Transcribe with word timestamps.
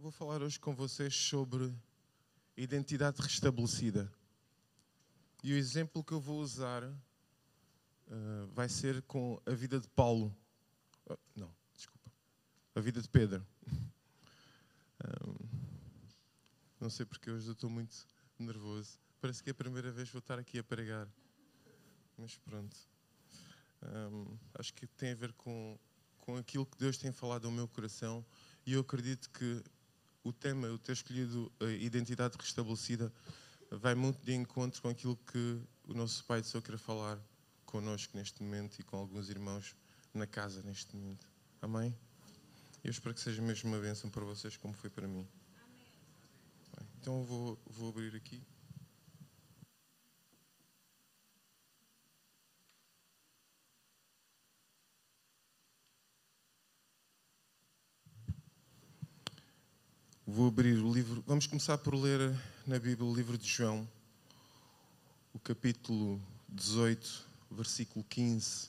vou 0.00 0.12
falar 0.12 0.42
hoje 0.42 0.60
com 0.60 0.74
vocês 0.74 1.14
sobre 1.14 1.74
identidade 2.56 3.20
restabelecida. 3.20 4.10
E 5.42 5.52
o 5.52 5.56
exemplo 5.56 6.04
que 6.04 6.12
eu 6.12 6.20
vou 6.20 6.40
usar 6.40 6.84
uh, 6.84 8.46
vai 8.52 8.68
ser 8.68 9.02
com 9.02 9.40
a 9.44 9.50
vida 9.50 9.80
de 9.80 9.88
Paulo. 9.88 10.34
Uh, 11.10 11.18
não, 11.34 11.52
desculpa. 11.74 12.10
A 12.74 12.80
vida 12.80 13.02
de 13.02 13.08
Pedro. 13.08 13.44
Um, 15.00 15.46
não 16.80 16.90
sei 16.90 17.06
porque 17.06 17.30
hoje 17.30 17.46
eu 17.46 17.52
estou 17.52 17.70
muito 17.70 18.04
nervoso. 18.36 18.98
Parece 19.20 19.40
que 19.40 19.50
é 19.50 19.52
a 19.52 19.54
primeira 19.54 19.92
vez 19.92 20.08
que 20.08 20.12
vou 20.12 20.18
estar 20.18 20.36
aqui 20.36 20.58
a 20.58 20.64
pregar. 20.64 21.08
Mas 22.16 22.36
pronto. 22.38 22.76
Um, 23.80 24.36
acho 24.54 24.74
que 24.74 24.88
tem 24.88 25.12
a 25.12 25.14
ver 25.14 25.32
com, 25.34 25.78
com 26.18 26.36
aquilo 26.36 26.66
que 26.66 26.76
Deus 26.76 26.98
tem 26.98 27.12
falado 27.12 27.46
ao 27.46 27.52
meu 27.52 27.68
coração 27.68 28.26
e 28.66 28.72
eu 28.72 28.80
acredito 28.80 29.30
que 29.30 29.62
o 30.28 30.32
tema, 30.32 30.66
eu 30.66 30.78
ter 30.78 30.92
escolhido 30.92 31.50
a 31.60 31.66
identidade 31.66 32.36
restabelecida, 32.38 33.12
vai 33.70 33.94
muito 33.94 34.24
de 34.24 34.34
encontro 34.34 34.80
com 34.80 34.88
aquilo 34.88 35.16
que 35.16 35.60
o 35.86 35.94
nosso 35.94 36.24
Pai 36.24 36.40
do 36.40 36.46
Céu 36.46 36.62
quer 36.62 36.78
falar 36.78 37.18
connosco 37.64 38.16
neste 38.16 38.42
momento 38.42 38.78
e 38.78 38.82
com 38.82 38.96
alguns 38.96 39.28
irmãos 39.28 39.76
na 40.14 40.26
casa 40.26 40.62
neste 40.62 40.94
momento. 40.96 41.26
Amém? 41.60 41.94
Eu 42.82 42.90
espero 42.90 43.14
que 43.14 43.20
seja 43.20 43.42
mesmo 43.42 43.70
uma 43.70 43.80
bênção 43.80 44.08
para 44.08 44.24
vocês, 44.24 44.56
como 44.56 44.72
foi 44.72 44.88
para 44.88 45.06
mim. 45.06 45.26
Amém. 46.76 46.88
Então 47.00 47.24
vou, 47.24 47.58
vou 47.66 47.90
abrir 47.90 48.14
aqui. 48.16 48.42
Vou 60.30 60.48
abrir 60.48 60.76
o 60.84 60.92
livro. 60.92 61.24
Vamos 61.26 61.46
começar 61.46 61.78
por 61.78 61.94
ler 61.94 62.20
na 62.66 62.78
Bíblia 62.78 63.02
o 63.02 63.16
livro 63.16 63.38
de 63.38 63.48
João, 63.48 63.88
o 65.32 65.38
capítulo 65.38 66.20
18, 66.50 67.26
versículo 67.50 68.04
15. 68.04 68.68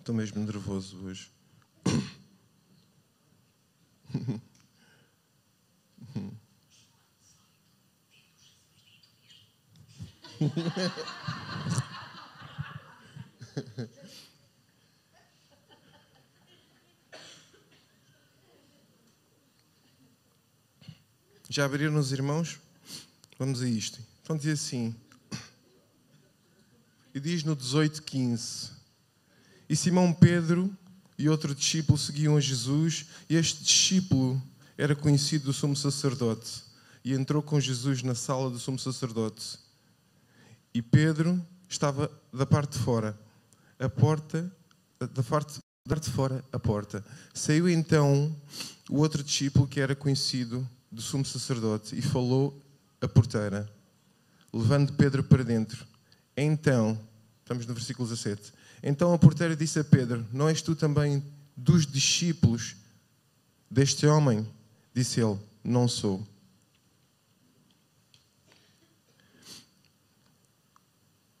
Estou 0.00 0.16
mesmo 0.16 0.44
nervoso 0.44 0.98
hoje. 1.04 1.30
Já 21.48 21.64
abriram 21.66 21.96
os 21.96 22.10
irmãos? 22.10 22.58
Vamos 23.38 23.62
a 23.62 23.68
isto. 23.68 24.00
Então 24.22 24.36
diz 24.36 24.60
assim. 24.60 24.94
E 27.14 27.20
diz 27.20 27.44
no 27.44 27.54
18:15. 27.54 28.72
E 29.68 29.76
Simão 29.76 30.12
Pedro 30.12 30.76
e 31.16 31.28
outro 31.28 31.54
discípulo 31.54 31.96
seguiam 31.96 32.36
a 32.36 32.40
Jesus, 32.40 33.06
e 33.30 33.36
este 33.36 33.62
discípulo 33.62 34.42
era 34.76 34.96
conhecido 34.96 35.44
do 35.44 35.52
sumo 35.52 35.76
sacerdote, 35.76 36.64
e 37.04 37.12
entrou 37.12 37.40
com 37.40 37.60
Jesus 37.60 38.02
na 38.02 38.14
sala 38.14 38.50
do 38.50 38.58
sumo 38.58 38.78
sacerdote. 38.78 39.63
E 40.74 40.82
Pedro 40.82 41.40
estava 41.68 42.10
da 42.32 42.44
parte 42.44 42.72
de 42.72 42.84
fora, 42.84 43.16
a 43.78 43.88
porta, 43.88 44.52
da 44.98 45.22
parte, 45.22 45.54
da 45.86 45.94
parte 45.94 46.04
de 46.04 46.10
fora, 46.10 46.44
a 46.52 46.58
porta. 46.58 47.04
Saiu 47.32 47.68
então 47.68 48.34
o 48.90 48.96
outro 48.96 49.22
discípulo 49.22 49.68
que 49.68 49.78
era 49.78 49.94
conhecido 49.94 50.68
do 50.90 51.00
sumo 51.00 51.24
sacerdote 51.24 51.96
e 51.96 52.02
falou 52.02 52.60
a 53.00 53.06
porteira, 53.06 53.70
levando 54.52 54.92
Pedro 54.94 55.22
para 55.22 55.44
dentro. 55.44 55.86
Então, 56.36 56.98
estamos 57.42 57.66
no 57.66 57.74
versículo 57.74 58.08
17. 58.08 58.52
Então 58.82 59.14
a 59.14 59.18
porteira 59.18 59.54
disse 59.54 59.78
a 59.78 59.84
Pedro: 59.84 60.26
Não 60.32 60.48
és 60.48 60.60
tu 60.60 60.74
também 60.74 61.22
dos 61.56 61.86
discípulos 61.86 62.76
deste 63.70 64.06
homem? 64.06 64.46
Disse 64.92 65.20
ele: 65.20 65.38
Não 65.62 65.86
sou. 65.86 66.26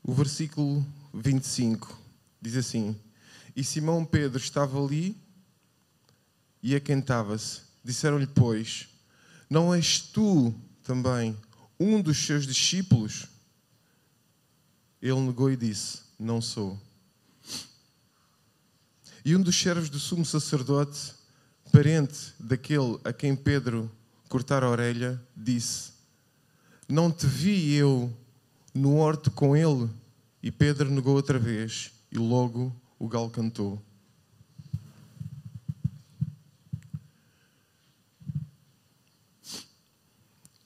O 0.06 0.12
versículo 0.12 0.84
25 1.14 1.98
diz 2.38 2.56
assim: 2.56 2.94
E 3.56 3.64
Simão 3.64 4.04
Pedro 4.04 4.38
estava 4.38 4.78
ali 4.78 5.16
e 6.62 6.76
aquentava-se. 6.76 7.62
Disseram-lhe, 7.82 8.26
pois, 8.26 8.86
não 9.48 9.72
és 9.72 10.00
tu 10.00 10.54
também 10.82 11.34
um 11.80 12.02
dos 12.02 12.18
seus 12.18 12.46
discípulos? 12.46 13.26
Ele 15.00 15.20
negou 15.20 15.50
e 15.50 15.56
disse: 15.56 16.02
Não 16.18 16.42
sou. 16.42 16.78
E 19.24 19.34
um 19.34 19.40
dos 19.40 19.56
servos 19.56 19.88
do 19.88 19.98
sumo 19.98 20.26
sacerdote, 20.26 21.14
parente 21.72 22.34
daquele 22.38 23.00
a 23.04 23.10
quem 23.10 23.34
Pedro 23.34 23.90
cortara 24.28 24.66
a 24.66 24.70
orelha, 24.70 25.18
disse: 25.34 25.92
Não 26.86 27.10
te 27.10 27.26
vi 27.26 27.72
eu 27.72 28.14
no 28.74 28.96
horto 28.96 29.30
com 29.30 29.56
ele. 29.56 29.88
E 30.42 30.50
Pedro 30.50 30.90
negou 30.90 31.14
outra 31.14 31.38
vez, 31.38 31.92
e 32.10 32.18
logo 32.18 32.74
o 32.98 33.08
galo 33.08 33.30
cantou. 33.30 33.80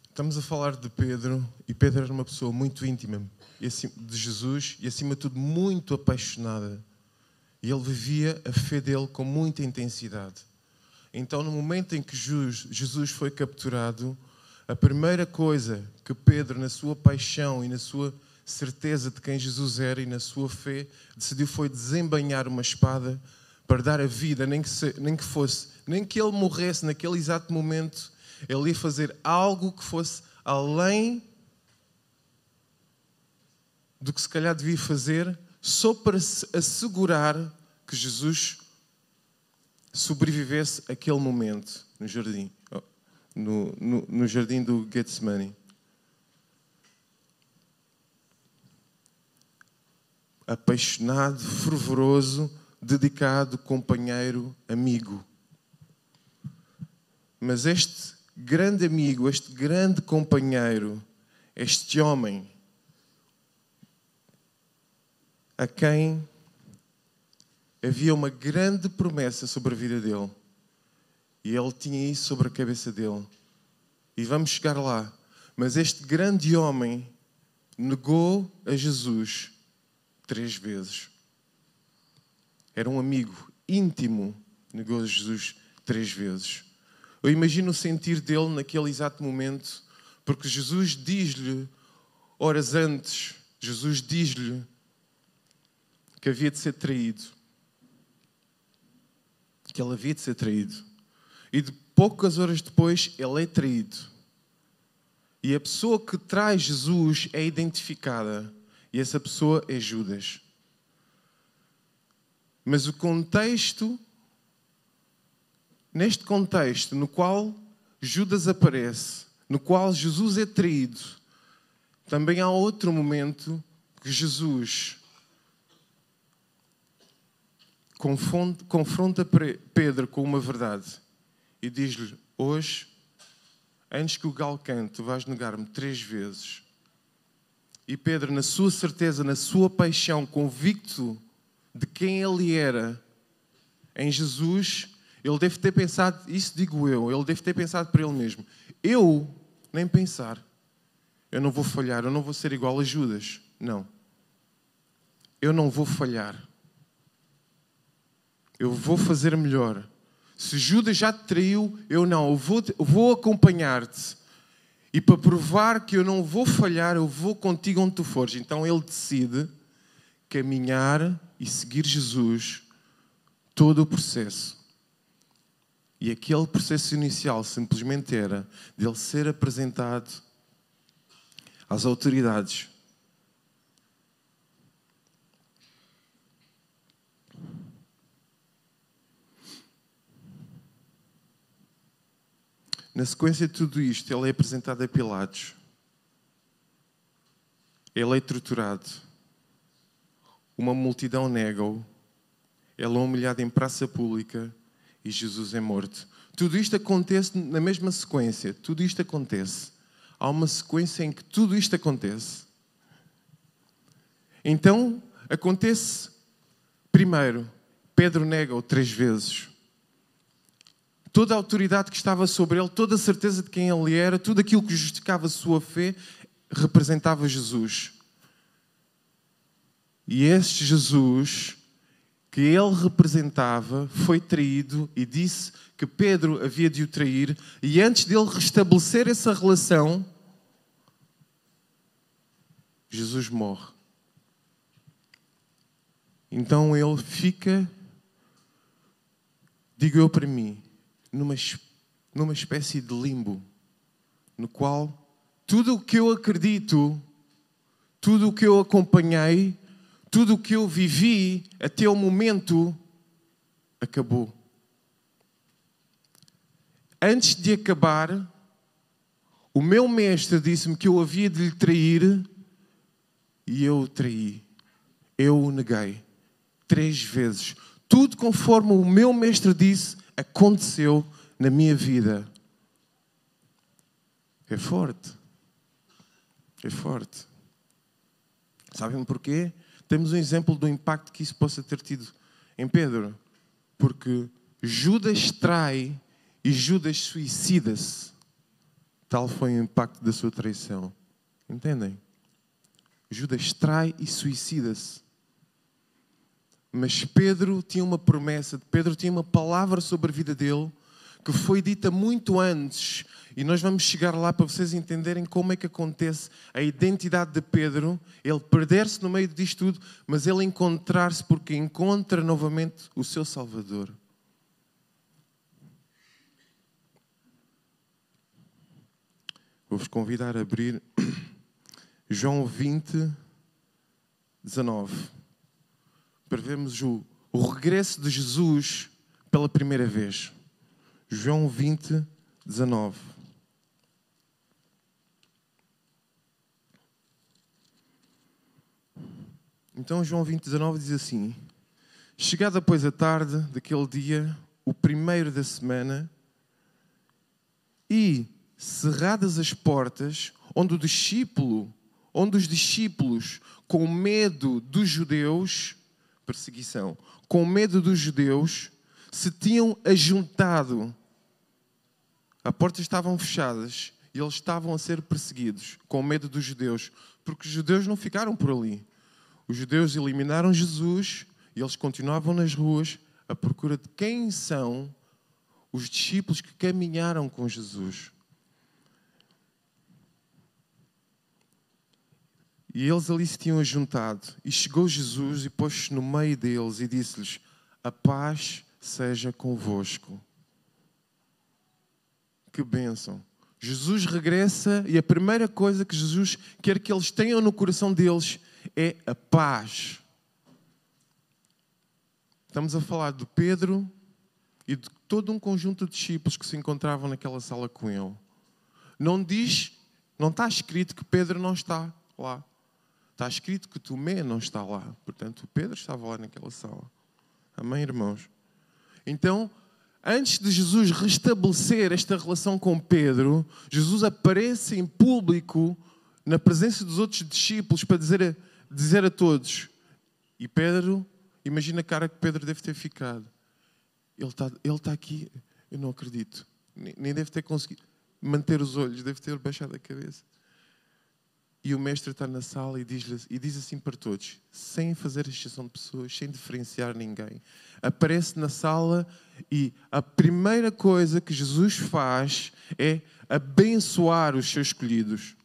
Estamos 0.08 0.36
a 0.36 0.42
falar 0.42 0.74
de 0.74 0.88
Pedro, 0.88 1.46
e 1.68 1.72
Pedro 1.72 2.02
era 2.02 2.12
uma 2.12 2.24
pessoa 2.24 2.50
muito 2.50 2.84
íntima 2.84 3.22
de 3.60 4.16
Jesus 4.16 4.76
e, 4.80 4.88
acima 4.88 5.14
de 5.14 5.20
tudo, 5.20 5.38
muito 5.38 5.94
apaixonada. 5.94 6.84
E 7.62 7.70
ele 7.70 7.82
vivia 7.82 8.40
a 8.44 8.52
fé 8.52 8.80
dele 8.80 9.06
com 9.06 9.22
muita 9.22 9.62
intensidade. 9.62 10.42
Então, 11.12 11.42
no 11.42 11.52
momento 11.52 11.94
em 11.94 12.02
que 12.02 12.16
Jesus 12.16 13.10
foi 13.10 13.30
capturado, 13.30 14.18
a 14.68 14.76
primeira 14.76 15.24
coisa 15.24 15.82
que 16.04 16.12
Pedro, 16.12 16.58
na 16.58 16.68
sua 16.68 16.94
paixão 16.94 17.64
e 17.64 17.68
na 17.68 17.78
sua 17.78 18.14
certeza 18.44 19.10
de 19.10 19.18
quem 19.18 19.38
Jesus 19.38 19.80
era 19.80 19.98
e 19.98 20.04
na 20.04 20.20
sua 20.20 20.46
fé, 20.46 20.86
decidiu 21.16 21.46
foi 21.46 21.70
desembanhar 21.70 22.46
uma 22.46 22.60
espada 22.60 23.18
para 23.66 23.82
dar 23.82 23.98
a 23.98 24.06
vida, 24.06 24.46
nem 24.46 24.60
que, 24.60 24.68
se, 24.68 24.94
nem 25.00 25.16
que 25.16 25.24
fosse, 25.24 25.68
nem 25.86 26.04
que 26.04 26.20
ele 26.20 26.32
morresse 26.32 26.84
naquele 26.84 27.16
exato 27.16 27.50
momento, 27.50 28.12
ele 28.46 28.68
ia 28.68 28.74
fazer 28.74 29.16
algo 29.24 29.72
que 29.72 29.82
fosse 29.82 30.22
além 30.44 31.22
do 33.98 34.12
que 34.12 34.20
se 34.20 34.28
calhar 34.28 34.54
devia 34.54 34.78
fazer, 34.78 35.38
só 35.62 35.94
para 35.94 36.18
assegurar 36.18 37.36
que 37.86 37.96
Jesus 37.96 38.58
sobrevivesse 39.94 40.82
aquele 40.88 41.18
momento 41.18 41.86
no 41.98 42.06
jardim 42.06 42.50
no, 43.38 43.72
no, 43.80 44.04
no 44.08 44.26
jardim 44.26 44.64
do 44.64 44.86
Getsemane. 44.92 45.56
Apaixonado, 50.44 51.38
fervoroso, 51.38 52.50
dedicado, 52.82 53.56
companheiro, 53.56 54.54
amigo. 54.68 55.24
Mas 57.38 57.64
este 57.64 58.14
grande 58.36 58.86
amigo, 58.86 59.28
este 59.28 59.52
grande 59.52 60.02
companheiro, 60.02 61.00
este 61.54 62.00
homem, 62.00 62.50
a 65.56 65.66
quem 65.66 66.26
havia 67.82 68.14
uma 68.14 68.30
grande 68.30 68.88
promessa 68.88 69.46
sobre 69.46 69.74
a 69.74 69.76
vida 69.76 70.00
dele, 70.00 70.30
e 71.44 71.54
ele 71.54 71.72
tinha 71.72 72.10
isso 72.10 72.24
sobre 72.24 72.48
a 72.48 72.50
cabeça 72.50 72.92
dele. 72.92 73.26
E 74.16 74.24
vamos 74.24 74.50
chegar 74.50 74.78
lá. 74.78 75.12
Mas 75.56 75.76
este 75.76 76.04
grande 76.04 76.56
homem 76.56 77.08
negou 77.76 78.50
a 78.66 78.76
Jesus 78.76 79.50
três 80.26 80.56
vezes. 80.56 81.08
Era 82.74 82.88
um 82.90 82.98
amigo 82.98 83.52
íntimo, 83.68 84.36
negou 84.72 85.00
a 85.00 85.06
Jesus 85.06 85.56
três 85.84 86.12
vezes. 86.12 86.64
Eu 87.22 87.30
imagino 87.30 87.70
o 87.70 87.74
sentir 87.74 88.20
dele 88.20 88.48
naquele 88.50 88.88
exato 88.88 89.22
momento, 89.22 89.82
porque 90.24 90.48
Jesus 90.48 90.90
diz-lhe, 90.90 91.68
horas 92.38 92.74
antes, 92.74 93.34
Jesus 93.58 94.00
diz-lhe 94.00 94.64
que 96.20 96.28
havia 96.28 96.50
de 96.50 96.58
ser 96.58 96.74
traído. 96.74 97.24
Que 99.64 99.82
ele 99.82 99.92
havia 99.92 100.14
de 100.14 100.20
ser 100.20 100.34
traído. 100.34 100.87
E 101.52 101.60
de 101.62 101.72
poucas 101.72 102.38
horas 102.38 102.60
depois, 102.60 103.14
ele 103.18 103.42
é 103.42 103.46
traído. 103.46 103.96
E 105.42 105.54
a 105.54 105.60
pessoa 105.60 105.98
que 105.98 106.18
traz 106.18 106.62
Jesus 106.62 107.28
é 107.32 107.44
identificada. 107.44 108.52
E 108.92 109.00
essa 109.00 109.18
pessoa 109.18 109.64
é 109.68 109.78
Judas. 109.78 110.40
Mas 112.64 112.86
o 112.86 112.92
contexto, 112.92 113.98
neste 115.92 116.24
contexto 116.24 116.94
no 116.94 117.08
qual 117.08 117.54
Judas 118.00 118.46
aparece, 118.46 119.26
no 119.48 119.58
qual 119.58 119.92
Jesus 119.92 120.36
é 120.38 120.44
traído, 120.44 121.00
também 122.06 122.40
há 122.40 122.48
outro 122.48 122.92
momento 122.92 123.62
que 124.00 124.10
Jesus 124.12 124.96
confronta 128.68 129.26
Pedro 129.74 130.06
com 130.06 130.22
uma 130.22 130.38
verdade 130.38 131.00
e 131.60 131.68
diz-lhe: 131.70 132.18
Hoje, 132.36 132.86
antes 133.90 134.16
que 134.16 134.26
o 134.26 134.32
galo 134.32 134.58
cante, 134.58 134.94
tu 134.94 135.04
vais 135.04 135.26
negar-me 135.26 135.66
três 135.66 136.00
vezes. 136.00 136.62
E 137.86 137.96
Pedro, 137.96 138.32
na 138.32 138.42
sua 138.42 138.70
certeza, 138.70 139.24
na 139.24 139.34
sua 139.34 139.70
paixão, 139.70 140.26
convicto 140.26 141.20
de 141.74 141.86
quem 141.86 142.22
ele 142.22 142.54
era 142.54 143.02
em 143.96 144.12
Jesus, 144.12 144.88
ele 145.24 145.38
deve 145.38 145.58
ter 145.58 145.72
pensado, 145.72 146.30
isso 146.30 146.52
digo 146.54 146.88
eu, 146.88 147.10
ele 147.10 147.24
deve 147.24 147.42
ter 147.42 147.54
pensado 147.54 147.90
para 147.90 148.02
ele 148.02 148.12
mesmo: 148.12 148.44
Eu, 148.82 149.28
nem 149.72 149.86
pensar, 149.86 150.42
eu 151.30 151.40
não 151.40 151.50
vou 151.50 151.64
falhar, 151.64 152.04
eu 152.04 152.10
não 152.10 152.22
vou 152.22 152.32
ser 152.32 152.52
igual 152.52 152.78
a 152.80 152.84
Judas. 152.84 153.40
Não. 153.60 153.86
Eu 155.40 155.52
não 155.52 155.70
vou 155.70 155.84
falhar. 155.84 156.48
Eu 158.58 158.72
vou 158.72 158.96
fazer 158.96 159.36
melhor. 159.36 159.88
Se 160.38 160.56
Judas 160.56 160.96
já 160.96 161.12
te 161.12 161.24
traiu, 161.24 161.76
eu 161.90 162.06
não. 162.06 162.30
Eu 162.30 162.36
vou, 162.36 162.62
vou 162.78 163.12
acompanhar-te. 163.12 164.16
E 164.92 165.00
para 165.00 165.18
provar 165.18 165.84
que 165.84 165.96
eu 165.96 166.04
não 166.04 166.22
vou 166.22 166.46
falhar, 166.46 166.94
eu 166.94 167.08
vou 167.08 167.34
contigo 167.34 167.80
onde 167.80 167.96
tu 167.96 168.04
fores. 168.04 168.36
Então 168.36 168.64
ele 168.64 168.80
decide 168.80 169.48
caminhar 170.28 171.20
e 171.40 171.44
seguir 171.44 171.84
Jesus 171.84 172.62
todo 173.52 173.82
o 173.82 173.86
processo. 173.86 174.56
E 176.00 176.08
aquele 176.08 176.46
processo 176.46 176.94
inicial 176.94 177.42
simplesmente 177.42 178.14
era 178.14 178.48
dele 178.76 178.94
ser 178.94 179.26
apresentado 179.26 180.22
às 181.68 181.84
autoridades. 181.84 182.68
Na 192.98 193.06
sequência 193.06 193.46
de 193.46 193.54
tudo 193.54 193.80
isto, 193.80 194.12
ele 194.12 194.26
é 194.26 194.30
apresentado 194.32 194.82
a 194.82 194.88
Pilatos. 194.88 195.54
Ele 197.94 198.16
é 198.16 198.20
torturado 198.20 198.90
uma 200.56 200.74
multidão 200.74 201.28
nega-o, 201.28 201.86
ele 202.76 202.96
é 202.96 202.98
humilhado 202.98 203.40
em 203.40 203.48
praça 203.48 203.86
pública 203.86 204.52
e 205.04 205.12
Jesus 205.12 205.54
é 205.54 205.60
morto. 205.60 206.08
Tudo 206.36 206.58
isto 206.58 206.74
acontece 206.74 207.38
na 207.38 207.60
mesma 207.60 207.92
sequência. 207.92 208.52
Tudo 208.52 208.82
isto 208.82 209.00
acontece. 209.00 209.70
Há 210.18 210.28
uma 210.28 210.48
sequência 210.48 211.04
em 211.04 211.12
que 211.12 211.22
tudo 211.22 211.56
isto 211.56 211.76
acontece. 211.76 212.46
Então, 214.44 215.00
acontece 215.30 216.10
primeiro, 216.90 217.48
Pedro 217.94 218.24
nega-o 218.24 218.60
três 218.60 218.90
vezes. 218.90 219.56
Toda 221.18 221.34
a 221.34 221.36
autoridade 221.36 221.90
que 221.90 221.96
estava 221.96 222.28
sobre 222.28 222.60
ele, 222.60 222.68
toda 222.68 222.94
a 222.94 222.98
certeza 222.98 223.42
de 223.42 223.50
quem 223.50 223.68
ele 223.68 223.92
era, 223.92 224.20
tudo 224.20 224.40
aquilo 224.40 224.62
que 224.62 224.76
justificava 224.76 225.26
a 225.26 225.28
sua 225.28 225.60
fé, 225.60 225.92
representava 226.48 227.28
Jesus. 227.28 227.92
E 230.06 230.22
este 230.22 230.64
Jesus 230.64 231.56
que 232.30 232.40
ele 232.40 232.72
representava 232.72 233.88
foi 233.88 234.20
traído 234.20 234.88
e 234.94 235.04
disse 235.04 235.50
que 235.76 235.88
Pedro 235.88 236.40
havia 236.40 236.70
de 236.70 236.84
o 236.84 236.86
trair, 236.86 237.36
e 237.60 237.80
antes 237.82 238.04
dele 238.04 238.30
restabelecer 238.32 239.08
essa 239.08 239.34
relação, 239.34 240.06
Jesus 242.88 243.28
morre. 243.28 243.72
Então 246.30 246.76
ele 246.76 246.96
fica, 247.02 247.68
digo 249.76 249.98
eu 249.98 250.08
para 250.08 250.24
mim, 250.24 250.62
numa, 251.12 251.34
numa 252.14 252.32
espécie 252.32 252.80
de 252.80 252.94
limbo, 252.94 253.42
no 254.36 254.48
qual 254.48 255.06
tudo 255.46 255.74
o 255.74 255.80
que 255.80 255.98
eu 255.98 256.10
acredito, 256.10 257.00
tudo 258.00 258.28
o 258.28 258.32
que 258.32 258.46
eu 258.46 258.60
acompanhei, 258.60 259.58
tudo 260.10 260.34
o 260.34 260.38
que 260.38 260.54
eu 260.54 260.68
vivi 260.68 261.44
até 261.60 261.88
o 261.88 261.96
momento 261.96 262.76
acabou. 263.80 264.32
Antes 267.00 267.34
de 267.34 267.52
acabar, 267.52 268.30
o 269.54 269.62
meu 269.62 269.88
mestre 269.88 270.40
disse-me 270.40 270.76
que 270.76 270.88
eu 270.88 271.00
havia 271.00 271.30
de 271.30 271.44
lhe 271.44 271.52
trair 271.52 272.28
e 273.46 273.64
eu 273.64 273.80
o 273.80 273.88
traí. 273.88 274.42
Eu 275.16 275.40
o 275.40 275.50
neguei 275.50 276.02
três 276.66 277.02
vezes. 277.02 277.56
Tudo 277.88 278.16
conforme 278.16 278.72
o 278.72 278.84
meu 278.84 279.12
mestre 279.12 279.54
disse 279.54 279.96
aconteceu 280.18 281.06
na 281.38 281.48
minha 281.48 281.74
vida. 281.74 282.28
É 284.50 284.56
forte. 284.56 285.12
É 286.64 286.70
forte. 286.70 287.26
Sabem 288.74 289.04
porquê? 289.04 289.52
temos 289.88 290.12
um 290.12 290.16
exemplo 290.16 290.54
do 290.54 290.68
impacto 290.68 291.10
que 291.10 291.22
isso 291.22 291.34
possa 291.34 291.62
ter 291.62 291.80
tido 291.80 292.06
em 292.58 292.68
Pedro. 292.68 293.18
Porque 293.78 294.28
Judas 294.62 295.32
trai 295.32 295.98
e 296.44 296.52
Judas 296.52 296.98
suicida-se. 296.98 298.12
Tal 299.08 299.26
foi 299.26 299.58
o 299.58 299.62
impacto 299.62 300.04
da 300.04 300.12
sua 300.12 300.30
traição. 300.30 300.92
Entendem? 301.48 301.98
Judas 303.10 303.54
trai 303.54 303.94
e 303.98 304.06
suicida-se. 304.06 305.00
Mas 306.72 307.04
Pedro 307.04 307.62
tinha 307.62 307.82
uma 307.82 307.98
promessa, 307.98 308.60
Pedro 308.70 308.94
tinha 308.94 309.10
uma 309.10 309.24
palavra 309.24 309.80
sobre 309.80 310.10
a 310.10 310.14
vida 310.14 310.34
dele 310.34 310.70
que 311.24 311.32
foi 311.32 311.60
dita 311.60 311.90
muito 311.90 312.40
antes. 312.40 313.04
E 313.36 313.44
nós 313.44 313.60
vamos 313.60 313.82
chegar 313.82 314.14
lá 314.14 314.32
para 314.32 314.46
vocês 314.46 314.72
entenderem 314.72 315.26
como 315.26 315.52
é 315.52 315.56
que 315.56 315.66
acontece 315.66 316.30
a 316.54 316.62
identidade 316.62 317.32
de 317.32 317.42
Pedro, 317.42 318.00
ele 318.24 318.40
perder-se 318.40 319.02
no 319.02 319.10
meio 319.10 319.28
disto 319.28 319.66
tudo, 319.66 319.80
mas 320.06 320.26
ele 320.26 320.42
encontrar-se 320.42 321.22
porque 321.22 321.54
encontra 321.54 322.22
novamente 322.22 322.88
o 322.96 323.04
seu 323.04 323.24
Salvador. 323.24 323.92
Vou-vos 329.68 329.86
convidar 329.86 330.34
a 330.34 330.40
abrir 330.40 330.82
João 332.08 332.46
20, 332.46 333.12
19, 334.42 335.17
para 336.28 336.40
vermos 336.40 336.82
o, 336.82 337.04
o 337.32 337.46
regresso 337.46 338.00
de 338.00 338.10
Jesus 338.10 338.90
pela 339.30 339.48
primeira 339.48 339.86
vez. 339.86 340.32
João 341.08 341.48
20, 341.48 342.04
19. 342.44 342.98
Então 349.74 350.04
João 350.04 350.24
20, 350.24 350.42
19 350.42 350.78
diz 350.78 350.90
assim: 350.90 351.34
Chegada, 352.16 352.60
pois, 352.60 352.84
a 352.84 352.90
tarde 352.90 353.38
daquele 353.52 353.86
dia, 353.86 354.36
o 354.64 354.74
primeiro 354.74 355.30
da 355.30 355.44
semana, 355.44 356.10
e 357.88 358.26
cerradas 358.56 359.38
as 359.38 359.54
portas, 359.54 360.32
onde 360.54 360.74
o 360.74 360.78
discípulo, 360.78 361.72
onde 362.12 362.36
os 362.36 362.48
discípulos, 362.48 363.40
com 363.68 363.86
medo 363.86 364.60
dos 364.60 364.88
judeus, 364.88 365.76
perseguição, 366.28 366.94
com 367.26 367.46
medo 367.46 367.80
dos 367.80 367.98
judeus, 367.98 368.70
se 369.10 369.30
tinham 369.30 369.74
ajuntado. 369.82 370.94
As 372.44 372.54
portas 372.54 372.80
estavam 372.80 373.16
fechadas 373.16 373.94
e 374.12 374.20
eles 374.20 374.34
estavam 374.34 374.74
a 374.74 374.78
ser 374.78 375.00
perseguidos, 375.00 375.78
com 375.88 376.02
medo 376.02 376.28
dos 376.28 376.44
judeus, 376.44 376.92
porque 377.24 377.48
os 377.48 377.52
judeus 377.52 377.86
não 377.86 377.96
ficaram 377.96 378.36
por 378.36 378.50
ali. 378.50 378.86
Os 379.48 379.56
judeus 379.56 379.96
eliminaram 379.96 380.52
Jesus 380.52 381.24
e 381.56 381.60
eles 381.60 381.76
continuavam 381.76 382.34
nas 382.34 382.54
ruas 382.54 382.98
à 383.26 383.34
procura 383.34 383.78
de 383.78 383.88
quem 383.96 384.30
são 384.30 384.94
os 385.72 385.88
discípulos 385.88 386.42
que 386.42 386.52
caminharam 386.52 387.26
com 387.26 387.48
Jesus. 387.48 388.12
E 392.74 392.86
eles 392.86 393.10
ali 393.10 393.26
se 393.26 393.38
tinham 393.38 393.58
ajuntado. 393.58 394.28
E 394.44 394.50
chegou 394.50 394.88
Jesus 394.88 395.44
e 395.44 395.50
pôs-se 395.50 395.92
no 395.92 396.02
meio 396.02 396.36
deles 396.36 396.80
e 396.80 396.88
disse-lhes: 396.88 397.40
A 397.82 397.90
paz 397.90 398.64
seja 398.80 399.32
convosco. 399.32 400.20
Que 402.52 402.62
bênção. 402.62 403.22
Jesus 403.60 404.04
regressa 404.06 404.84
e 404.86 404.96
a 404.96 405.02
primeira 405.02 405.48
coisa 405.48 405.84
que 405.84 405.96
Jesus 405.96 406.38
quer 406.62 406.78
que 406.78 406.92
eles 406.92 407.10
tenham 407.10 407.40
no 407.40 407.52
coração 407.52 407.92
deles 407.92 408.38
é 408.76 408.96
a 409.04 409.14
paz. 409.14 409.98
Estamos 412.46 412.74
a 412.74 412.80
falar 412.80 413.12
de 413.12 413.26
Pedro 413.26 413.90
e 414.66 414.76
de 414.76 414.88
todo 415.08 415.32
um 415.32 415.38
conjunto 415.38 415.86
de 415.86 415.92
discípulos 415.92 416.36
que 416.36 416.46
se 416.46 416.56
encontravam 416.56 417.08
naquela 417.08 417.40
sala 417.40 417.68
com 417.68 417.90
ele. 417.90 418.14
Não 418.98 419.22
diz, 419.22 419.72
não 420.18 420.28
está 420.28 420.46
escrito 420.46 420.94
que 420.94 421.04
Pedro 421.04 421.38
não 421.38 421.52
está 421.52 421.92
lá. 422.16 422.44
Está 423.18 423.26
escrito 423.26 423.68
que 423.68 423.80
Tomé 423.80 424.22
não 424.22 424.38
está 424.38 424.62
lá. 424.62 424.96
Portanto, 425.04 425.44
Pedro 425.52 425.74
estava 425.74 426.06
lá 426.06 426.18
naquela 426.18 426.52
sala. 426.52 426.88
Amém, 427.56 427.82
irmãos? 427.82 428.30
Então, 429.04 429.50
antes 430.04 430.38
de 430.38 430.48
Jesus 430.52 430.92
restabelecer 430.92 431.90
esta 431.90 432.16
relação 432.16 432.56
com 432.60 432.78
Pedro, 432.78 433.44
Jesus 433.68 434.04
aparece 434.04 434.78
em 434.78 434.86
público, 434.86 435.76
na 436.24 436.38
presença 436.38 436.84
dos 436.84 437.00
outros 437.00 437.28
discípulos, 437.28 437.82
para 437.82 437.96
dizer 437.96 438.22
a, 438.22 438.36
dizer 438.72 439.04
a 439.04 439.10
todos. 439.10 439.68
E 440.38 440.46
Pedro, 440.46 441.04
imagina 441.44 441.80
a 441.80 441.84
cara 441.84 442.08
que 442.08 442.20
Pedro 442.20 442.46
deve 442.46 442.62
ter 442.62 442.72
ficado. 442.72 443.28
Ele 444.16 444.28
está, 444.28 444.46
ele 444.62 444.76
está 444.76 444.92
aqui, 444.92 445.28
eu 445.72 445.78
não 445.80 445.88
acredito. 445.88 446.46
Nem 446.76 447.12
deve 447.12 447.32
ter 447.32 447.42
conseguido 447.42 447.82
manter 448.22 448.62
os 448.62 448.76
olhos, 448.76 449.02
deve 449.02 449.20
ter 449.20 449.36
baixado 449.40 449.74
a 449.74 449.78
cabeça. 449.80 450.22
E 451.64 451.74
o 451.74 451.78
mestre 451.78 452.12
está 452.12 452.26
na 452.26 452.40
sala 452.40 452.80
e 452.80 452.84
diz, 452.84 453.26
e 453.28 453.38
diz 453.38 453.56
assim 453.56 453.78
para 453.78 453.96
todos, 453.96 454.40
sem 454.50 454.94
fazer 454.94 455.26
exceção 455.26 455.64
de 455.64 455.70
pessoas, 455.70 456.16
sem 456.16 456.30
diferenciar 456.30 456.96
ninguém. 456.96 457.42
Aparece 457.82 458.38
na 458.38 458.48
sala 458.48 459.06
e 459.50 459.72
a 459.90 460.00
primeira 460.00 460.70
coisa 460.70 461.20
que 461.20 461.34
Jesus 461.34 461.76
faz 461.76 462.52
é 462.78 463.00
abençoar 463.28 464.36
os 464.36 464.48
seus 464.48 464.68
escolhidos. 464.68 465.36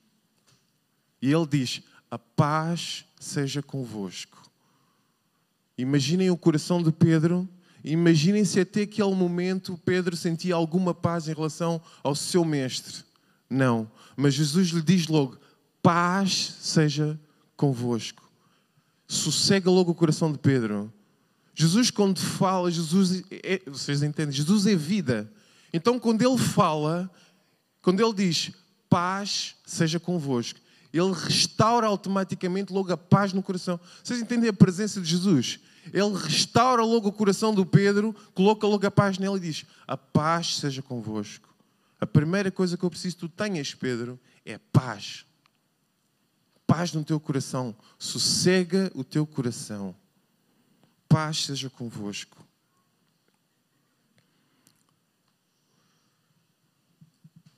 E 1.21 1.31
ele 1.31 1.47
diz: 1.47 1.81
A 2.09 2.19
paz 2.19 3.05
seja 3.19 3.61
convosco. 3.61 4.41
Imaginem 5.77 6.29
o 6.29 6.37
coração 6.37 6.81
de 6.81 6.91
Pedro 6.91 7.49
Imaginem 7.83 8.45
se 8.45 8.61
até 8.61 8.83
aquele 8.83 9.13
momento 9.13 9.77
Pedro 9.83 10.15
sentia 10.15 10.55
alguma 10.55 10.93
paz 10.93 11.27
em 11.27 11.33
relação 11.33 11.81
ao 12.01 12.15
seu 12.15 12.45
mestre. 12.45 13.03
Não. 13.49 13.91
Mas 14.15 14.33
Jesus 14.33 14.69
lhe 14.69 14.81
diz 14.81 15.07
logo: 15.07 15.37
paz 15.83 16.55
seja 16.61 17.19
convosco. 17.55 18.23
Sossega 19.05 19.69
logo 19.69 19.91
o 19.91 19.95
coração 19.95 20.31
de 20.31 20.39
Pedro. 20.39 20.91
Jesus, 21.53 21.91
quando 21.91 22.19
fala, 22.19 22.71
Jesus 22.71 23.21
é, 23.29 23.61
vocês 23.67 24.01
entendem? 24.01 24.33
Jesus 24.33 24.65
é 24.65 24.75
vida. 24.75 25.31
Então, 25.71 25.99
quando 25.99 26.21
ele 26.21 26.37
fala, 26.37 27.11
quando 27.81 27.99
ele 27.99 28.13
diz 28.13 28.51
paz 28.89 29.55
seja 29.65 29.99
convosco, 29.99 30.59
ele 30.93 31.11
restaura 31.11 31.87
automaticamente 31.87 32.71
logo 32.71 32.91
a 32.93 32.97
paz 32.97 33.33
no 33.33 33.43
coração. 33.43 33.79
Vocês 34.03 34.21
entendem 34.21 34.49
a 34.49 34.53
presença 34.53 35.01
de 35.01 35.07
Jesus? 35.07 35.59
Ele 35.91 36.15
restaura 36.15 36.83
logo 36.83 37.09
o 37.09 37.11
coração 37.11 37.53
do 37.53 37.65
Pedro, 37.65 38.15
coloca 38.33 38.65
logo 38.65 38.87
a 38.87 38.91
paz 38.91 39.17
nele 39.17 39.35
e 39.35 39.39
diz: 39.39 39.65
A 39.85 39.97
paz 39.97 40.57
seja 40.57 40.81
convosco. 40.81 41.53
A 41.99 42.07
primeira 42.07 42.51
coisa 42.51 42.77
que 42.77 42.83
eu 42.83 42.89
preciso 42.89 43.15
que 43.15 43.19
tu 43.21 43.29
tenhas, 43.29 43.73
Pedro, 43.73 44.19
é 44.45 44.57
paz. 44.57 45.25
Paz 46.65 46.93
no 46.93 47.03
teu 47.03 47.19
coração. 47.19 47.75
Sossega 47.97 48.91
o 48.95 49.03
teu 49.03 49.25
coração. 49.25 49.95
Paz 51.07 51.45
seja 51.45 51.69
convosco. 51.69 52.43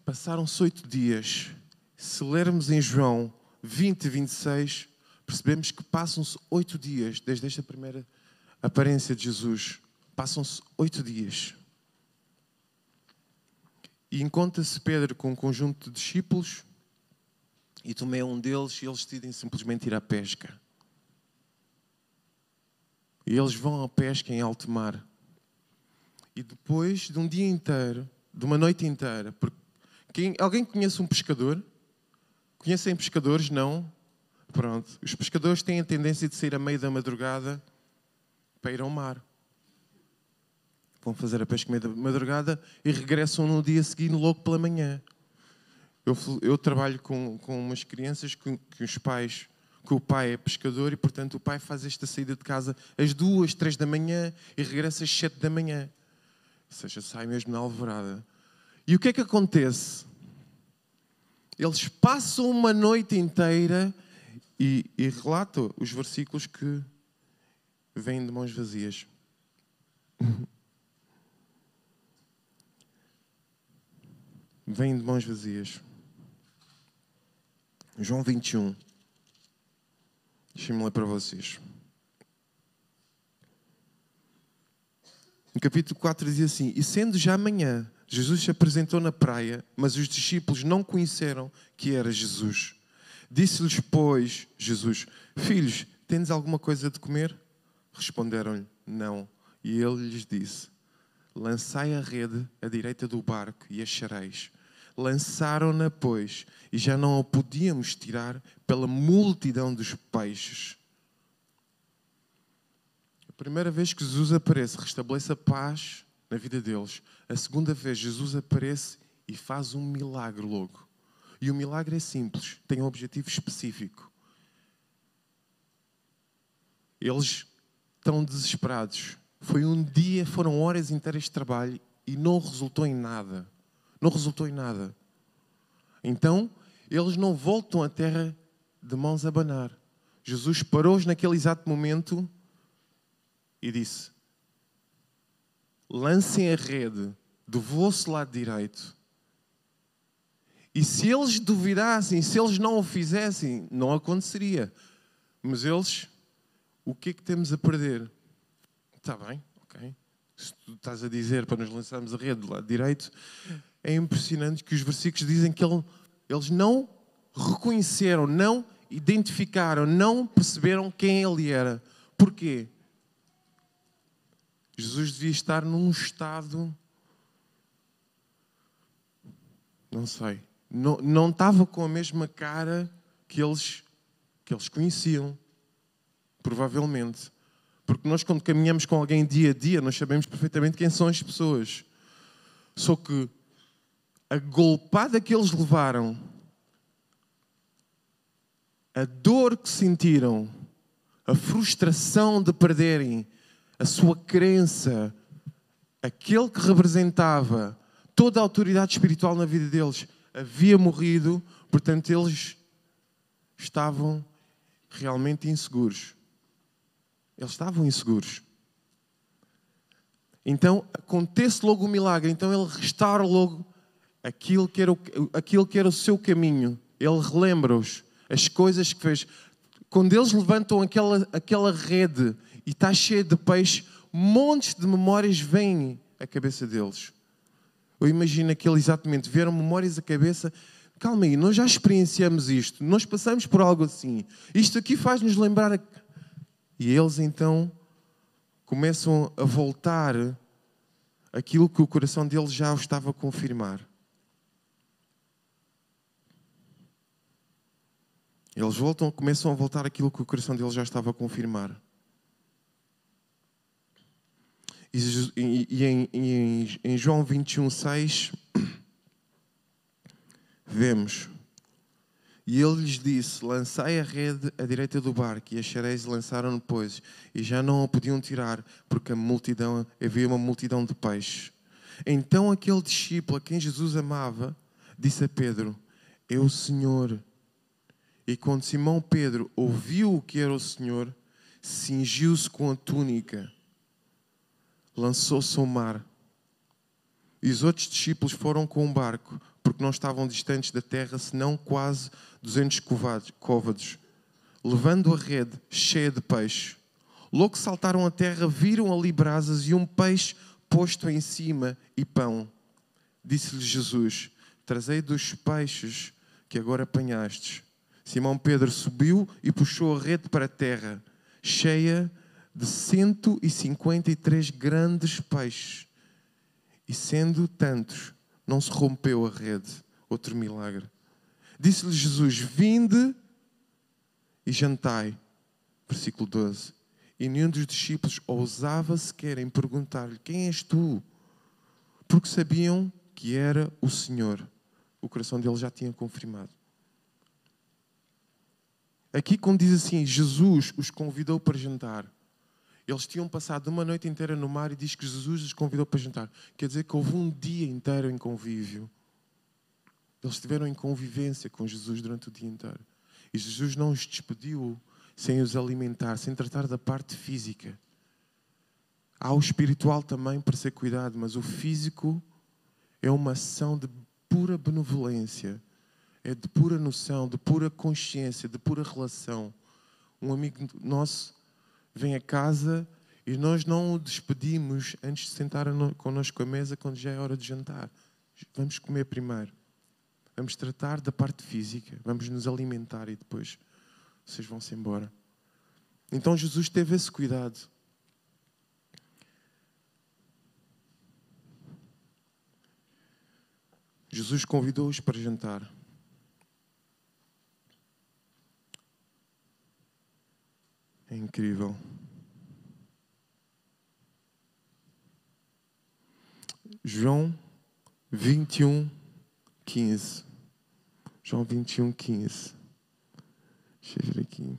Passaram-se 0.04 0.62
oito 0.62 0.88
dias. 0.88 1.52
Se 1.98 2.24
lermos 2.24 2.70
em 2.70 2.82
João 2.82 3.34
20 3.64 4.06
e 4.06 4.10
26, 4.10 4.88
percebemos 5.26 5.72
que 5.72 5.84
passam-se 5.84 6.38
oito 6.52 6.78
dias 6.78 7.20
desde 7.20 7.48
esta 7.48 7.64
primeira 7.64 8.06
aparência 8.62 9.16
de 9.16 9.24
Jesus. 9.24 9.80
Passam-se 10.16 10.62
oito 10.78 11.02
dias. 11.02 11.56
E 14.12 14.22
encontra-se 14.22 14.80
Pedro 14.80 15.16
com 15.16 15.32
um 15.32 15.36
conjunto 15.36 15.90
de 15.90 15.96
discípulos 15.96 16.64
e 17.86 17.94
Tomé 17.94 18.18
é 18.18 18.26
um 18.26 18.40
deles 18.40 18.82
e 18.82 18.88
eles 18.88 19.06
decidem 19.06 19.32
simplesmente 19.32 19.86
ir 19.86 19.94
à 19.94 20.02
pesca. 20.02 20.60
E 23.28 23.38
eles 23.38 23.54
vão 23.54 23.84
à 23.84 23.88
pesca 23.88 24.34
em 24.34 24.42
alto 24.42 24.70
mar. 24.70 25.08
E 26.36 26.42
depois 26.42 27.02
de 27.02 27.20
um 27.20 27.28
dia 27.28 27.48
inteiro, 27.48 28.10
de 28.34 28.44
uma 28.44 28.58
noite 28.58 28.88
inteira, 28.88 29.32
porque 29.34 29.56
quem, 30.12 30.34
alguém 30.40 30.66
conhece 30.66 31.00
um 31.00 31.06
pescador? 31.06 31.64
Conhecem 32.58 32.96
pescadores? 32.96 33.52
Não? 33.52 33.90
Pronto. 34.52 34.98
Os 35.04 35.14
pescadores 35.14 35.62
têm 35.62 35.80
a 35.80 35.86
tendência 35.86 36.28
de 36.28 36.34
sair 36.34 36.56
a 36.56 36.60
meio 36.60 36.80
da 36.80 36.90
madrugada 36.90 37.62
para 38.62 38.72
ir 38.72 38.82
ao 38.82 38.90
mar. 38.90 39.24
Vão 41.04 41.14
fazer 41.14 41.40
a 41.40 41.46
pesca 41.46 41.70
meio 41.70 41.82
da 41.82 41.90
madrugada 41.90 42.60
e 42.84 42.92
regressam 42.92 43.48
no 43.48 43.62
dia 43.62 43.84
seguinte, 43.84 44.14
logo 44.14 44.42
pela 44.42 44.58
manhã. 44.58 45.00
Eu, 46.06 46.16
eu 46.42 46.58
trabalho 46.58 47.02
com, 47.02 47.38
com 47.40 47.60
umas 47.60 47.84
crianças 47.84 48.36
que, 48.36 48.58
que 48.72 48.84
os 48.84 48.98
pais 48.98 49.48
que 49.86 49.94
o 49.94 50.00
pai 50.00 50.34
é 50.34 50.38
pescador 50.38 50.92
e, 50.92 50.98
portanto, 50.98 51.36
o 51.36 51.40
pai 51.40 51.60
faz 51.60 51.86
esta 51.86 52.08
saída 52.08 52.36
de 52.36 52.44
casa 52.44 52.76
às 52.98 53.14
duas, 53.14 53.54
três 53.54 53.78
da 53.78 53.86
manhã 53.86 54.34
e 54.58 54.64
regressa 54.64 55.04
às 55.04 55.12
sete 55.12 55.40
da 55.40 55.50
manhã. 55.50 55.90
Ou 56.70 56.76
seja, 56.76 57.02
sai 57.02 57.28
mesmo 57.28 57.52
na 57.52 57.60
alvorada. 57.60 58.26
E 58.88 58.96
o 58.96 59.00
que 59.00 59.10
é 59.10 59.14
que 59.14 59.22
acontece? 59.22 60.06
Eles 61.58 61.88
passam 61.88 62.50
uma 62.50 62.74
noite 62.74 63.16
inteira 63.16 63.94
e, 64.60 64.86
e 64.98 65.08
relatam 65.08 65.72
os 65.78 65.92
versículos 65.92 66.48
que 66.48 66.82
vêm 67.96 68.26
de 68.26 68.32
mãos 68.32 68.52
vazias. 68.52 69.06
Vêm 74.68 74.98
de 74.98 75.04
mãos 75.04 75.24
vazias. 75.24 75.80
João 77.98 78.22
21. 78.24 78.76
Deixem-me 80.54 80.84
ler 80.84 80.92
para 80.92 81.06
vocês. 81.06 81.60
No 85.54 85.62
capítulo 85.62 85.98
4 86.00 86.30
diz 86.30 86.52
assim: 86.52 86.74
E 86.76 86.84
sendo 86.84 87.18
já 87.18 87.36
amanhã, 87.36 87.90
Jesus 88.08 88.42
se 88.42 88.52
apresentou 88.52 89.00
na 89.00 89.12
praia, 89.12 89.64
mas 89.78 89.96
os 89.96 90.10
discípulos 90.10 90.64
não 90.64 90.84
conheceram 90.84 91.50
que 91.78 91.96
era 91.96 92.12
Jesus. 92.12 92.76
Disse-lhes, 93.32 93.80
pois, 93.80 94.48
Jesus: 94.58 95.08
Filhos, 95.38 95.88
tendes 96.06 96.30
alguma 96.30 96.60
coisa 96.60 96.90
de 96.92 97.00
comer? 97.00 97.34
Responderam-lhe: 97.94 98.68
Não. 98.86 99.28
E 99.64 99.82
ele 99.82 100.10
lhes 100.10 100.26
disse: 100.26 100.68
Lançai 101.34 101.96
a 101.96 102.02
rede 102.02 102.46
à 102.62 102.68
direita 102.68 103.08
do 103.08 103.22
barco 103.22 103.66
e 103.70 103.82
achareis. 103.82 104.52
Lançaram-na, 104.98 105.90
pois, 105.90 106.46
e 106.72 106.78
já 106.78 106.98
não 106.98 107.20
a 107.20 107.24
podíamos 107.24 107.96
tirar 107.96 108.42
pela 108.66 108.88
multidão 108.88 109.74
dos 109.74 109.94
peixes. 109.94 110.78
A 113.28 113.34
primeira 113.34 113.70
vez 113.70 113.94
que 113.94 114.04
Jesus 114.04 114.32
aparece, 114.32 114.78
restabelece 114.78 115.32
a 115.32 115.36
paz 115.36 116.06
na 116.30 116.38
vida 116.38 116.62
deles. 116.62 117.02
A 117.28 117.36
segunda 117.36 117.74
vez, 117.74 117.98
Jesus 117.98 118.36
aparece 118.36 118.98
e 119.28 119.36
faz 119.36 119.74
um 119.74 119.86
milagre 119.86 120.46
logo. 120.46 120.88
E 121.42 121.52
o 121.52 121.56
milagre 121.56 121.98
é 121.98 122.00
simples, 122.00 122.58
tem 122.68 122.82
um 122.82 122.86
objetivo 122.86 123.28
específico. 123.28 124.10
Eles 127.00 127.46
estão 127.98 128.24
desesperados. 128.24 129.18
Foi 129.42 129.66
um 129.66 129.84
dia, 129.84 130.26
foram 130.26 130.60
horas 130.62 130.90
inteiras 130.90 131.24
de 131.24 131.32
trabalho 131.32 131.80
e 132.08 132.16
não 132.16 132.40
resultou 132.40 132.86
em 132.86 132.96
nada. 132.96 133.48
Não 134.02 134.10
resultou 134.10 134.48
em 134.48 134.52
nada. 134.52 134.96
Então, 136.04 136.50
eles 136.90 137.18
não 137.18 137.34
voltam 137.34 137.82
à 137.82 137.90
terra 137.90 138.36
de 138.82 138.96
mãos 138.96 139.26
a 139.26 139.30
abanar. 139.30 139.76
Jesus 140.24 140.64
parou-os 140.64 141.06
naquele 141.06 141.36
exato 141.36 141.68
momento 141.68 142.30
e 143.62 143.72
disse: 143.72 144.12
Lancem 145.90 146.52
a 146.52 146.56
rede 146.56 147.16
do 147.48 147.60
vosso 147.60 148.12
lado 148.12 148.32
direito. 148.32 148.96
E 150.74 150.84
se 150.84 151.08
eles 151.08 151.40
duvidassem, 151.40 152.22
se 152.22 152.40
eles 152.40 152.60
não 152.60 152.78
o 152.78 152.84
fizessem, 152.84 153.68
não 153.72 153.94
aconteceria. 153.94 154.74
Mas 155.42 155.64
eles 155.64 156.10
o 156.86 156.94
que 156.94 157.10
é 157.10 157.14
que 157.14 157.24
temos 157.24 157.52
a 157.52 157.58
perder? 157.58 158.10
Está 158.96 159.18
bem, 159.18 159.44
ok. 159.62 159.96
Se 160.36 160.54
tu 160.54 160.74
estás 160.74 161.04
a 161.04 161.10
dizer 161.10 161.46
para 161.46 161.58
nos 161.58 161.72
lançarmos 161.72 162.14
a 162.14 162.18
rede 162.18 162.42
do 162.42 162.52
lado 162.52 162.68
direito, 162.68 163.12
é 163.86 163.94
impressionante 163.94 164.64
que 164.64 164.74
os 164.74 164.82
versículos 164.82 165.28
dizem 165.28 165.52
que 165.52 165.64
ele, 165.64 165.84
eles 166.28 166.50
não 166.50 166.90
reconheceram, 167.36 168.26
não 168.26 168.66
identificaram, 168.90 169.86
não 169.86 170.26
perceberam 170.26 170.90
quem 170.90 171.22
ele 171.22 171.52
era. 171.52 171.82
Porquê? 172.18 172.68
Jesus 174.76 175.12
devia 175.14 175.30
estar 175.30 175.64
num 175.64 175.92
estado. 175.92 176.76
Não 179.92 180.08
sei. 180.08 180.42
Não, 180.70 180.98
não 180.98 181.30
estava 181.30 181.64
com 181.64 181.86
a 181.86 181.90
mesma 181.90 182.28
cara 182.28 182.92
que 183.28 183.42
eles, 183.42 183.84
que 184.44 184.52
eles 184.52 184.68
conheciam. 184.68 185.38
Provavelmente. 186.42 187.32
Porque 187.86 188.10
nós, 188.10 188.24
quando 188.24 188.42
caminhamos 188.42 188.88
com 188.88 188.96
alguém 188.96 189.24
dia 189.24 189.52
a 189.52 189.54
dia, 189.54 189.80
nós 189.80 189.96
sabemos 189.96 190.26
perfeitamente 190.26 190.76
quem 190.76 190.90
são 190.90 191.08
as 191.08 191.22
pessoas. 191.22 191.86
Só 192.76 192.96
que 192.96 193.30
a 194.30 194.38
golpada 194.38 195.22
que 195.22 195.34
eles 195.34 195.52
levaram, 195.52 196.18
a 198.94 199.06
dor 199.06 199.58
que 199.58 199.70
sentiram, 199.70 200.50
a 201.26 201.36
frustração 201.36 202.42
de 202.42 202.54
perderem 202.54 203.28
a 203.78 203.86
sua 203.86 204.16
crença, 204.16 205.14
aquele 206.02 206.50
que 206.50 206.60
representava 206.60 207.78
toda 208.16 208.40
a 208.40 208.44
autoridade 208.44 208.94
espiritual 208.94 209.36
na 209.36 209.46
vida 209.46 209.70
deles, 209.70 210.08
havia 210.34 210.78
morrido, 210.78 211.44
portanto, 211.70 212.10
eles 212.10 212.58
estavam 213.58 214.24
realmente 214.90 215.50
inseguros. 215.50 216.16
Eles 217.38 217.52
estavam 217.52 217.86
inseguros. 217.86 218.42
Então 220.46 220.86
acontece 220.94 221.66
logo 221.66 221.86
o 221.86 221.88
milagre. 221.88 222.32
Então 222.32 222.54
ele 222.54 222.72
restaura 222.72 223.24
logo 223.24 223.66
aquilo 224.26 224.68
que 224.68 224.82
era 224.82 224.92
o, 224.92 225.00
aquilo 225.34 225.68
que 225.68 225.78
era 225.78 225.88
o 225.88 225.92
seu 225.92 226.18
caminho. 226.18 226.80
Ele 227.00 227.20
relembra-os 227.20 228.04
as 228.28 228.48
coisas 228.48 228.92
que 228.92 229.00
fez. 229.00 229.28
Quando 229.88 230.14
eles 230.14 230.34
levantam 230.34 230.82
aquela, 230.82 231.28
aquela 231.32 231.72
rede 231.72 232.36
e 232.66 232.72
está 232.72 232.92
cheia 232.92 233.24
de 233.24 233.36
peixe, 233.36 233.86
montes 234.12 234.74
de 234.74 234.88
memórias 234.88 235.40
vêm 235.40 236.00
à 236.20 236.26
cabeça 236.26 236.66
deles. 236.66 237.14
Eu 238.00 238.08
imagino 238.08 238.50
aquele 238.52 238.76
exatamente, 238.76 239.30
vieram 239.30 239.52
memórias 239.52 240.00
à 240.00 240.02
cabeça. 240.02 240.52
Calma 240.98 241.26
aí, 241.26 241.38
nós 241.38 241.56
já 241.56 241.66
experienciamos 241.66 242.50
isto, 242.50 242.84
nós 242.84 243.06
passamos 243.06 243.46
por 243.46 243.62
algo 243.62 243.84
assim. 243.84 244.26
Isto 244.56 244.80
aqui 244.80 244.98
faz-nos 244.98 245.36
lembrar. 245.36 245.72
A... 245.72 245.80
E 246.80 246.92
eles 246.92 247.20
então 247.20 247.72
começam 248.66 249.32
a 249.38 249.44
voltar 249.44 250.16
aquilo 251.32 251.70
que 251.70 251.82
o 251.82 251.88
coração 251.88 252.28
deles 252.28 252.52
já 252.52 252.74
estava 252.74 253.12
a 253.12 253.14
confirmar. 253.14 253.80
Eles 258.56 258.78
voltam, 258.78 259.12
começam 259.12 259.52
a 259.52 259.56
voltar 259.56 259.86
aquilo 259.86 260.10
que 260.10 260.22
o 260.22 260.26
coração 260.26 260.56
deles 260.56 260.74
já 260.74 260.84
estava 260.84 261.10
a 261.10 261.14
confirmar. 261.14 261.76
E, 264.94 265.84
em, 265.84 266.10
em, 266.14 266.80
em 266.82 266.98
João 266.98 267.22
21, 267.22 267.70
6, 267.70 268.32
vemos. 270.66 271.28
E 272.48 272.62
ele 272.62 272.84
lhes 272.84 273.00
disse: 273.00 273.44
Lançai 273.44 274.00
a 274.00 274.04
rede 274.04 274.54
à 274.58 274.66
direita 274.66 275.02
do 275.02 275.12
barco. 275.12 275.54
E 275.54 275.60
as 275.60 275.70
sereias 275.70 276.06
lançaram 276.06 276.56
depois. 276.56 277.02
E 277.34 277.44
já 277.44 277.62
não 277.62 277.84
a 277.84 277.88
podiam 277.90 278.22
tirar, 278.22 278.66
porque 278.88 279.12
a 279.12 279.16
multidão, 279.18 279.86
havia 280.02 280.28
uma 280.28 280.38
multidão 280.38 280.86
de 280.86 280.96
peixes. 280.96 281.52
Então 282.06 282.50
aquele 282.50 282.82
discípulo 282.82 283.38
a 283.38 283.42
quem 283.42 283.60
Jesus 283.60 283.98
amava 283.98 284.56
disse 284.98 285.26
a 285.26 285.30
Pedro: 285.30 285.78
É 286.30 286.40
o 286.40 286.50
Senhor. 286.50 287.22
E 288.28 288.36
quando 288.36 288.64
Simão 288.64 289.02
Pedro 289.02 289.52
ouviu 289.56 290.16
o 290.16 290.22
que 290.22 290.40
era 290.40 290.54
o 290.54 290.60
Senhor, 290.60 291.14
cingiu-se 291.62 292.50
com 292.50 292.72
a 292.72 292.76
túnica 292.76 293.52
lançou-se 294.96 295.58
ao 295.60 295.66
mar. 295.66 296.04
E 297.42 297.50
os 297.50 297.64
outros 297.64 297.88
discípulos 297.88 298.34
foram 298.34 298.66
com 298.66 298.86
o 298.86 298.94
barco, 298.94 299.40
porque 299.62 299.84
não 299.84 299.90
estavam 299.90 300.28
distantes 300.28 300.72
da 300.72 300.82
terra, 300.82 301.18
senão 301.18 301.58
quase 301.58 302.10
200 302.42 302.82
côvados, 303.40 304.00
levando 304.64 305.14
a 305.14 305.18
rede 305.18 305.60
cheia 305.70 306.10
de 306.10 306.22
peixe. 306.22 306.76
Logo 307.32 307.58
saltaram 307.58 308.06
a 308.06 308.12
terra, 308.12 308.48
viram 308.48 308.94
ali 308.98 309.12
brasas 309.12 309.68
e 309.68 309.74
um 309.74 309.86
peixe 309.86 310.36
posto 310.70 311.10
em 311.10 311.20
cima 311.20 311.78
e 311.98 312.06
pão. 312.06 312.50
Disse-lhes 313.24 313.64
Jesus: 313.64 314.32
Trazei 314.66 315.02
dos 315.02 315.34
peixes 315.34 316.14
que 316.48 316.58
agora 316.58 316.84
apanhastes. 316.84 317.65
Simão 318.06 318.38
Pedro 318.38 318.72
subiu 318.72 319.28
e 319.44 319.52
puxou 319.52 319.98
a 319.98 320.00
rede 320.00 320.30
para 320.30 320.46
a 320.46 320.50
terra, 320.50 321.04
cheia 321.42 322.06
de 322.06 322.26
de 322.56 322.66
153 322.66 324.50
grandes 324.52 325.20
peixes. 325.20 325.88
E 326.88 326.94
sendo 326.94 327.48
tantos, 327.48 328.14
não 328.48 328.62
se 328.62 328.72
rompeu 328.72 329.26
a 329.26 329.30
rede. 329.30 329.84
Outro 330.08 330.36
milagre. 330.36 330.90
Disse-lhe 331.60 331.92
Jesus: 331.92 332.38
Vinde 332.38 333.14
e 334.46 334.52
jantai. 334.52 335.18
Versículo 335.90 336.30
12. 336.30 336.74
E 337.20 337.28
nenhum 337.28 337.50
dos 337.50 337.66
discípulos 337.66 338.20
ousava 338.26 338.96
sequer 338.96 339.38
em 339.40 339.50
perguntar-lhe: 339.50 340.20
Quem 340.20 340.48
és 340.48 340.64
tu? 340.64 341.04
Porque 342.08 342.30
sabiam 342.30 342.92
que 343.14 343.36
era 343.36 343.72
o 343.82 343.90
Senhor. 343.90 344.48
O 345.02 345.10
coração 345.10 345.42
dele 345.42 345.56
já 345.58 345.72
tinha 345.72 345.92
confirmado. 345.92 346.55
Aqui, 349.16 349.38
quando 349.38 349.62
diz 349.62 349.72
assim, 349.72 350.06
Jesus 350.06 350.74
os 350.76 350.90
convidou 350.90 351.40
para 351.40 351.58
jantar, 351.58 352.06
eles 352.86 353.08
tinham 353.08 353.30
passado 353.30 353.70
uma 353.70 353.86
noite 353.86 354.10
inteira 354.10 354.36
no 354.36 354.50
mar 354.50 354.74
e 354.74 354.76
diz 354.76 354.94
que 354.94 355.08
Jesus 355.08 355.42
os 355.42 355.54
convidou 355.54 355.86
para 355.86 355.98
jantar. 355.98 356.30
Quer 356.58 356.68
dizer 356.68 356.84
que 356.84 356.98
houve 356.98 357.16
um 357.16 357.30
dia 357.30 357.66
inteiro 357.66 358.12
em 358.12 358.18
convívio. 358.18 358.90
Eles 360.22 360.36
estiveram 360.36 360.68
em 360.68 360.74
convivência 360.74 361.50
com 361.50 361.66
Jesus 361.66 362.02
durante 362.02 362.28
o 362.28 362.32
dia 362.32 362.50
inteiro. 362.50 362.80
E 363.34 363.38
Jesus 363.38 363.78
não 363.78 363.92
os 363.92 364.06
despediu 364.06 364.78
sem 365.16 365.42
os 365.42 365.56
alimentar, 365.56 366.18
sem 366.18 366.36
tratar 366.36 366.68
da 366.68 366.78
parte 366.78 367.16
física. 367.16 367.80
Há 369.18 369.34
o 369.34 369.40
espiritual 369.40 370.04
também 370.04 370.42
para 370.42 370.58
ser 370.58 370.72
cuidado, 370.72 371.18
mas 371.18 371.38
o 371.38 371.42
físico 371.42 372.22
é 373.02 373.10
uma 373.10 373.32
ação 373.32 373.78
de 373.78 373.88
pura 374.28 374.58
benevolência, 374.58 375.64
é 376.26 376.34
de 376.34 376.48
pura 376.48 376.80
noção, 376.80 377.30
de 377.30 377.38
pura 377.38 377.70
consciência, 377.70 378.50
de 378.50 378.58
pura 378.58 378.82
relação. 378.82 379.54
Um 380.20 380.34
amigo 380.34 380.68
nosso 380.82 381.36
vem 381.94 382.16
a 382.16 382.20
casa 382.20 382.88
e 383.28 383.38
nós 383.38 383.64
não 383.64 383.94
o 383.94 384.00
despedimos 384.00 384.96
antes 385.04 385.26
de 385.26 385.32
sentar 385.32 385.68
connosco 385.98 386.42
à 386.42 386.46
mesa 386.46 386.76
quando 386.76 386.96
já 386.96 387.12
é 387.12 387.20
hora 387.20 387.38
de 387.38 387.46
jantar. 387.46 387.92
Vamos 388.56 388.80
comer 388.80 389.06
primeiro. 389.06 389.54
Vamos 390.36 390.56
tratar 390.56 391.00
da 391.00 391.12
parte 391.12 391.44
física. 391.44 391.96
Vamos 392.04 392.28
nos 392.28 392.48
alimentar 392.48 393.08
e 393.08 393.16
depois 393.16 393.60
vocês 394.26 394.48
vão-se 394.48 394.74
embora. 394.74 395.14
Então 396.12 396.36
Jesus 396.36 396.70
teve 396.70 396.96
esse 396.96 397.12
cuidado. 397.12 397.70
Jesus 404.10 404.44
convidou-os 404.44 405.00
para 405.00 405.20
jantar. 405.20 405.72
É 411.08 411.16
incrível. 411.36 411.76
João 416.82 417.38
21, 418.10 418.90
15. 419.66 420.24
João 421.22 421.44
21, 421.44 421.92
15. 421.92 422.56
Deixa 423.82 424.00
eu 424.00 424.14
ver 424.14 424.22
aqui. 424.22 424.58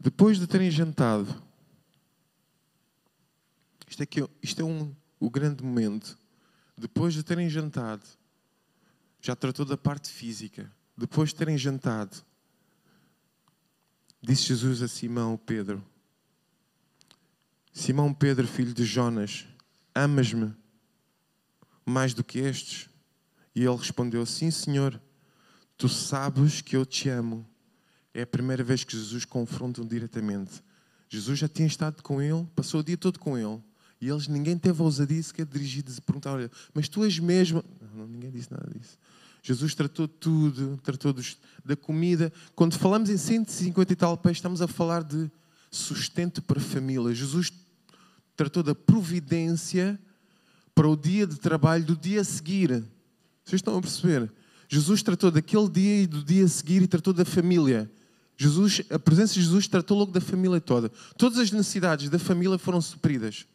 Depois 0.00 0.40
de 0.40 0.46
terem 0.48 0.68
jantado, 0.68 1.40
isto, 3.86 4.02
aqui, 4.02 4.28
isto 4.42 4.60
é 4.60 4.64
um, 4.64 4.92
o 5.20 5.30
grande 5.30 5.62
momento. 5.62 6.18
Depois 6.76 7.14
de 7.14 7.22
terem 7.22 7.48
jantado, 7.48 8.02
já 9.20 9.36
tratou 9.36 9.64
da 9.64 9.76
parte 9.76 10.10
física. 10.10 10.68
Depois 10.96 11.28
de 11.30 11.36
terem 11.36 11.56
jantado, 11.56 12.25
Disse 14.26 14.48
Jesus 14.48 14.82
a 14.82 14.88
Simão 14.88 15.36
Pedro: 15.36 15.80
Simão 17.72 18.12
Pedro, 18.12 18.44
filho 18.44 18.74
de 18.74 18.84
Jonas, 18.84 19.46
amas-me 19.94 20.52
mais 21.84 22.12
do 22.12 22.24
que 22.24 22.40
estes? 22.40 22.90
E 23.54 23.62
ele 23.62 23.76
respondeu: 23.76 24.26
Sim, 24.26 24.50
Senhor, 24.50 25.00
tu 25.78 25.88
sabes 25.88 26.60
que 26.60 26.74
eu 26.74 26.84
te 26.84 27.08
amo. 27.08 27.46
É 28.12 28.22
a 28.22 28.26
primeira 28.26 28.64
vez 28.64 28.82
que 28.82 28.96
Jesus 28.96 29.24
confronta 29.24 29.84
diretamente. 29.84 30.60
Jesus 31.08 31.38
já 31.38 31.46
tinha 31.46 31.68
estado 31.68 32.02
com 32.02 32.20
ele, 32.20 32.48
passou 32.56 32.80
o 32.80 32.82
dia 32.82 32.96
todo 32.96 33.20
com 33.20 33.38
ele. 33.38 33.62
E 34.00 34.08
eles, 34.08 34.26
ninguém 34.26 34.58
teve 34.58 34.82
a 34.82 34.84
ousadia 34.84 35.22
sequer 35.22 35.46
dirigir 35.46 35.84
e 35.86 36.00
perguntar: 36.00 36.32
Olha, 36.32 36.50
mas 36.74 36.88
tu 36.88 37.04
és 37.04 37.16
mesmo. 37.20 37.64
Não, 37.94 38.08
ninguém 38.08 38.32
disse 38.32 38.50
nada 38.50 38.68
disso. 38.76 38.98
Jesus 39.46 39.76
tratou 39.76 40.08
tudo, 40.08 40.76
tratou 40.82 41.12
dos, 41.12 41.36
da 41.64 41.76
comida. 41.76 42.32
Quando 42.56 42.76
falamos 42.76 43.08
em 43.08 43.16
150 43.16 43.92
e 43.92 43.94
tal 43.94 44.16
peixes, 44.16 44.38
estamos 44.38 44.60
a 44.60 44.66
falar 44.66 45.04
de 45.04 45.30
sustento 45.70 46.42
para 46.42 46.58
a 46.58 46.60
família. 46.60 47.14
Jesus 47.14 47.52
tratou 48.36 48.60
da 48.60 48.74
providência 48.74 49.96
para 50.74 50.88
o 50.88 50.96
dia 50.96 51.28
de 51.28 51.36
trabalho 51.36 51.84
do 51.84 51.94
dia 51.94 52.22
a 52.22 52.24
seguir. 52.24 52.70
Vocês 53.44 53.60
estão 53.60 53.78
a 53.78 53.80
perceber? 53.80 54.32
Jesus 54.68 55.00
tratou 55.00 55.30
daquele 55.30 55.68
dia 55.68 56.02
e 56.02 56.06
do 56.08 56.24
dia 56.24 56.44
a 56.44 56.48
seguir 56.48 56.82
e 56.82 56.88
tratou 56.88 57.12
da 57.12 57.24
família. 57.24 57.88
Jesus, 58.36 58.82
a 58.90 58.98
presença 58.98 59.34
de 59.34 59.42
Jesus 59.42 59.68
tratou 59.68 59.96
logo 59.96 60.10
da 60.10 60.20
família 60.20 60.60
toda. 60.60 60.90
Todas 61.16 61.38
as 61.38 61.52
necessidades 61.52 62.10
da 62.10 62.18
família 62.18 62.58
foram 62.58 62.80
supridas. 62.80 63.46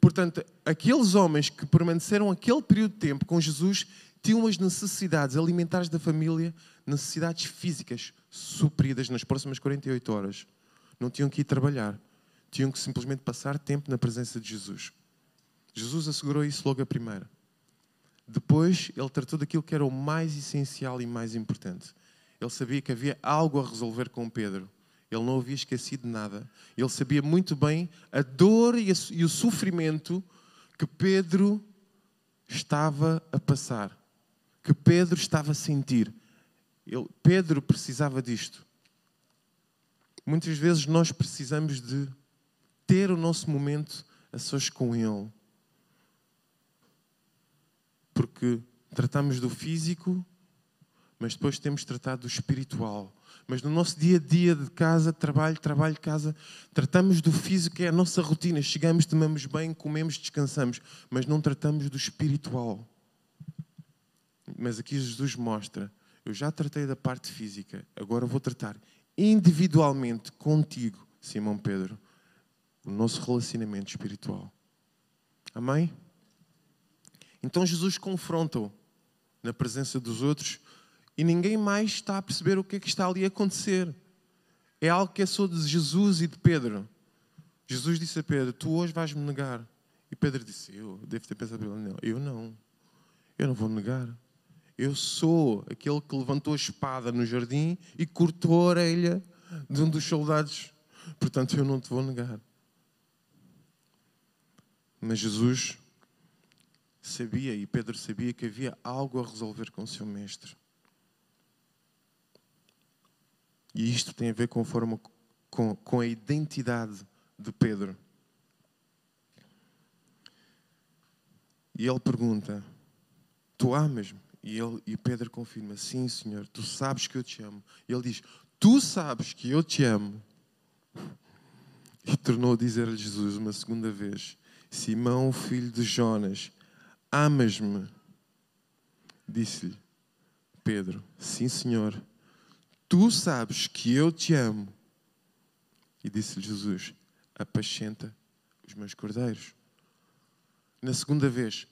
Portanto, 0.00 0.44
aqueles 0.64 1.14
homens 1.14 1.48
que 1.48 1.64
permaneceram 1.64 2.28
aquele 2.28 2.60
período 2.60 2.92
de 2.92 2.98
tempo 2.98 3.24
com 3.24 3.40
Jesus 3.40 3.86
tinham 4.26 4.44
as 4.44 4.58
necessidades 4.58 5.36
alimentares 5.36 5.88
da 5.88 6.00
família, 6.00 6.52
necessidades 6.84 7.44
físicas 7.44 8.12
supridas 8.28 9.08
nas 9.08 9.22
próximas 9.22 9.60
48 9.60 10.12
horas. 10.12 10.46
Não 10.98 11.08
tinham 11.08 11.30
que 11.30 11.42
ir 11.42 11.44
trabalhar, 11.44 11.96
tinham 12.50 12.72
que 12.72 12.78
simplesmente 12.80 13.20
passar 13.20 13.56
tempo 13.56 13.88
na 13.88 13.96
presença 13.96 14.40
de 14.40 14.48
Jesus. 14.48 14.92
Jesus 15.72 16.08
assegurou 16.08 16.44
isso 16.44 16.66
logo 16.66 16.82
a 16.82 16.86
primeira. 16.86 17.30
Depois, 18.26 18.90
ele 18.96 19.08
tratou 19.10 19.38
daquilo 19.38 19.62
que 19.62 19.76
era 19.76 19.84
o 19.84 19.92
mais 19.92 20.36
essencial 20.36 21.00
e 21.00 21.06
mais 21.06 21.36
importante. 21.36 21.94
Ele 22.40 22.50
sabia 22.50 22.80
que 22.80 22.90
havia 22.90 23.16
algo 23.22 23.60
a 23.60 23.68
resolver 23.68 24.08
com 24.08 24.28
Pedro. 24.28 24.68
Ele 25.08 25.22
não 25.22 25.38
havia 25.38 25.54
esquecido 25.54 26.08
nada. 26.08 26.50
Ele 26.76 26.88
sabia 26.88 27.22
muito 27.22 27.54
bem 27.54 27.88
a 28.10 28.22
dor 28.22 28.76
e, 28.76 28.90
o 28.90 29.28
sofrimento 29.28 30.20
que 30.76 30.84
Pedro 30.84 31.64
estava 32.48 33.22
a 33.30 33.38
passar, 33.38 33.96
que 34.66 34.74
Pedro 34.74 35.16
estava 35.16 35.52
a 35.52 35.54
sentir. 35.54 36.12
Ele, 36.84 37.06
Pedro 37.22 37.62
precisava 37.62 38.20
disto. 38.20 38.66
Muitas 40.26 40.58
vezes 40.58 40.86
nós 40.86 41.12
precisamos 41.12 41.80
de 41.80 42.08
ter 42.84 43.12
o 43.12 43.16
nosso 43.16 43.48
momento 43.48 44.04
a 44.32 44.38
sós 44.40 44.68
com 44.68 44.96
Ele. 44.96 45.30
Porque 48.12 48.60
tratamos 48.92 49.38
do 49.38 49.48
físico, 49.48 50.26
mas 51.16 51.34
depois 51.34 51.60
temos 51.60 51.84
tratado 51.84 52.22
do 52.22 52.26
espiritual. 52.26 53.14
Mas 53.46 53.62
no 53.62 53.70
nosso 53.70 53.96
dia 53.96 54.16
a 54.16 54.20
dia 54.20 54.56
de 54.56 54.68
casa, 54.72 55.12
trabalho, 55.12 55.60
trabalho, 55.60 56.00
casa, 56.00 56.34
tratamos 56.74 57.20
do 57.20 57.30
físico, 57.30 57.76
que 57.76 57.84
é 57.84 57.88
a 57.88 57.92
nossa 57.92 58.20
rotina. 58.20 58.60
Chegamos, 58.60 59.06
tomamos 59.06 59.46
bem, 59.46 59.72
comemos, 59.72 60.18
descansamos, 60.18 60.80
mas 61.08 61.24
não 61.24 61.40
tratamos 61.40 61.88
do 61.88 61.96
espiritual. 61.96 62.84
Mas 64.58 64.78
aqui 64.78 64.98
Jesus 64.98 65.34
mostra: 65.34 65.92
eu 66.24 66.34
já 66.34 66.50
tratei 66.50 66.86
da 66.86 66.96
parte 66.96 67.30
física, 67.30 67.86
agora 67.96 68.26
vou 68.26 68.40
tratar 68.40 68.76
individualmente 69.16 70.30
contigo, 70.32 71.06
Simão 71.20 71.56
Pedro, 71.56 71.98
o 72.84 72.90
nosso 72.90 73.20
relacionamento 73.22 73.90
espiritual. 73.90 74.52
Amém? 75.54 75.92
Então 77.42 77.64
Jesus 77.64 77.96
confronta-o 77.96 78.70
na 79.42 79.52
presença 79.52 79.98
dos 79.98 80.20
outros 80.20 80.60
e 81.16 81.24
ninguém 81.24 81.56
mais 81.56 81.92
está 81.92 82.18
a 82.18 82.22
perceber 82.22 82.58
o 82.58 82.64
que 82.64 82.76
é 82.76 82.80
que 82.80 82.88
está 82.88 83.06
ali 83.06 83.24
a 83.24 83.28
acontecer. 83.28 83.94
É 84.80 84.88
algo 84.88 85.12
que 85.12 85.22
é 85.22 85.26
só 85.26 85.46
de 85.46 85.66
Jesus 85.66 86.20
e 86.20 86.26
de 86.26 86.36
Pedro. 86.38 86.86
Jesus 87.66 87.98
disse 87.98 88.18
a 88.18 88.22
Pedro: 88.22 88.52
Tu 88.52 88.68
hoje 88.68 88.92
vais-me 88.92 89.20
negar. 89.20 89.66
E 90.10 90.16
Pedro 90.16 90.44
disse: 90.44 90.76
Eu 90.76 91.00
devo 91.06 91.26
ter 91.26 91.34
pensado, 91.34 91.64
não, 91.64 91.96
eu 92.02 92.18
não. 92.18 92.56
Eu 93.38 93.46
não 93.46 93.54
vou 93.54 93.68
negar. 93.68 94.06
Eu 94.78 94.94
sou 94.94 95.64
aquele 95.70 96.00
que 96.00 96.16
levantou 96.16 96.52
a 96.52 96.56
espada 96.56 97.10
no 97.10 97.24
jardim 97.24 97.78
e 97.98 98.04
cortou 98.04 98.52
a 98.52 98.70
orelha 98.70 99.22
de 99.70 99.82
um 99.82 99.88
dos 99.88 100.04
soldados. 100.04 100.72
Portanto, 101.18 101.56
eu 101.56 101.64
não 101.64 101.80
te 101.80 101.88
vou 101.88 102.02
negar. 102.02 102.38
Mas 105.00 105.18
Jesus 105.18 105.78
sabia, 107.00 107.54
e 107.54 107.66
Pedro 107.66 107.96
sabia, 107.96 108.32
que 108.32 108.46
havia 108.46 108.76
algo 108.82 109.20
a 109.20 109.26
resolver 109.26 109.70
com 109.70 109.84
o 109.84 109.86
seu 109.86 110.04
mestre. 110.04 110.56
E 113.74 113.90
isto 113.90 114.12
tem 114.12 114.30
a 114.30 114.32
ver 114.32 114.48
com 114.48 114.60
a 114.60 114.64
forma, 114.64 115.00
com, 115.50 115.76
com 115.76 116.00
a 116.00 116.06
identidade 116.06 117.06
de 117.38 117.52
Pedro. 117.52 117.96
E 121.78 121.86
ele 121.86 122.00
pergunta: 122.00 122.64
Tu 123.56 123.74
amas-me? 123.74 124.25
E, 124.46 124.60
ele, 124.60 124.80
e 124.86 124.96
Pedro 124.96 125.28
confirma: 125.28 125.76
Sim, 125.76 126.06
Senhor, 126.06 126.46
tu 126.46 126.62
sabes 126.62 127.08
que 127.08 127.18
eu 127.18 127.22
te 127.24 127.42
amo. 127.42 127.60
E 127.88 127.92
ele 127.92 128.02
diz: 128.02 128.22
Tu 128.60 128.80
sabes 128.80 129.32
que 129.32 129.50
eu 129.50 129.60
te 129.60 129.82
amo. 129.82 130.22
E 132.04 132.16
tornou 132.16 132.52
a 132.52 132.56
dizer-lhe 132.56 132.96
Jesus 132.96 133.34
uma 133.34 133.52
segunda 133.52 133.90
vez: 133.90 134.38
Simão, 134.70 135.32
filho 135.32 135.72
de 135.72 135.82
Jonas, 135.82 136.52
amas-me? 137.10 137.88
Disse-lhe 139.28 139.76
Pedro: 140.62 141.02
Sim, 141.18 141.48
Senhor 141.48 142.00
Tu 142.88 143.10
sabes 143.10 143.66
que 143.66 143.92
eu 143.92 144.12
te 144.12 144.32
amo. 144.32 144.72
E 146.04 146.08
disse-lhe 146.08 146.46
Jesus: 146.46 146.94
Apacenta 147.34 148.14
os 148.64 148.74
meus 148.74 148.94
cordeiros. 148.94 149.56
Na 150.80 150.94
segunda 150.94 151.28
vez, 151.28 151.66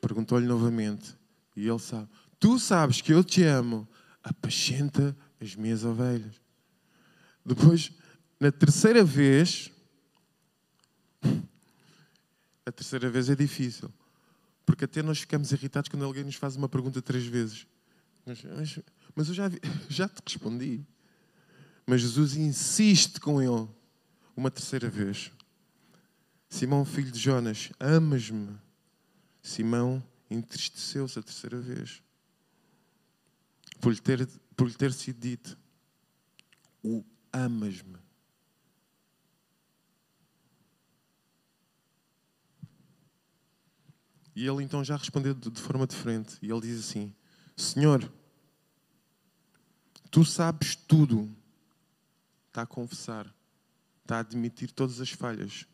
perguntou-lhe 0.00 0.46
novamente, 0.46 1.20
e 1.54 1.68
ele 1.68 1.78
sabe: 1.78 2.08
Tu 2.38 2.58
sabes 2.58 3.00
que 3.00 3.12
eu 3.12 3.22
te 3.22 3.42
amo, 3.42 3.88
apacenta 4.22 5.16
as 5.40 5.54
minhas 5.54 5.84
ovelhas. 5.84 6.40
Depois, 7.44 7.92
na 8.38 8.50
terceira 8.52 9.04
vez, 9.04 9.70
a 12.64 12.72
terceira 12.72 13.10
vez 13.10 13.28
é 13.28 13.34
difícil, 13.34 13.92
porque 14.64 14.84
até 14.84 15.02
nós 15.02 15.20
ficamos 15.20 15.50
irritados 15.52 15.88
quando 15.88 16.04
alguém 16.04 16.24
nos 16.24 16.36
faz 16.36 16.56
uma 16.56 16.68
pergunta 16.68 17.02
três 17.02 17.26
vezes. 17.26 17.66
Mas, 18.24 18.42
mas, 18.44 18.78
mas 19.14 19.28
eu 19.28 19.34
já, 19.34 19.50
já 19.88 20.08
te 20.08 20.22
respondi. 20.24 20.86
Mas 21.86 22.00
Jesus 22.00 22.36
insiste 22.36 23.20
com 23.20 23.42
ele 23.42 23.68
uma 24.36 24.50
terceira 24.50 24.88
vez. 24.88 25.32
Simão, 26.48 26.84
filho 26.84 27.10
de 27.10 27.18
Jonas, 27.18 27.70
amas-me? 27.80 28.56
Simão 29.42 30.02
entristeceu-se 30.32 31.18
a 31.18 31.22
terceira 31.22 31.60
vez. 31.60 32.02
Por 33.80 33.92
lhe 33.92 34.00
ter, 34.00 34.26
por 34.56 34.68
lhe 34.68 34.74
ter 34.74 34.92
sido 34.92 35.20
dito: 35.20 35.58
O 36.82 37.04
amas-me. 37.32 37.98
E 44.34 44.46
ele 44.46 44.62
então 44.62 44.82
já 44.82 44.96
respondeu 44.96 45.34
de 45.34 45.60
forma 45.60 45.86
diferente. 45.86 46.38
E 46.40 46.50
ele 46.50 46.60
diz 46.60 46.80
assim: 46.80 47.14
Senhor, 47.56 48.10
tu 50.10 50.24
sabes 50.24 50.74
tudo. 50.74 51.34
Está 52.48 52.62
a 52.62 52.66
confessar, 52.66 53.34
está 54.02 54.16
a 54.16 54.20
admitir 54.20 54.70
todas 54.72 55.00
as 55.00 55.10
falhas. 55.10 55.66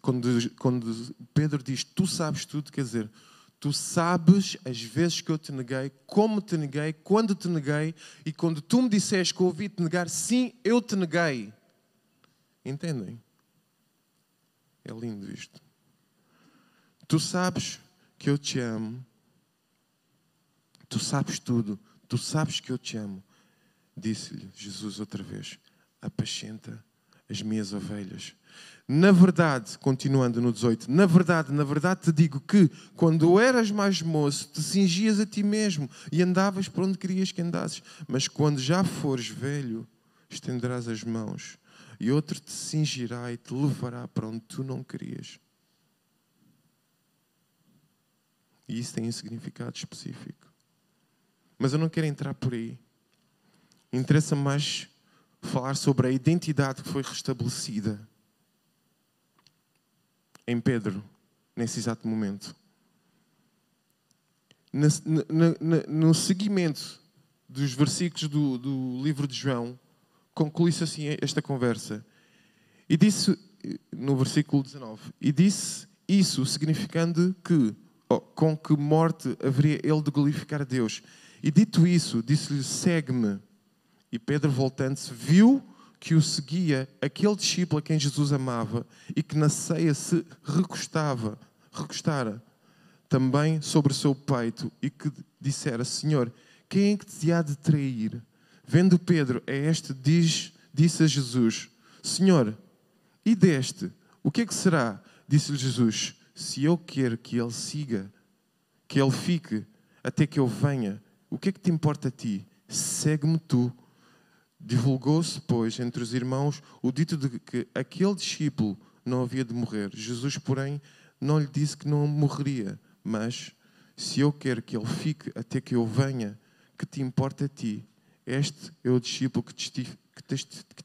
Quando, 0.00 0.50
quando 0.56 1.14
Pedro 1.34 1.62
diz 1.62 1.84
tu 1.84 2.06
sabes 2.06 2.46
tudo, 2.46 2.72
quer 2.72 2.82
dizer, 2.82 3.10
tu 3.60 3.72
sabes 3.72 4.56
as 4.64 4.80
vezes 4.80 5.20
que 5.20 5.30
eu 5.30 5.38
te 5.38 5.52
neguei, 5.52 5.92
como 6.06 6.40
te 6.40 6.56
neguei, 6.56 6.92
quando 6.92 7.34
te 7.34 7.46
neguei, 7.46 7.94
e 8.24 8.32
quando 8.32 8.60
tu 8.60 8.82
me 8.82 8.88
disseste 8.88 9.34
que 9.34 9.42
ouvi 9.42 9.68
te 9.68 9.82
negar, 9.82 10.08
sim, 10.08 10.54
eu 10.64 10.80
te 10.80 10.96
neguei. 10.96 11.52
Entendem? 12.64 13.22
É 14.82 14.92
lindo 14.92 15.30
isto. 15.30 15.60
Tu 17.06 17.20
sabes 17.20 17.78
que 18.18 18.30
eu 18.30 18.38
te 18.38 18.58
amo 18.58 19.04
Tu 20.90 20.98
sabes 20.98 21.38
tudo, 21.38 21.78
tu 22.08 22.18
sabes 22.18 22.58
que 22.58 22.72
eu 22.72 22.76
te 22.76 22.96
amo. 22.96 23.22
Disse-lhe 23.96 24.50
Jesus 24.52 24.98
outra 24.98 25.22
vez: 25.22 25.56
Apacenta 26.02 26.84
as 27.28 27.40
minhas 27.40 27.72
ovelhas. 27.72 28.34
Na 28.92 29.12
verdade, 29.12 29.78
continuando 29.78 30.40
no 30.40 30.52
18, 30.52 30.90
na 30.90 31.06
verdade, 31.06 31.52
na 31.52 31.62
verdade 31.62 32.00
te 32.00 32.12
digo 32.12 32.40
que 32.40 32.68
quando 32.96 33.38
eras 33.38 33.70
mais 33.70 34.02
moço, 34.02 34.48
te 34.48 34.60
cingias 34.60 35.20
a 35.20 35.24
ti 35.24 35.44
mesmo 35.44 35.88
e 36.10 36.20
andavas 36.20 36.66
por 36.66 36.82
onde 36.82 36.98
querias 36.98 37.30
que 37.30 37.40
andasses. 37.40 37.84
Mas 38.08 38.26
quando 38.26 38.58
já 38.58 38.82
fores 38.82 39.28
velho, 39.28 39.86
estenderás 40.28 40.88
as 40.88 41.04
mãos 41.04 41.56
e 42.00 42.10
outro 42.10 42.40
te 42.40 42.50
cingirá 42.50 43.32
e 43.32 43.36
te 43.36 43.54
levará 43.54 44.08
para 44.08 44.26
onde 44.26 44.40
tu 44.40 44.64
não 44.64 44.82
querias. 44.82 45.38
E 48.68 48.76
isso 48.76 48.92
tem 48.92 49.06
um 49.06 49.12
significado 49.12 49.76
específico. 49.76 50.52
Mas 51.56 51.72
eu 51.72 51.78
não 51.78 51.88
quero 51.88 52.08
entrar 52.08 52.34
por 52.34 52.54
aí. 52.54 52.76
Interessa 53.92 54.34
mais 54.34 54.88
falar 55.40 55.76
sobre 55.76 56.08
a 56.08 56.10
identidade 56.10 56.82
que 56.82 56.88
foi 56.88 57.02
restabelecida 57.02 58.09
em 60.50 60.60
Pedro, 60.60 61.02
nesse 61.54 61.78
exato 61.78 62.06
momento. 62.08 62.54
No 65.88 66.14
seguimento 66.14 67.00
dos 67.48 67.72
versículos 67.72 68.28
do, 68.28 68.58
do 68.58 69.02
livro 69.02 69.26
de 69.26 69.34
João, 69.34 69.78
conclui-se 70.34 70.84
assim 70.84 71.16
esta 71.20 71.42
conversa. 71.42 72.04
E 72.88 72.96
disse, 72.96 73.38
no 73.92 74.16
versículo 74.16 74.62
19, 74.62 75.12
e 75.20 75.32
disse, 75.32 75.86
Isso 76.08 76.44
significando 76.46 77.34
que 77.44 77.74
oh, 78.08 78.20
com 78.20 78.56
que 78.56 78.76
morte 78.76 79.36
haveria 79.42 79.80
ele 79.82 80.02
de 80.02 80.10
glorificar 80.10 80.62
a 80.62 80.64
Deus. 80.64 81.02
E 81.42 81.50
dito 81.50 81.86
isso, 81.86 82.22
disse-lhe: 82.22 82.62
Segue-me. 82.62 83.38
E 84.12 84.18
Pedro, 84.18 84.50
voltando-se, 84.50 85.12
viu 85.14 85.62
que 86.00 86.14
o 86.14 86.22
seguia 86.22 86.88
aquele 87.00 87.36
discípulo 87.36 87.78
a 87.78 87.82
quem 87.82 88.00
Jesus 88.00 88.32
amava 88.32 88.86
e 89.14 89.22
que 89.22 89.36
na 89.36 89.50
ceia 89.50 89.92
se 89.92 90.24
recostava, 90.42 91.38
recostara 91.70 92.42
também 93.06 93.60
sobre 93.60 93.92
o 93.92 93.94
seu 93.94 94.14
peito 94.14 94.72
e 94.80 94.88
que 94.88 95.12
dissera: 95.38 95.84
Senhor, 95.84 96.32
quem 96.68 96.94
é 96.94 96.96
que 96.96 97.04
te 97.04 97.30
há 97.30 97.42
de 97.42 97.54
trair? 97.54 98.22
Vendo 98.66 98.98
Pedro 98.98 99.42
é 99.46 99.56
este, 99.66 99.92
diz, 99.92 100.52
disse 100.72 101.02
a 101.02 101.06
Jesus: 101.06 101.68
Senhor, 102.02 102.56
e 103.24 103.34
deste, 103.34 103.92
o 104.22 104.30
que 104.30 104.40
é 104.40 104.46
que 104.46 104.54
será? 104.54 105.02
Disse-lhe 105.28 105.58
Jesus: 105.58 106.14
Se 106.34 106.64
eu 106.64 106.78
quero 106.78 107.18
que 107.18 107.36
ele 107.36 107.52
siga, 107.52 108.10
que 108.88 109.00
ele 109.00 109.10
fique 109.10 109.66
até 110.02 110.26
que 110.26 110.40
eu 110.40 110.46
venha, 110.46 111.02
o 111.28 111.36
que 111.38 111.50
é 111.50 111.52
que 111.52 111.60
te 111.60 111.70
importa 111.70 112.08
a 112.08 112.10
ti? 112.10 112.46
Segue-me 112.66 113.38
tu. 113.38 113.72
Divulgou-se, 114.60 115.40
pois, 115.40 115.80
entre 115.80 116.02
os 116.02 116.12
irmãos 116.12 116.62
o 116.82 116.92
dito 116.92 117.16
de 117.16 117.38
que 117.38 117.66
aquele 117.74 118.14
discípulo 118.14 118.78
não 119.04 119.22
havia 119.22 119.44
de 119.44 119.54
morrer. 119.54 119.90
Jesus, 119.94 120.36
porém, 120.36 120.80
não 121.20 121.38
lhe 121.38 121.46
disse 121.46 121.76
que 121.76 121.88
não 121.88 122.06
morreria, 122.06 122.78
mas 123.02 123.52
se 123.96 124.20
eu 124.20 124.32
quero 124.32 124.62
que 124.62 124.76
ele 124.76 124.86
fique 124.86 125.32
até 125.34 125.60
que 125.60 125.74
eu 125.74 125.86
venha, 125.86 126.38
que 126.78 126.86
te 126.86 127.00
importa 127.00 127.46
a 127.46 127.48
ti? 127.48 127.86
Este 128.26 128.70
é 128.84 128.90
o 128.90 129.00
discípulo 129.00 129.42
que 129.42 129.54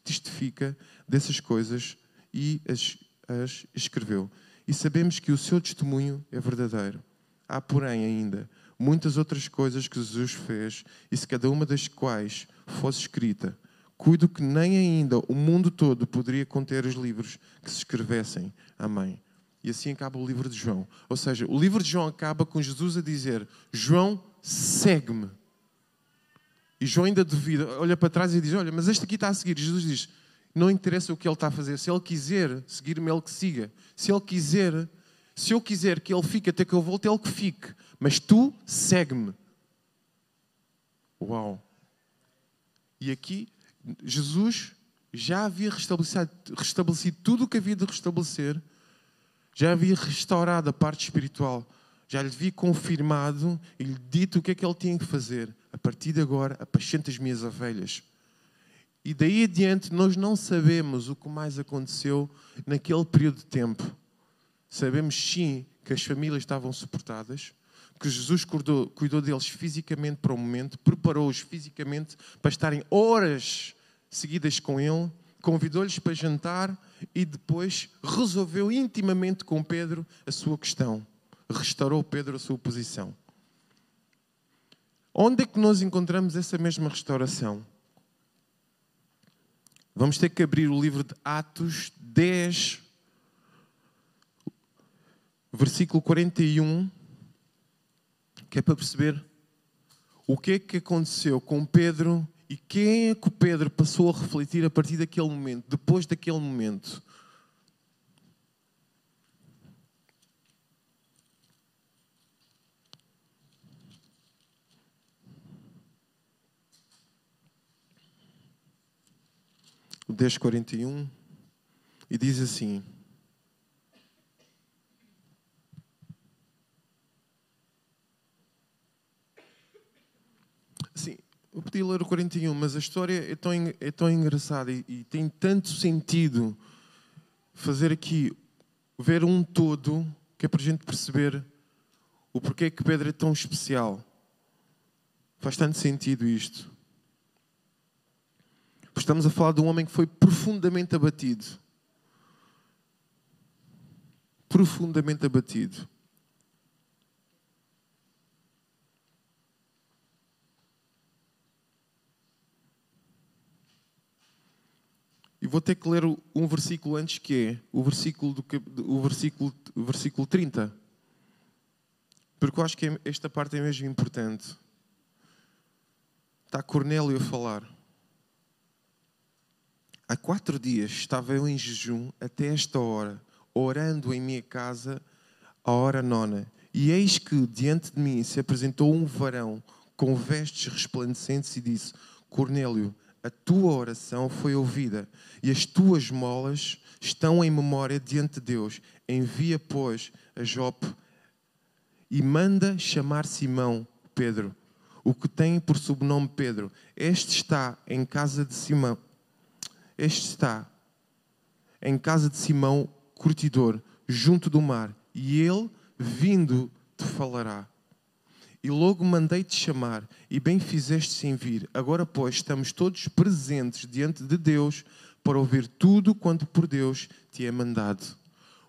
testifica 0.04 0.78
dessas 1.08 1.40
coisas 1.40 1.98
e 2.34 2.62
as, 2.68 2.98
as 3.28 3.68
escreveu. 3.74 4.32
E 4.68 4.74
sabemos 4.74 5.20
que 5.20 5.32
o 5.32 5.38
seu 5.38 5.62
testemunho 5.62 6.26
é 6.32 6.40
verdadeiro. 6.40 7.04
Há, 7.48 7.62
porém, 7.62 8.04
ainda 8.04 8.50
muitas 8.78 9.18
outras 9.18 9.48
coisas 9.48 9.88
que 9.88 10.02
Jesus 10.02 10.32
fez, 10.32 10.84
e 11.12 11.18
se 11.18 11.28
cada 11.28 11.50
uma 11.50 11.66
das 11.66 11.88
quais 11.88 12.48
fosse 12.66 13.00
escrita, 13.02 13.58
cuido 13.98 14.28
que 14.28 14.42
nem 14.42 14.78
ainda 14.78 15.20
o 15.20 15.34
mundo 15.34 15.72
todo 15.72 16.06
poderia 16.06 16.46
conter 16.46 16.86
os 16.86 16.96
livros 16.96 17.40
que 17.64 17.72
se 17.72 17.78
escrevessem. 17.78 18.54
Amém. 18.78 19.22
E 19.64 19.70
assim 19.70 19.92
acaba 19.92 20.20
o 20.20 20.28
livro 20.28 20.48
de 20.48 20.56
João. 20.56 20.88
Ou 21.10 21.18
seja, 21.18 21.46
o 21.48 21.60
livro 21.60 21.82
de 21.82 21.90
João 21.90 22.08
acaba 22.08 22.46
com 22.46 22.62
Jesus 22.62 22.98
a 22.98 23.02
dizer: 23.02 23.48
João, 23.72 24.24
segue-me. 24.42 25.30
E 26.80 26.86
João 26.86 27.06
ainda 27.06 27.24
duvida, 27.24 27.68
olha 27.80 27.98
para 27.98 28.10
trás 28.10 28.36
e 28.36 28.42
diz: 28.42 28.54
Olha, 28.54 28.72
mas 28.72 28.88
este 28.88 29.04
aqui 29.04 29.16
está 29.16 29.30
a 29.30 29.34
seguir. 29.34 29.58
Jesus 29.58 29.84
diz: 29.84 30.10
Não 30.54 30.70
interessa 30.70 31.12
o 31.12 31.18
que 31.18 31.28
ele 31.28 31.34
está 31.34 31.48
a 31.48 31.52
fazer. 31.52 31.80
Se 31.80 31.90
ele 31.90 32.00
quiser 32.00 32.64
seguir-me, 32.68 33.10
ele 33.10 33.22
que 33.22 33.32
siga. 33.32 33.72
Se 33.96 34.12
ele 34.12 34.22
quiser, 34.22 34.88
se 35.36 35.54
eu 35.54 35.60
quiser 35.60 36.00
que 36.00 36.14
ele 36.14 36.24
fique 36.24 36.50
até 36.50 36.64
que 36.64 36.74
eu 36.74 36.82
volte, 36.82 37.08
ele 37.08 37.18
que 37.18 37.30
fique. 37.30 37.74
Mas 38.00 38.20
tu 38.20 38.54
segue-me. 38.66 39.34
Uau! 41.20 41.60
E 43.02 43.10
aqui 43.10 43.48
Jesus 44.04 44.72
já 45.14 45.46
havia 45.46 45.70
restabelecido, 45.70 46.30
restabelecido 46.58 47.18
tudo 47.24 47.44
o 47.44 47.48
que 47.48 47.58
havia 47.58 47.76
de 47.76 47.86
restabelecer, 47.86 48.62
já 49.56 49.72
havia 49.72 49.96
restaurado 49.96 50.70
a 50.70 50.74
parte 50.74 51.06
espiritual, 51.06 51.66
já 52.08 52.22
lhe 52.22 52.28
havia 52.28 52.52
confirmado 52.52 53.60
e 53.80 53.84
lhe 53.84 53.98
dito 54.10 54.40
o 54.40 54.42
que 54.42 54.52
é 54.52 54.56
que 54.56 54.66
ele 54.66 54.76
tinha 54.76 54.98
que 54.98 55.06
fazer. 55.06 55.56
A 55.72 55.78
partir 55.78 56.12
de 56.12 56.22
agora, 56.22 56.58
apacente 56.60 57.10
as 57.10 57.18
minhas 57.18 57.44
ovelhas. 57.44 58.04
E 59.04 59.14
daí 59.14 59.44
adiante, 59.44 59.94
nós 59.94 60.16
não 60.16 60.36
sabemos 60.36 61.10
o 61.10 61.16
que 61.16 61.30
mais 61.30 61.60
aconteceu 61.60 62.30
naquele 62.66 63.06
período 63.06 63.38
de 63.38 63.46
tempo. 63.46 63.84
Sabemos 64.68 65.16
sim 65.16 65.66
que 65.84 65.94
as 65.94 66.04
famílias 66.04 66.42
estavam 66.42 66.74
suportadas, 66.74 67.54
que 68.00 68.10
Jesus 68.10 68.44
cuidou, 68.44 68.88
cuidou 68.90 69.22
deles 69.22 69.48
fisicamente 69.48 70.18
para 70.18 70.34
o 70.34 70.38
momento, 70.38 70.78
preparou-os 70.80 71.40
fisicamente 71.40 72.18
para 72.42 72.50
estarem 72.50 72.84
horas 72.90 73.74
seguidas 74.10 74.60
com 74.60 74.80
Ele, 74.80 75.12
convidou-lhes 75.42 76.00
para 76.00 76.14
jantar 76.14 76.78
e 77.14 77.24
depois 77.24 77.90
resolveu 78.04 78.72
intimamente 78.72 79.44
com 79.44 79.64
Pedro 79.64 80.06
a 80.26 80.32
sua 80.32 80.58
questão. 80.58 81.06
Restaurou 81.50 82.04
Pedro 82.04 82.36
a 82.36 82.40
sua 82.40 82.58
posição. 82.58 83.16
Onde 85.14 85.44
é 85.44 85.46
que 85.46 85.60
nós 85.60 85.82
encontramos 85.82 86.36
essa 86.36 86.58
mesma 86.58 86.90
restauração? 86.90 87.66
Vamos 89.96 90.18
ter 90.18 90.30
que 90.30 90.44
abrir 90.44 90.68
o 90.68 90.82
livro 90.82 91.04
de 91.04 91.14
Atos 91.24 91.94
10, 92.02 92.82
versículo 95.54 96.02
41 96.02 96.90
que 98.56 98.60
é 98.60 98.62
para 98.62 98.78
perceber 98.78 99.22
o 100.26 100.38
que 100.38 100.54
é 100.54 100.60
que 100.60 100.78
aconteceu 100.78 101.42
com 101.42 101.66
Pedro 101.66 102.26
e 102.50 102.56
quem 102.56 103.10
é 103.10 103.14
que 103.14 103.28
o 103.28 103.32
Pedro 103.32 103.70
passou 103.70 104.10
a 104.10 104.18
refletir 104.18 104.64
a 104.64 104.70
partir 104.70 104.96
daquele 104.96 105.28
momento, 105.28 105.66
depois 105.68 106.06
daquele 106.06 106.40
momento. 106.40 107.04
O 120.08 120.14
10:41 120.14 121.10
e 122.10 122.18
diz 122.18 122.40
assim: 122.40 122.82
Eu 131.56 131.62
podia 131.62 131.86
ler 131.86 132.02
o 132.02 132.06
41, 132.06 132.54
mas 132.54 132.76
a 132.76 132.80
história 132.80 133.32
é 133.32 133.34
tão, 133.34 133.54
é 133.54 133.90
tão 133.90 134.12
engraçada 134.12 134.74
e, 134.74 134.84
e 134.90 135.04
tem 135.06 135.30
tanto 135.30 135.70
sentido 135.70 136.56
fazer 137.54 137.94
aqui, 137.94 138.30
ver 139.00 139.24
um 139.24 139.42
todo, 139.42 140.06
que 140.38 140.46
é 140.46 140.50
para 140.50 140.60
a 140.60 140.64
gente 140.66 140.84
perceber 140.84 141.42
o 142.34 142.42
porquê 142.42 142.70
que 142.70 142.84
Pedro 142.84 143.08
é 143.08 143.14
tão 143.14 143.32
especial. 143.32 144.04
Faz 145.38 145.56
tanto 145.56 145.78
sentido 145.78 146.28
isto. 146.28 146.70
Estamos 148.98 149.26
a 149.26 149.30
falar 149.30 149.54
de 149.54 149.62
um 149.62 149.68
homem 149.68 149.86
que 149.86 149.94
foi 149.94 150.06
profundamente 150.06 150.94
abatido. 150.94 151.46
Profundamente 154.50 155.26
abatido. 155.26 155.88
E 165.46 165.48
vou 165.48 165.62
ter 165.62 165.76
que 165.76 165.88
ler 165.88 166.04
um 166.04 166.48
versículo 166.48 166.96
antes 166.96 167.20
que 167.20 167.50
é 167.50 167.60
o 167.72 167.84
versículo, 167.84 168.34
do, 168.34 168.44
o 168.92 169.00
versículo, 169.00 169.54
o 169.76 169.84
versículo 169.84 170.26
30. 170.26 170.76
Porque 172.40 172.60
eu 172.60 172.66
acho 172.66 172.76
que 172.76 173.00
esta 173.06 173.30
parte 173.30 173.56
é 173.56 173.62
mesmo 173.62 173.86
importante. 173.86 174.58
Está 176.48 176.64
Cornélio 176.64 177.16
a 177.16 177.20
falar. 177.20 177.64
Há 180.08 180.18
quatro 180.18 180.58
dias 180.58 180.90
estava 180.90 181.36
eu 181.36 181.48
em 181.48 181.60
jejum 181.60 182.10
até 182.20 182.48
esta 182.48 182.80
hora, 182.80 183.22
orando 183.54 184.16
em 184.16 184.20
minha 184.20 184.42
casa 184.42 185.00
à 185.64 185.72
hora 185.72 186.02
nona. 186.02 186.52
E 186.74 186.90
eis 186.90 187.20
que 187.20 187.46
diante 187.46 187.94
de 187.94 188.00
mim 188.00 188.24
se 188.24 188.40
apresentou 188.40 188.92
um 188.92 189.06
varão 189.06 189.62
com 189.96 190.16
vestes 190.16 190.74
resplandecentes 190.74 191.56
e 191.56 191.62
disse: 191.62 191.94
Cornélio, 192.32 192.96
a 193.26 193.30
tua 193.32 193.74
oração 193.74 194.30
foi 194.30 194.54
ouvida 194.54 195.10
e 195.42 195.50
as 195.50 195.66
tuas 195.66 196.12
molas 196.12 196.78
estão 197.02 197.44
em 197.44 197.50
memória 197.50 198.00
diante 198.00 198.36
de 198.36 198.42
Deus. 198.42 198.80
Envia, 199.10 199.58
pois, 199.58 200.12
a 200.36 200.44
Jope 200.44 200.86
e 202.12 202.22
manda 202.22 202.78
chamar 202.78 203.26
Simão, 203.26 203.88
Pedro, 204.14 204.56
o 205.04 205.12
que 205.12 205.28
tem 205.28 205.60
por 205.60 205.76
sobrenome 205.76 206.28
Pedro. 206.28 206.72
Este 206.96 207.38
está 207.38 207.76
em 207.88 208.06
casa 208.06 208.46
de 208.46 208.54
Simão. 208.54 208.96
Este 209.98 210.30
está 210.30 210.70
em 211.82 211.98
casa 211.98 212.30
de 212.30 212.38
Simão, 212.38 212.88
curtidor, 213.16 213.82
junto 214.08 214.52
do 214.52 214.62
mar, 214.62 214.96
e 215.16 215.42
ele, 215.42 215.68
vindo, 215.98 216.72
te 216.96 217.04
falará. 217.04 217.68
E 218.66 218.72
logo 218.72 219.06
mandei-te 219.06 219.56
chamar, 219.56 220.10
e 220.28 220.40
bem 220.40 220.60
fizeste 220.60 221.14
sem 221.14 221.36
vir. 221.36 221.70
Agora, 221.72 222.04
pois, 222.04 222.34
estamos 222.34 222.72
todos 222.72 223.08
presentes 223.08 223.88
diante 223.88 224.24
de 224.24 224.40
Deus 224.40 224.84
para 225.24 225.38
ouvir 225.38 225.68
tudo 225.68 226.16
quanto 226.16 226.48
por 226.48 226.66
Deus 226.66 227.08
te 227.32 227.46
é 227.46 227.52
mandado. 227.52 228.04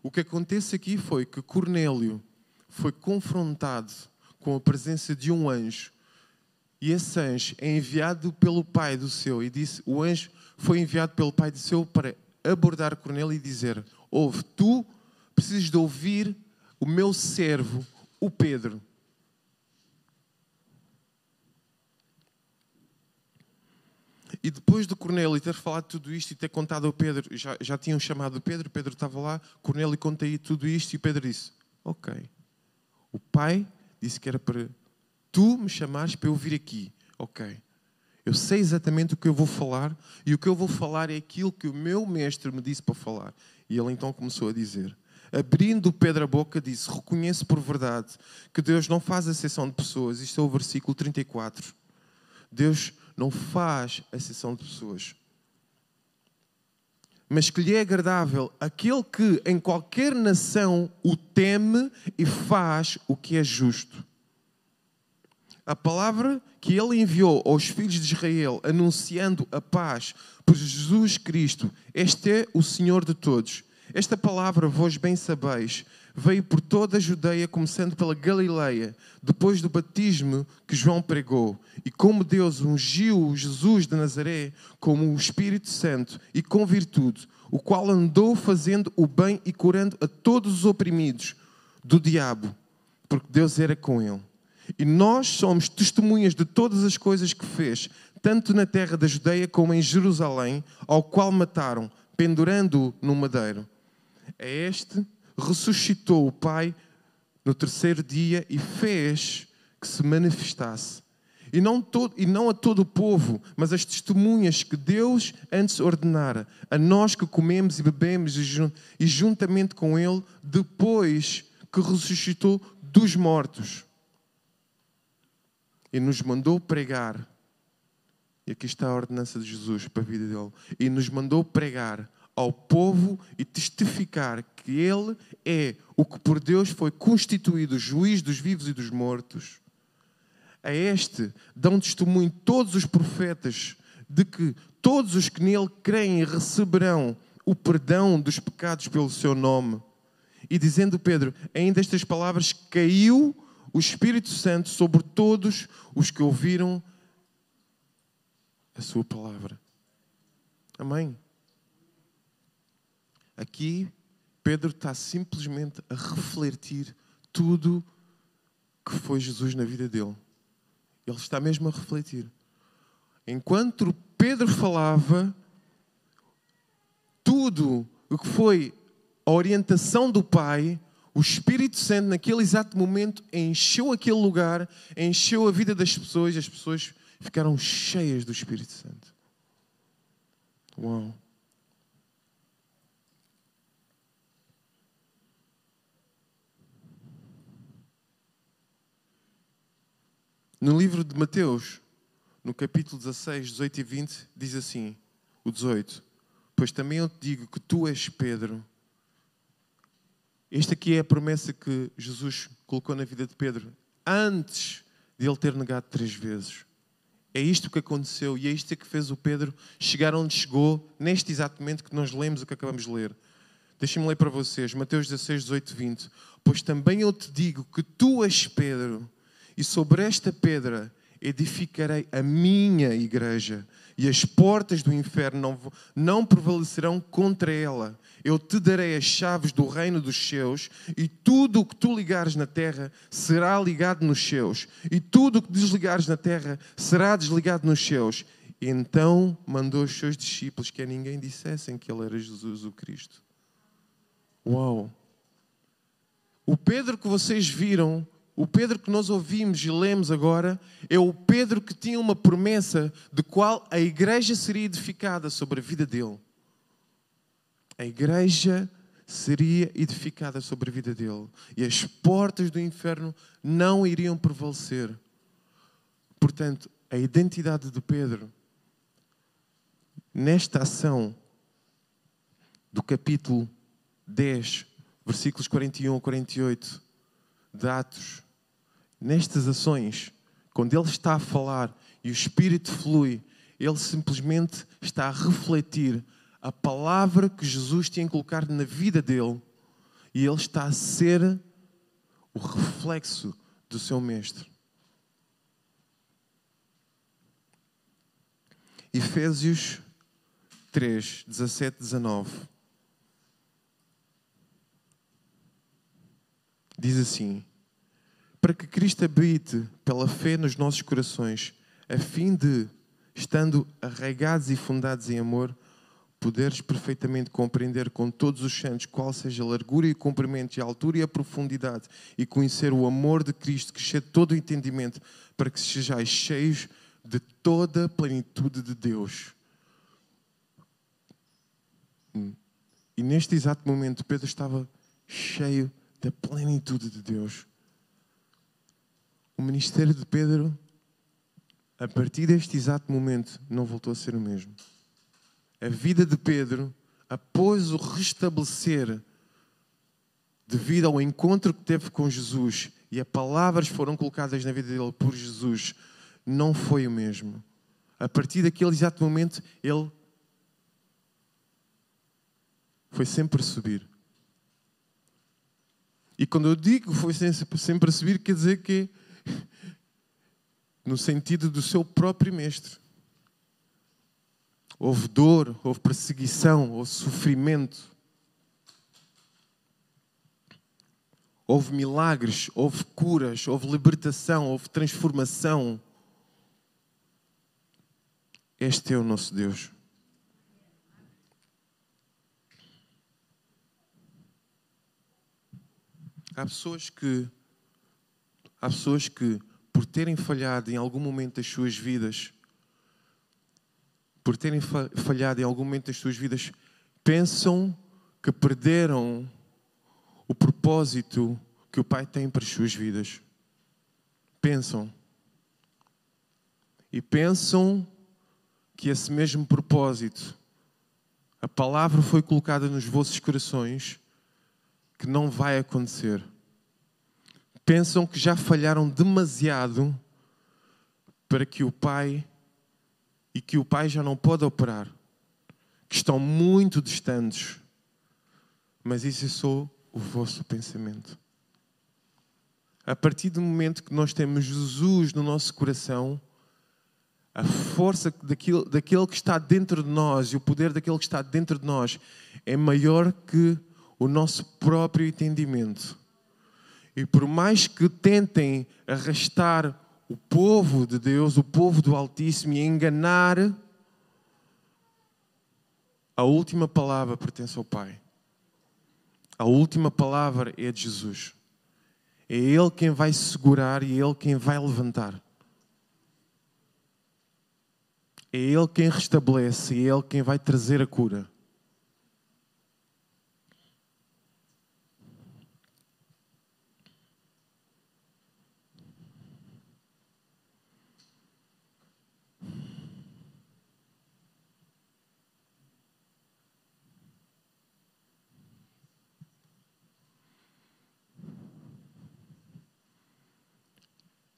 O 0.03 0.11
que 0.11 0.21
acontece 0.21 0.77
aqui 0.77 0.99
foi 0.99 1.25
que 1.25 1.41
Cornélio 1.41 2.23
foi 2.69 2.93
confrontado 2.93 3.91
com 4.39 4.55
a 4.55 4.61
presença 4.61 5.17
de 5.17 5.33
um 5.33 5.49
anjo. 5.49 5.91
E 6.79 6.93
esse 6.93 7.19
anjo 7.19 7.55
é 7.57 7.75
enviado 7.75 8.35
pelo 8.35 8.63
pai 8.63 8.99
do 8.99 9.09
seu. 9.09 9.43
E 9.43 9.49
disse: 9.49 9.83
o 9.87 10.03
anjo 10.03 10.29
foi 10.59 10.79
enviado 10.79 11.15
pelo 11.15 11.33
pai 11.33 11.51
do 11.51 11.59
seu 11.59 11.87
para 11.87 12.15
abordar 12.45 12.97
Cornélio 12.97 13.33
e 13.33 13.39
dizer: 13.39 13.83
Ouve, 14.11 14.43
tu 14.43 14.85
precisas 15.35 15.71
de 15.71 15.77
ouvir 15.79 16.37
o 16.79 16.85
meu 16.85 17.15
servo, 17.15 17.83
o 18.21 18.31
Pedro. 18.31 18.79
E 24.43 24.51
depois 24.51 24.87
de 24.87 24.95
Cornélio 24.95 25.41
ter 25.41 25.55
falado 25.55 25.85
tudo 25.85 26.13
isto 26.13 26.33
e 26.33 26.35
ter 26.35 26.49
contado 26.49 26.87
ao 26.87 26.93
Pedro, 26.93 27.37
já, 27.37 27.57
já 27.61 27.79
tinham 27.79 27.99
chamado 27.99 28.41
Pedro, 28.41 28.69
Pedro 28.69 28.93
estava 28.93 29.19
lá, 29.21 29.41
Cornélio 29.63 29.97
conta 29.97 30.25
aí 30.25 30.39
tudo 30.39 30.67
isto 30.67 30.95
e 30.95 30.99
Pedro 30.99 31.27
disse: 31.27 31.53
Ok, 31.85 32.13
o 33.13 33.19
pai 33.19 33.67
disse 34.01 34.19
que 34.19 34.29
era 34.29 34.39
para 34.39 34.69
tu 35.31 35.57
me 35.57 35.69
chamares 35.69 36.17
para 36.17 36.29
eu 36.29 36.35
vir 36.35 36.55
aqui. 36.55 36.93
Ok, 37.19 37.57
eu 38.25 38.35
sei 38.35 38.59
exatamente 38.59 39.15
o 39.15 39.17
que 39.17 39.29
eu 39.29 39.35
vou 39.35 39.47
falar 39.47 39.97
e 40.25 40.35
o 40.35 40.39
que 40.39 40.49
eu 40.49 40.55
vou 40.55 40.69
falar 40.69 41.11
é 41.11 41.17
aquilo 41.17 41.53
que 41.53 41.69
o 41.69 41.73
meu 41.73 42.05
mestre 42.05 42.51
me 42.51 42.61
disse 42.61 42.83
para 42.83 42.95
falar. 42.95 43.35
E 43.71 43.79
ele 43.79 43.93
então 43.93 44.13
começou 44.13 44.49
a 44.49 44.53
dizer: 44.53 44.97
abrindo 45.33 45.93
Pedro 45.93 46.25
a 46.25 46.27
boca, 46.27 46.61
disse: 46.61 46.91
Reconheço 46.91 47.47
por 47.47 47.61
verdade 47.61 48.15
que 48.53 48.61
Deus 48.61 48.89
não 48.89 48.99
faz 48.99 49.27
exceção 49.27 49.69
de 49.69 49.75
pessoas. 49.75 50.21
Isto 50.21 50.41
é 50.41 50.45
o 50.45 50.49
versículo 50.49 50.95
34. 50.95 51.75
Deus 52.51 52.93
não 53.17 53.31
faz 53.31 54.03
exceção 54.13 54.55
de 54.55 54.65
pessoas. 54.65 55.15
Mas 57.29 57.51
que 57.51 57.61
lhe 57.61 57.75
é 57.75 57.81
agradável 57.81 58.53
aquele 58.61 59.03
que 59.03 59.43
em 59.45 59.59
qualquer 59.59 60.15
nação 60.15 60.91
o 61.03 61.17
teme 61.17 61.91
e 62.17 62.25
faz 62.25 62.99
o 63.09 63.17
que 63.17 63.37
é 63.37 63.43
justo. 63.43 64.05
A 65.65 65.75
palavra 65.75 66.41
que 66.61 66.75
ele 66.75 67.01
enviou 67.01 67.43
aos 67.45 67.67
filhos 67.67 67.95
de 67.95 68.15
Israel, 68.15 68.61
anunciando 68.63 69.49
a 69.51 69.61
paz 69.61 70.15
por 70.45 70.55
Jesus 70.55 71.19
Cristo, 71.19 71.69
este 71.93 72.31
é 72.31 72.47
o 72.55 72.63
Senhor 72.63 73.05
de 73.05 73.15
todos. 73.15 73.65
Esta 73.93 74.17
palavra, 74.17 74.69
vós 74.69 74.97
bem 74.97 75.17
sabeis, 75.17 75.85
veio 76.17 76.43
por 76.43 76.63
toda 76.63 76.97
a 76.97 77.01
Judeia, 77.01 77.47
começando 77.47 77.95
pela 77.95 78.15
Galileia, 78.15 78.97
depois 79.23 79.61
do 79.61 79.69
batismo 79.69 80.47
que 80.67 80.75
João 80.75 81.03
pregou. 81.03 81.61
E 81.85 81.91
como 81.91 82.25
Deus 82.25 82.63
ungiu 82.63 83.37
Jesus 83.37 83.87
de 83.87 83.95
Nazaré 83.95 84.53
como 84.81 85.13
o 85.13 85.17
Espírito 85.17 85.69
Santo 85.69 86.19
e 86.33 86.43
com 86.43 86.65
virtude, 86.65 87.29
o 87.51 87.59
qual 87.59 87.91
andou 87.91 88.35
fazendo 88.35 88.91
o 88.97 89.07
bem 89.07 89.43
e 89.45 89.53
curando 89.53 89.97
a 90.01 90.09
todos 90.09 90.55
os 90.55 90.65
oprimidos 90.65 91.37
do 91.85 92.01
diabo, 92.01 92.55
porque 93.09 93.27
Deus 93.29 93.59
era 93.59 93.77
com 93.77 94.01
ele. 94.01 94.21
E 94.79 94.85
nós 94.85 95.29
somos 95.29 95.69
testemunhas 95.69 96.35
de 96.35 96.45
todas 96.45 96.83
as 96.83 96.97
coisas 96.97 97.33
que 97.33 97.45
fez, 97.45 97.91
tanto 98.23 98.55
na 98.55 98.65
terra 98.65 98.97
da 98.97 99.07
Judeia 99.07 99.47
como 99.47 99.75
em 99.75 99.83
Jerusalém, 99.83 100.65
ao 100.89 101.03
qual 101.03 101.31
mataram, 101.31 101.91
pendurando-o 102.17 102.93
no 103.01 103.15
madeiro. 103.15 103.69
É 104.39 104.67
este 104.67 105.07
ressuscitou 105.39 106.27
o 106.27 106.33
Pai 106.33 106.75
no 107.45 107.55
terceiro 107.55 108.03
dia 108.03 108.45
e 108.49 108.59
fez 108.59 109.47
que 109.81 109.87
se 109.87 110.05
manifestasse. 110.05 111.03
E 111.53 111.61
não, 111.61 111.81
todo, 111.81 112.13
e 112.19 112.27
não 112.27 112.51
a 112.51 112.55
todo 112.55 112.81
o 112.81 112.85
povo, 112.85 113.41
mas 113.57 113.73
as 113.73 113.85
testemunhas 113.85 114.63
que 114.63 114.77
Deus 114.77 115.33
antes 115.51 115.79
ordenara, 115.79 116.47
a 116.71 116.77
nós 116.77 117.15
que 117.15 117.27
comemos 117.27 117.79
e 117.79 117.83
bebemos 117.83 118.37
e 118.37 119.07
juntamente 119.07 119.75
com 119.75 119.99
Ele, 119.99 120.23
depois 120.43 121.45
que 121.73 121.81
ressuscitou 121.81 122.61
dos 122.83 123.15
mortos. 123.15 123.85
E 125.93 126.01
nos 126.01 126.21
mandou 126.21 126.59
pregar, 126.59 127.27
e 128.47 128.53
aqui 128.53 128.67
está 128.67 128.89
a 128.89 128.95
ordenança 128.95 129.39
de 129.39 129.47
Jesus 129.47 129.87
para 129.87 130.03
a 130.03 130.07
vida 130.07 130.27
dele, 130.27 130.53
e 130.81 130.91
nos 130.91 131.09
mandou 131.09 131.45
pregar 131.45 132.11
ao 132.37 132.53
povo 132.53 133.19
e 133.39 133.45
testificar 133.45 134.45
que 134.55 134.73
Ele 134.73 135.17
é 135.45 135.75
o 135.97 136.05
que 136.05 136.21
por 136.21 136.39
Deus 136.39 136.69
foi 136.69 136.91
constituído 136.91 137.79
juiz 137.79 138.21
dos 138.21 138.39
vivos 138.39 138.69
e 138.69 138.75
dos 138.75 138.91
mortos. 138.91 139.59
A 140.63 140.73
este 140.73 141.33
dão 141.55 141.81
testemunho 141.81 142.31
todos 142.45 142.75
os 142.75 142.85
profetas 142.85 143.77
de 144.09 144.25
que 144.25 144.55
todos 144.83 145.15
os 145.15 145.31
que 145.31 145.43
nele 145.43 145.69
creem 145.83 146.23
receberão 146.25 147.17
o 147.45 147.55
perdão 147.55 148.21
dos 148.21 148.39
pecados 148.39 148.87
pelo 148.89 149.09
seu 149.09 149.35
nome. 149.35 149.81
E 150.51 150.59
dizendo 150.59 150.99
Pedro, 150.99 151.33
ainda 151.55 151.81
estas 151.81 152.05
palavras, 152.05 152.53
caiu 152.53 153.35
o 153.73 153.79
Espírito 153.79 154.29
Santo 154.29 154.69
sobre 154.69 155.03
todos 155.03 155.67
os 155.95 156.11
que 156.11 156.23
ouviram 156.23 156.83
a 158.75 158.83
sua 158.83 159.05
palavra. 159.05 159.59
Amém. 160.79 161.17
Aqui, 163.37 163.89
Pedro 164.43 164.71
está 164.71 164.95
simplesmente 164.95 165.83
a 165.91 165.95
refletir 165.95 166.95
tudo 167.33 167.85
que 168.85 168.93
foi 168.93 169.21
Jesus 169.21 169.55
na 169.55 169.65
vida 169.65 169.89
dele. 169.89 170.17
Ele 171.07 171.17
está 171.17 171.41
mesmo 171.41 171.69
a 171.69 171.73
refletir. 171.73 172.31
Enquanto 173.27 173.93
Pedro 174.17 174.49
falava, 174.49 175.35
tudo 177.23 177.87
o 178.09 178.17
que 178.17 178.29
foi 178.29 178.73
a 179.25 179.33
orientação 179.33 180.11
do 180.11 180.23
Pai, 180.23 180.81
o 181.13 181.21
Espírito 181.21 181.77
Santo, 181.77 182.09
naquele 182.09 182.41
exato 182.41 182.79
momento, 182.79 183.25
encheu 183.33 183.91
aquele 183.91 184.21
lugar, 184.21 184.69
encheu 184.97 185.49
a 185.49 185.51
vida 185.51 185.75
das 185.75 185.99
pessoas, 185.99 186.37
as 186.37 186.49
pessoas 186.49 186.95
ficaram 187.21 187.59
cheias 187.59 188.25
do 188.25 188.33
Espírito 188.33 188.71
Santo. 188.71 189.15
Uau! 190.79 191.13
No 200.67 200.77
livro 200.77 201.05
de 201.05 201.17
Mateus, 201.17 201.81
no 202.43 202.53
capítulo 202.53 202.99
16, 202.99 203.51
18 203.51 203.79
e 203.79 203.83
20, 203.85 204.29
diz 204.37 204.57
assim: 204.57 204.97
o 205.45 205.53
18: 205.53 206.03
Pois 206.57 206.73
também 206.73 206.99
eu 206.99 207.09
te 207.09 207.19
digo 207.21 207.47
que 207.47 207.61
tu 207.61 207.87
és 207.87 208.09
Pedro. 208.09 208.67
Esta 210.51 210.73
aqui 210.73 210.95
é 210.95 210.99
a 210.99 211.05
promessa 211.05 211.53
que 211.53 211.89
Jesus 211.97 212.51
colocou 212.67 212.97
na 212.97 213.05
vida 213.05 213.29
de 213.29 213.37
Pedro 213.37 213.73
antes 214.05 214.83
de 215.17 215.29
ele 215.29 215.37
ter 215.37 215.55
negado 215.55 215.87
três 215.89 216.13
vezes. 216.13 216.67
É 217.33 217.41
isto 217.41 217.71
que 217.71 217.79
aconteceu 217.79 218.37
e 218.37 218.49
é 218.49 218.51
isto 218.51 218.77
que 218.77 218.89
fez 218.89 219.13
o 219.13 219.17
Pedro 219.17 219.55
chegar 219.79 220.17
onde 220.17 220.35
chegou, 220.35 220.93
neste 220.99 221.31
exato 221.31 221.63
momento 221.63 221.85
que 221.85 221.95
nós 221.95 222.11
lemos 222.11 222.43
o 222.43 222.47
que 222.47 222.55
acabamos 222.55 222.87
de 222.87 222.91
ler. 222.91 223.15
Deixem-me 223.79 224.09
ler 224.09 224.17
para 224.17 224.31
vocês, 224.31 224.75
Mateus 224.75 225.07
16, 225.07 225.43
18 225.43 225.71
e 225.71 225.75
20. 225.77 226.11
Pois 226.43 226.61
também 226.61 227.03
eu 227.03 227.13
te 227.13 227.31
digo 227.31 227.65
que 227.73 227.85
tu 227.85 228.25
és 228.25 228.49
Pedro 228.49 229.09
e 229.57 229.65
sobre 229.65 230.03
esta 230.03 230.33
pedra 230.33 230.93
edificarei 231.21 232.07
a 232.13 232.23
minha 232.23 232.95
igreja, 232.95 233.67
e 233.97 234.09
as 234.09 234.25
portas 234.25 234.83
do 234.83 234.93
inferno 234.93 235.41
não, 235.41 235.73
não 235.95 236.27
prevalecerão 236.27 237.01
contra 237.01 237.51
ela. 237.51 237.99
Eu 238.23 238.39
te 238.39 238.61
darei 238.61 238.97
as 238.97 239.05
chaves 239.05 239.53
do 239.53 239.67
reino 239.67 240.01
dos 240.01 240.17
céus, 240.29 240.69
e 240.97 241.09
tudo 241.09 241.61
o 241.61 241.65
que 241.65 241.75
tu 241.75 241.95
ligares 241.95 242.37
na 242.37 242.47
terra 242.47 242.93
será 243.11 243.59
ligado 243.59 244.05
nos 244.05 244.23
céus, 244.23 244.69
e 244.91 245.01
tudo 245.01 245.39
o 245.39 245.43
que 245.43 245.51
desligares 245.51 246.07
na 246.07 246.17
terra 246.17 246.59
será 246.77 247.17
desligado 247.17 247.67
nos 247.67 247.85
céus. 247.85 248.25
Então 248.61 249.37
mandou 249.47 249.85
os 249.85 249.99
seus 249.99 250.17
discípulos 250.17 250.71
que 250.71 250.83
a 250.83 250.87
ninguém 250.87 251.19
dissessem 251.19 251.79
que 251.79 251.91
ele 251.91 252.05
era 252.05 252.19
Jesus 252.19 252.65
o 252.65 252.73
Cristo. 252.73 253.23
Uau! 254.47 254.93
O 256.45 256.57
Pedro 256.57 256.97
que 256.97 257.09
vocês 257.09 257.49
viram 257.49 258.07
o 258.37 258.47
Pedro 258.47 258.79
que 258.79 258.91
nós 258.91 259.09
ouvimos 259.09 259.65
e 259.65 259.71
lemos 259.71 260.11
agora 260.11 260.61
é 260.91 260.99
o 260.99 261.13
Pedro 261.13 261.59
que 261.59 261.73
tinha 261.73 261.99
uma 261.99 262.15
promessa 262.15 262.93
de 263.11 263.23
qual 263.23 263.67
a 263.71 263.81
igreja 263.81 264.37
seria 264.37 264.67
edificada 264.67 265.31
sobre 265.31 265.59
a 265.59 265.63
vida 265.63 265.87
dele. 265.87 266.21
A 267.79 267.87
igreja 267.87 268.71
seria 269.07 269.73
edificada 269.75 270.43
sobre 270.43 270.69
a 270.69 270.73
vida 270.73 270.95
dele 270.95 271.27
e 271.57 271.65
as 271.65 271.87
portas 271.87 272.51
do 272.51 272.61
inferno 272.61 273.15
não 273.43 273.87
iriam 273.87 274.19
prevalecer. 274.19 274.95
Portanto, 276.21 276.71
a 276.91 276.99
identidade 276.99 277.71
de 277.71 277.81
Pedro 277.81 278.31
nesta 280.13 280.63
ação 280.63 281.17
do 282.71 282.83
capítulo 282.83 283.49
10, 284.07 284.67
versículos 285.07 285.49
41 285.49 285.97
a 285.97 286.01
48 286.03 286.83
de 287.55 287.69
Atos 287.69 288.26
nestas 289.01 289.47
ações, 289.47 290.13
quando 290.53 290.77
ele 290.79 290.89
está 290.89 291.15
a 291.15 291.19
falar 291.19 291.77
e 292.03 292.11
o 292.11 292.13
Espírito 292.13 292.71
flui, 292.71 293.23
ele 293.59 293.77
simplesmente 293.79 294.67
está 294.81 295.09
a 295.09 295.13
refletir 295.13 296.05
a 296.41 296.53
palavra 296.53 297.29
que 297.29 297.45
Jesus 297.45 297.89
tinha 297.91 298.09
colocado 298.09 298.51
na 298.53 298.65
vida 298.65 299.03
dele 299.03 299.41
e 300.15 300.25
ele 300.25 300.37
está 300.37 300.65
a 300.65 300.73
ser 300.73 301.41
o 302.33 302.39
reflexo 302.39 303.37
do 303.69 303.79
seu 303.79 304.01
Mestre. 304.01 304.47
Efésios 308.93 309.81
3, 310.73 311.25
17, 311.27 311.79
19. 311.79 312.49
diz 316.79 316.99
assim: 316.99 317.45
Para 318.41 318.55
que 318.55 318.67
Cristo 318.67 319.05
habite 319.05 319.65
pela 319.85 320.07
fé 320.07 320.37
nos 320.37 320.57
nossos 320.57 320.83
corações, 320.83 321.55
a 321.89 321.99
fim 321.99 322.35
de, 322.35 322.69
estando 323.15 323.67
arraigados 323.81 324.51
e 324.51 324.57
fundados 324.57 325.11
em 325.11 325.19
amor, 325.19 325.57
poderes 326.19 326.61
perfeitamente 326.61 327.31
compreender 327.31 327.91
com 327.91 328.11
todos 328.11 328.43
os 328.43 328.59
santos 328.59 328.87
qual 328.87 329.13
seja 329.13 329.43
a 329.43 329.47
largura 329.47 329.87
e 329.87 329.93
o 329.93 329.97
comprimento 329.97 330.57
e 330.57 330.61
a 330.61 330.65
altura 330.65 330.99
e 330.99 331.03
a 331.03 331.09
profundidade 331.09 331.89
e 332.17 332.25
conhecer 332.25 332.73
o 332.73 332.87
amor 332.87 333.23
de 333.23 333.33
Cristo 333.33 333.73
que 333.73 333.81
excede 333.81 334.07
todo 334.07 334.33
o 334.33 334.37
entendimento 334.37 335.01
para 335.37 335.51
que 335.51 335.61
sejais 335.61 336.09
cheios 336.09 336.69
de 337.05 337.21
toda 337.21 337.85
a 337.85 337.89
plenitude 337.89 338.63
de 338.63 338.75
Deus. 338.75 339.35
Hum. 342.15 342.33
E 342.97 343.03
neste 343.03 343.35
exato 343.35 343.63
momento 343.69 344.05
Pedro 344.05 344.27
estava 344.27 344.69
cheio 345.07 345.71
da 346.01 346.11
plenitude 346.11 346.91
de 346.91 347.03
Deus. 347.03 347.47
O 349.37 349.43
ministério 349.43 349.95
de 349.95 350.05
Pedro, 350.07 350.57
a 351.79 351.87
partir 351.87 352.27
deste 352.27 352.57
exato 352.57 352.91
momento, 352.91 353.41
não 353.51 353.65
voltou 353.65 353.93
a 353.93 353.97
ser 353.97 354.15
o 354.15 354.21
mesmo 354.21 354.55
a 355.61 355.69
vida 355.69 356.05
de 356.05 356.17
Pedro, 356.17 356.75
após 357.09 357.71
o 357.71 357.77
restabelecer, 357.77 359.01
devido 360.47 360.87
ao 360.87 361.01
encontro 361.01 361.53
que 361.53 361.65
teve 361.65 361.91
com 361.91 362.09
Jesus 362.09 362.71
e 362.91 363.01
as 363.01 363.07
palavras 363.07 363.69
foram 363.69 363.97
colocadas 363.97 364.45
na 364.45 364.53
vida 364.53 364.69
dele 364.69 364.93
por 364.93 365.15
Jesus, 365.15 365.75
não 366.25 366.55
foi 366.55 366.87
o 366.87 366.91
mesmo. 366.91 367.43
A 367.99 368.09
partir 368.09 368.43
daquele 368.43 368.71
exato 368.71 369.03
momento, 369.03 369.43
ele 369.63 369.91
foi 372.91 373.07
sempre 373.07 373.41
a 373.41 373.45
subir. 373.45 373.89
E 376.19 376.27
quando 376.27 376.49
eu 376.49 376.57
digo 376.57 376.95
foi 376.95 377.13
sempre 377.13 377.91
a 377.91 377.93
subir, 377.93 378.19
quer 378.19 378.35
dizer 378.35 378.63
que 378.63 378.89
no 380.87 380.97
sentido 380.97 381.51
do 381.51 381.61
seu 381.61 381.85
próprio 381.85 382.33
mestre. 382.33 382.79
Houve 384.79 385.09
dor, 385.09 385.59
houve 385.65 385.81
perseguição, 385.81 386.71
houve 386.71 386.89
sofrimento. 386.89 387.97
Houve 391.47 391.75
milagres, 391.75 392.51
houve 392.55 392.85
curas, 392.85 393.49
houve 393.49 393.67
libertação, 393.69 394.47
houve 394.49 394.69
transformação. 394.69 395.81
Este 398.61 398.95
é 398.95 398.99
o 398.99 399.05
nosso 399.05 399.35
Deus. 399.35 399.71
Há 406.37 406.45
pessoas 406.45 406.91
que 406.91 407.29
há 408.61 408.69
pessoas 408.69 409.09
que 409.09 409.41
por 409.77 409.85
terem 409.85 410.17
falhado 410.17 410.71
em 410.71 410.77
algum 410.77 410.99
momento 410.99 411.37
das 411.37 411.47
suas 411.47 411.77
vidas 411.77 412.33
por 414.27 414.37
terem 414.37 414.61
falhado 414.61 415.41
em 415.41 415.45
algum 415.45 415.63
momento 415.63 415.87
das 415.87 415.99
suas 415.99 416.17
vidas, 416.17 416.51
pensam 417.05 417.73
que 418.21 418.33
perderam 418.33 419.31
o 420.27 420.35
propósito 420.35 421.39
que 421.71 421.79
o 421.79 421.85
Pai 421.85 422.05
tem 422.05 422.29
para 422.29 422.43
as 422.43 422.51
suas 422.51 422.75
vidas. 422.75 423.21
Pensam. 424.41 424.93
E 426.93 427.01
pensam 427.01 427.87
que 428.77 428.89
esse 428.89 429.13
mesmo 429.13 429.47
propósito, 429.47 430.37
a 431.41 431.47
palavra 431.47 432.03
foi 432.03 432.21
colocada 432.21 432.69
nos 432.69 432.85
vossos 432.85 433.21
corações, 433.21 434.01
que 434.99 435.07
não 435.07 435.31
vai 435.31 435.61
acontecer. 435.61 436.21
Pensam 437.67 438.07
que 438.07 438.17
já 438.17 438.37
falharam 438.37 438.89
demasiado 438.89 439.99
para 441.29 441.45
que 441.45 441.65
o 441.65 441.73
Pai 441.73 442.25
e 443.35 443.41
que 443.41 443.59
o 443.59 443.65
Pai 443.65 443.89
já 443.89 444.05
não 444.05 444.17
pode 444.17 444.45
operar, 444.45 444.89
que 445.89 445.97
estão 445.97 446.19
muito 446.19 446.81
distantes. 446.81 447.61
Mas 448.85 449.05
isso 449.05 449.25
é 449.25 449.29
só 449.29 449.69
o 449.93 449.99
vosso 449.99 450.45
pensamento. 450.45 451.19
A 452.87 452.95
partir 452.95 453.31
do 453.31 453.41
momento 453.43 453.83
que 453.83 453.93
nós 453.93 454.13
temos 454.13 454.45
Jesus 454.45 455.13
no 455.13 455.25
nosso 455.25 455.53
coração, 455.53 456.21
a 457.35 457.43
força 457.43 458.15
daquilo, 458.23 458.65
daquele 458.65 459.07
que 459.09 459.17
está 459.17 459.39
dentro 459.39 459.83
de 459.83 459.91
nós 459.91 460.29
e 460.29 460.37
o 460.37 460.41
poder 460.41 460.73
daquele 460.73 460.99
que 460.99 461.05
está 461.05 461.21
dentro 461.21 461.59
de 461.59 461.67
nós 461.67 461.99
é 462.47 462.57
maior 462.57 463.13
que 463.13 463.59
o 463.99 464.07
nosso 464.07 464.45
próprio 464.61 465.05
entendimento. 465.05 465.99
E 466.97 467.05
por 467.05 467.29
mais 467.29 467.69
que 467.69 467.89
tentem 467.89 468.67
arrastar 468.87 469.79
o 470.09 470.17
povo 470.17 470.87
de 470.87 470.99
Deus, 470.99 471.37
o 471.37 471.45
povo 471.45 471.83
do 471.83 471.95
Altíssimo, 471.95 472.55
e 472.55 472.61
enganar, 472.61 473.37
a 476.17 476.23
última 476.23 476.67
palavra 476.67 477.17
pertence 477.17 477.59
ao 477.59 477.65
Pai. 477.65 478.01
A 479.39 479.45
última 479.45 479.91
palavra 479.91 480.55
é 480.57 480.73
de 480.73 480.83
Jesus. 480.83 481.35
É 482.29 482.37
Ele 482.37 482.71
quem 482.71 482.91
vai 482.91 483.13
segurar 483.13 483.83
e 483.83 483.93
é 483.93 484.03
Ele 484.03 484.15
quem 484.15 484.37
vai 484.37 484.59
levantar. 484.59 485.21
É 488.33 488.39
Ele 488.39 488.67
quem 488.69 488.89
restabelece, 488.89 489.75
é 489.75 489.93
Ele 489.93 490.03
quem 490.03 490.23
vai 490.23 490.39
trazer 490.39 490.81
a 490.81 490.87
cura. 490.87 491.29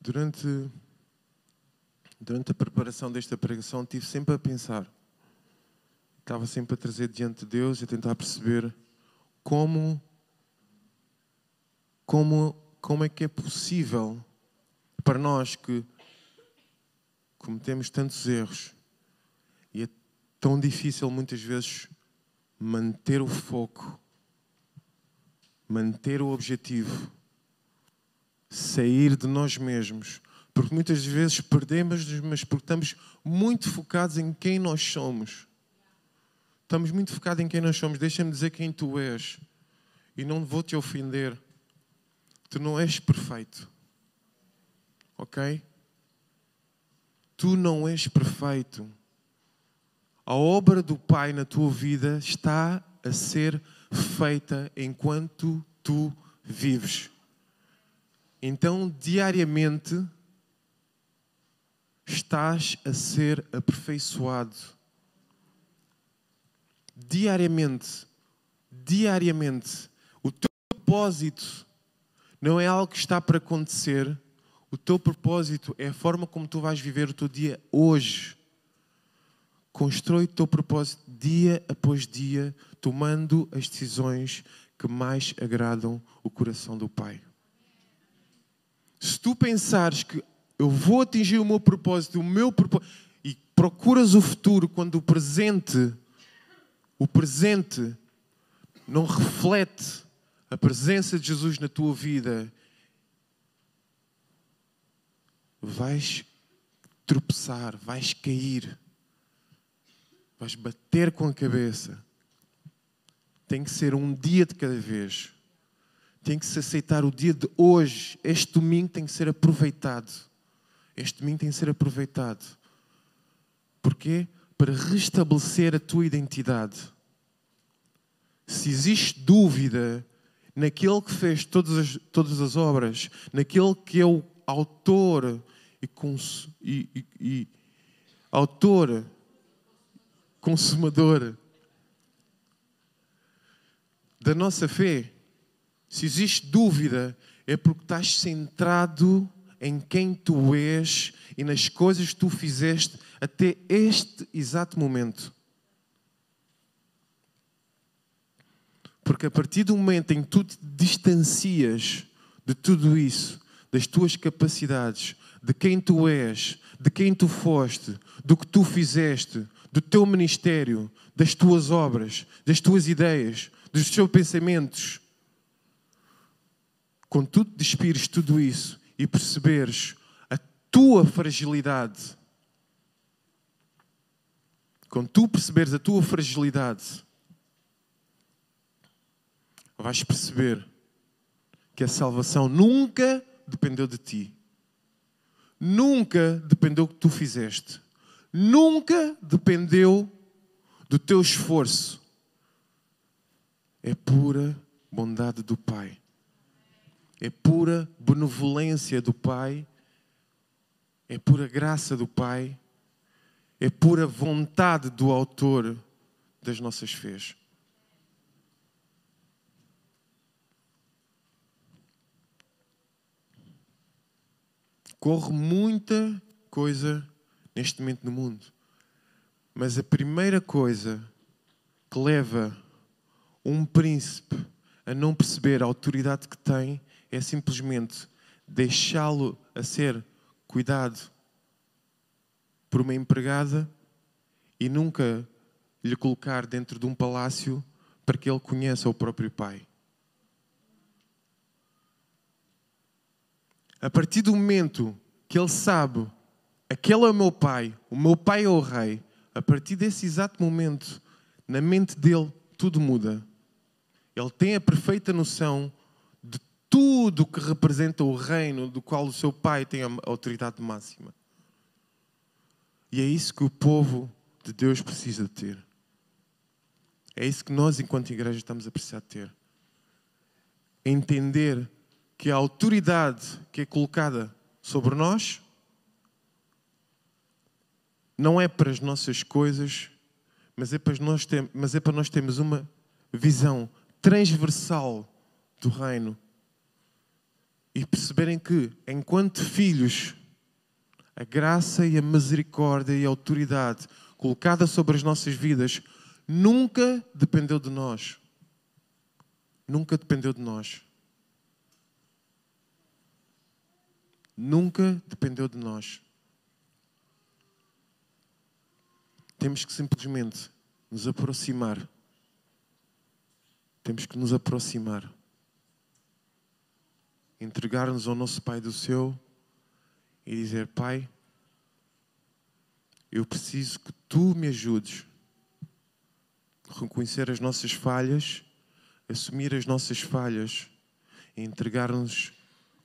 Durante, 0.09 0.71
durante 2.19 2.53
a 2.53 2.55
preparação 2.55 3.13
desta 3.13 3.37
pregação, 3.37 3.85
tive 3.85 4.07
sempre 4.07 4.35
a 4.35 4.39
pensar, 4.39 4.91
estava 6.21 6.47
sempre 6.47 6.73
a 6.73 6.77
trazer 6.79 7.09
diante 7.09 7.41
de 7.41 7.47
Deus 7.47 7.83
e 7.83 7.85
a 7.85 7.87
tentar 7.87 8.15
perceber 8.15 8.75
como, 9.45 10.01
como, 12.07 12.57
como 12.81 13.05
é 13.05 13.09
que 13.11 13.25
é 13.25 13.29
possível 13.29 14.25
para 15.05 15.19
nós 15.19 15.57
que 15.57 15.85
cometemos 17.37 17.91
tantos 17.91 18.27
erros 18.27 18.75
e 19.75 19.83
é 19.83 19.89
tão 20.41 20.59
difícil 20.59 21.11
muitas 21.11 21.43
vezes 21.43 21.87
manter 22.59 23.21
o 23.21 23.27
foco, 23.27 24.01
manter 25.69 26.23
o 26.23 26.29
objetivo 26.29 27.18
sair 28.49 29.16
de 29.16 29.26
nós 29.26 29.57
mesmos. 29.57 30.20
Porque 30.55 30.74
muitas 30.74 31.05
vezes 31.05 31.40
perdemos, 31.40 32.05
mas 32.20 32.42
porque 32.42 32.64
estamos 32.64 32.96
muito 33.24 33.70
focados 33.70 34.18
em 34.18 34.32
quem 34.32 34.59
nós 34.59 34.82
somos. 34.82 35.46
Estamos 36.62 36.90
muito 36.90 37.12
focados 37.12 37.42
em 37.44 37.49
quem 37.49 37.61
nós 37.61 37.76
somos. 37.76 37.99
Deixa-me 37.99 38.30
dizer 38.30 38.51
quem 38.51 38.72
tu 38.72 38.99
és. 38.99 39.38
E 40.16 40.24
não 40.24 40.44
vou 40.44 40.62
te 40.62 40.74
ofender. 40.74 41.40
Tu 42.51 42.59
não 42.59 42.78
és 42.78 42.99
perfeito. 42.99 43.70
Ok? 45.16 45.62
Tu 47.36 47.57
não 47.57 47.86
és 47.86 48.09
perfeito. 48.09 48.90
A 50.26 50.34
obra 50.34 50.82
do 50.82 50.99
Pai 50.99 51.32
na 51.32 51.44
tua 51.44 51.70
vida 51.70 52.18
está 52.18 52.84
a 53.05 53.12
ser 53.12 53.62
feita 53.90 54.70
enquanto 54.76 55.64
tu 55.82 56.12
vives. 56.42 57.11
Então, 58.41 58.89
diariamente, 58.89 60.07
estás 62.07 62.76
a 62.84 62.93
ser 62.93 63.45
aperfeiçoado. 63.53 64.55
Diariamente, 66.97 68.07
diariamente, 68.70 69.91
o 70.22 70.30
teu 70.30 70.51
propósito 70.68 71.66
não 72.41 72.61
é 72.61 72.66
algo 72.66 72.93
que 72.93 72.99
está 72.99 73.20
para 73.20 73.39
acontecer, 73.39 74.18
o 74.70 74.76
teu 74.76 74.99
propósito 74.99 75.74
é 75.78 75.89
a 75.89 75.95
forma 75.95 76.26
como 76.26 76.47
tu 76.47 76.61
vais 76.61 76.78
viver 76.78 77.09
o 77.09 77.14
teu 77.14 77.28
dia 77.28 77.61
hoje. 77.72 78.36
Constrói 79.72 80.24
o 80.24 80.28
teu 80.28 80.47
propósito 80.47 81.03
dia 81.09 81.62
após 81.68 82.07
dia, 82.07 82.55
tomando 82.80 83.49
as 83.51 83.68
decisões 83.68 84.45
que 84.78 84.86
mais 84.86 85.34
agradam 85.41 86.01
o 86.22 86.30
coração 86.30 86.76
do 86.76 86.89
Pai. 86.89 87.20
Se 89.01 89.18
tu 89.18 89.34
pensares 89.34 90.03
que 90.03 90.22
eu 90.59 90.68
vou 90.68 91.03
atingir 91.03 91.38
o 91.38 91.44
meu 91.44 91.61
propósito, 91.61 92.20
o 92.20 92.24
meu 92.24 92.51
propósito, 92.51 92.90
e 93.22 93.34
procuras 93.55 94.14
o 94.14 94.20
futuro 94.20 94.68
quando 94.68 94.96
o 94.96 95.03
presente, 95.03 95.94
o 96.99 97.07
presente 97.07 97.96
não 98.86 99.05
reflete 99.05 100.05
a 100.51 100.57
presença 100.57 101.18
de 101.18 101.28
Jesus 101.28 101.59
na 101.59 101.68
tua 101.68 101.94
vida, 101.94 102.53
vais 105.61 106.24
tropeçar, 107.07 107.76
vais 107.76 108.12
cair, 108.14 108.78
vais 110.38 110.55
bater 110.55 111.12
com 111.12 111.28
a 111.28 111.34
cabeça. 111.34 112.03
Tem 113.46 113.64
que 113.64 113.70
ser 113.70 113.94
um 113.94 114.12
dia 114.14 114.44
de 114.44 114.55
cada 114.55 114.78
vez. 114.78 115.32
Tem 116.23 116.39
que 116.39 116.47
se 116.47 116.59
aceitar 116.59 117.05
o 117.05 117.11
dia 117.11 117.33
de 117.33 117.49
hoje. 117.57 118.19
Este 118.23 118.53
domingo 118.53 118.89
tem 118.89 119.07
que 119.07 119.12
ser 119.12 119.29
aproveitado. 119.29 120.12
Este 120.97 121.21
domingo 121.21 121.39
tem 121.39 121.49
que 121.49 121.55
ser 121.55 121.71
aproveitado. 121.71 122.45
Porquê? 123.81 124.27
Para 124.57 124.73
restabelecer 124.73 125.75
a 125.75 125.81
tua 125.81 126.05
identidade. 126.05 126.93
Se 128.47 128.69
existe 128.69 129.21
dúvida 129.21 130.05
naquele 130.55 131.01
que 131.01 131.12
fez 131.12 131.45
todas 131.45 131.79
as, 131.79 131.99
todas 132.11 132.41
as 132.41 132.57
obras, 132.57 133.09
naquele 133.33 133.75
que 133.75 134.01
é 134.01 134.05
o 134.05 134.25
autor 134.47 135.41
e, 135.81 135.87
cons, 135.87 136.49
e, 136.61 136.89
e, 136.95 137.07
e 137.21 137.49
autor, 138.31 139.07
consumador 140.41 141.37
da 144.21 144.35
nossa 144.35 144.66
fé, 144.66 145.12
se 145.89 146.05
existe 146.05 146.47
dúvida, 146.47 147.16
é 147.47 147.57
porque 147.57 147.82
estás 147.82 148.18
centrado 148.20 149.28
em 149.61 149.80
quem 149.80 150.14
tu 150.14 150.55
és 150.55 151.12
e 151.36 151.43
nas 151.43 151.68
coisas 151.68 152.09
que 152.09 152.16
tu 152.16 152.28
fizeste 152.28 152.99
até 153.20 153.57
este 153.68 154.28
exato 154.32 154.78
momento. 154.78 155.34
Porque 159.03 159.26
a 159.26 159.30
partir 159.30 159.64
do 159.64 159.76
momento 159.76 160.11
em 160.12 160.22
que 160.22 160.28
tu 160.28 160.45
te 160.45 160.59
distancias 160.61 162.07
de 162.45 162.55
tudo 162.55 162.97
isso, 162.97 163.41
das 163.72 163.86
tuas 163.86 164.16
capacidades, 164.16 165.16
de 165.43 165.55
quem 165.55 165.80
tu 165.80 166.07
és, 166.07 166.59
de 166.78 166.91
quem 166.91 167.14
tu 167.14 167.26
foste, 167.26 167.99
do 168.24 168.36
que 168.36 168.47
tu 168.47 168.62
fizeste, 168.62 169.47
do 169.72 169.80
teu 169.80 170.05
ministério, 170.05 170.91
das 171.16 171.34
tuas 171.34 171.70
obras, 171.70 172.26
das 172.45 172.61
tuas 172.61 172.89
ideias, 172.89 173.51
dos 173.72 173.91
teus 173.91 174.11
pensamentos, 174.11 175.01
quando 177.09 177.29
tu 177.29 177.45
despires 177.45 178.07
tudo 178.07 178.41
isso 178.41 178.79
e 178.99 179.07
perceberes 179.07 179.95
a 180.29 180.39
tua 180.71 181.05
fragilidade, 181.05 182.17
quando 184.89 185.09
tu 185.09 185.29
perceberes 185.29 185.73
a 185.75 185.79
tua 185.79 186.03
fragilidade, 186.03 187.05
vais 189.77 190.03
perceber 190.03 190.67
que 191.75 191.85
a 191.85 191.89
salvação 191.89 192.49
nunca 192.49 193.25
dependeu 193.47 193.87
de 193.87 193.97
ti. 193.97 194.35
Nunca 195.61 196.37
dependeu 196.47 196.87
do 196.87 196.95
que 196.95 197.01
tu 197.01 197.09
fizeste. 197.09 197.81
Nunca 198.33 199.17
dependeu 199.23 200.11
do 200.89 200.99
teu 200.99 201.21
esforço. 201.21 202.01
É 203.83 203.95
pura 203.95 204.57
bondade 204.91 205.43
do 205.43 205.57
Pai. 205.57 205.99
É 207.21 207.31
pura 207.31 207.89
benevolência 207.99 209.03
do 209.03 209.12
Pai. 209.12 209.66
É 211.09 211.19
pura 211.19 211.49
graça 211.49 211.97
do 211.97 212.07
Pai. 212.07 212.59
É 213.61 213.69
pura 213.69 214.07
vontade 214.07 214.89
do 214.91 215.11
Autor 215.11 215.77
das 216.41 216.61
nossas 216.61 216.93
fés. 216.93 217.35
Corre 225.01 225.33
muita 225.33 226.21
coisa 226.51 227.07
neste 227.55 227.81
momento 227.81 228.05
no 228.05 228.12
mundo. 228.12 228.47
Mas 229.55 229.79
a 229.79 229.83
primeira 229.83 230.41
coisa 230.41 231.03
que 231.91 231.99
leva 231.99 232.57
um 233.45 233.64
príncipe 233.64 234.37
a 234.85 234.95
não 234.95 235.14
perceber 235.14 235.62
a 235.62 235.66
autoridade 235.66 236.29
que 236.29 236.37
tem 236.39 236.81
é 237.11 237.21
simplesmente 237.21 238.09
deixá-lo 238.47 239.39
a 239.55 239.63
ser 239.63 240.05
cuidado 240.47 241.11
por 242.71 242.81
uma 242.81 242.95
empregada 242.95 243.71
e 244.59 244.69
nunca 244.69 245.27
lhe 245.83 245.97
colocar 245.97 246.47
dentro 246.47 246.79
de 246.79 246.87
um 246.87 246.95
palácio 246.95 247.65
para 248.05 248.17
que 248.17 248.31
ele 248.31 248.41
conheça 248.41 248.89
o 248.89 248.95
próprio 248.95 249.31
pai. 249.31 249.67
A 253.81 253.89
partir 253.89 254.23
do 254.23 254.35
momento 254.35 254.99
que 255.29 255.39
ele 255.39 255.49
sabe, 255.49 256.11
aquele 256.69 257.05
é 257.05 257.11
o 257.11 257.15
meu 257.15 257.31
pai, 257.31 257.77
o 257.89 257.97
meu 257.97 258.17
pai 258.17 258.45
é 258.45 258.49
o 258.49 258.61
rei, 258.61 259.03
a 259.35 259.41
partir 259.41 259.77
desse 259.77 260.05
exato 260.05 260.43
momento, 260.43 261.01
na 261.47 261.61
mente 261.61 261.97
dele, 261.97 262.33
tudo 262.57 262.81
muda. 262.81 263.25
Ele 264.17 264.31
tem 264.31 264.57
a 264.57 264.61
perfeita 264.61 265.13
noção 265.13 265.73
tudo 266.71 267.27
que 267.27 267.41
representa 267.41 268.05
o 268.05 268.14
reino 268.14 268.69
do 268.69 268.83
qual 268.83 269.07
o 269.07 269.12
seu 269.12 269.33
pai 269.33 269.64
tem 269.64 269.83
a 269.83 269.89
autoridade 270.05 270.61
máxima. 270.61 271.14
E 272.93 273.01
é 273.01 273.05
isso 273.05 273.35
que 273.35 273.45
o 273.45 273.51
povo 273.51 274.11
de 274.43 274.53
Deus 274.53 274.81
precisa 274.81 275.29
ter. 275.29 275.59
É 277.16 277.27
isso 277.27 277.45
que 277.45 277.53
nós, 277.53 277.81
enquanto 277.81 278.11
igreja, 278.11 278.39
estamos 278.39 278.66
a 278.66 278.71
precisar 278.71 279.01
ter. 279.01 279.33
Entender 280.85 281.69
que 282.16 282.31
a 282.31 282.37
autoridade 282.37 283.41
que 283.53 283.62
é 283.62 283.66
colocada 283.66 284.35
sobre 284.62 284.95
nós 284.95 285.41
não 288.16 288.41
é 288.41 288.49
para 288.49 288.71
as 288.71 288.81
nossas 288.81 289.23
coisas, 289.23 289.91
mas 290.57 290.73
é 290.73 290.79
para 290.79 290.95
nós, 290.99 291.27
mas 291.53 291.75
é 291.75 291.81
para 291.81 291.93
nós 291.93 292.09
termos 292.09 292.39
uma 292.39 292.69
visão 293.12 293.69
transversal 294.01 295.09
do 295.61 295.69
reino 295.69 296.16
e 297.79 297.87
perceberem 297.87 298.39
que, 298.39 298.70
enquanto 298.87 299.45
filhos, 299.45 300.14
a 301.14 301.24
graça 301.24 301.87
e 301.87 301.97
a 301.97 302.03
misericórdia 302.03 302.93
e 302.93 303.05
a 303.05 303.09
autoridade 303.09 303.87
colocada 304.16 304.66
sobre 304.66 304.97
as 304.97 305.03
nossas 305.03 305.35
vidas 305.35 305.81
nunca 306.26 307.05
dependeu 307.14 307.59
de 307.59 307.70
nós. 307.70 308.18
Nunca 309.66 309.97
dependeu 309.97 310.33
de 310.33 310.41
nós. 310.41 310.83
nunca 314.39 315.03
dependeu 315.09 315.49
de 315.49 315.59
nós. 315.59 316.01
Temos 319.37 319.64
que 319.64 319.72
simplesmente 319.72 320.49
nos 320.89 321.09
aproximar. 321.09 321.89
Temos 323.83 324.07
que 324.07 324.16
nos 324.16 324.33
aproximar. 324.33 325.12
Entregar-nos 327.41 328.09
ao 328.09 328.14
nosso 328.14 328.43
Pai 328.43 328.61
do 328.61 328.72
céu 328.72 329.18
e 330.26 330.34
dizer: 330.34 330.66
Pai, 330.68 331.09
eu 333.11 333.24
preciso 333.24 333.80
que 333.80 333.93
tu 334.09 334.34
me 334.34 334.49
ajudes 334.49 335.07
a 336.68 336.80
reconhecer 336.80 337.30
as 337.30 337.41
nossas 337.41 337.72
falhas, 337.72 338.45
assumir 339.09 339.55
as 339.55 339.64
nossas 339.64 340.01
falhas 340.01 340.68
e 341.36 341.43
entregar-nos 341.43 342.32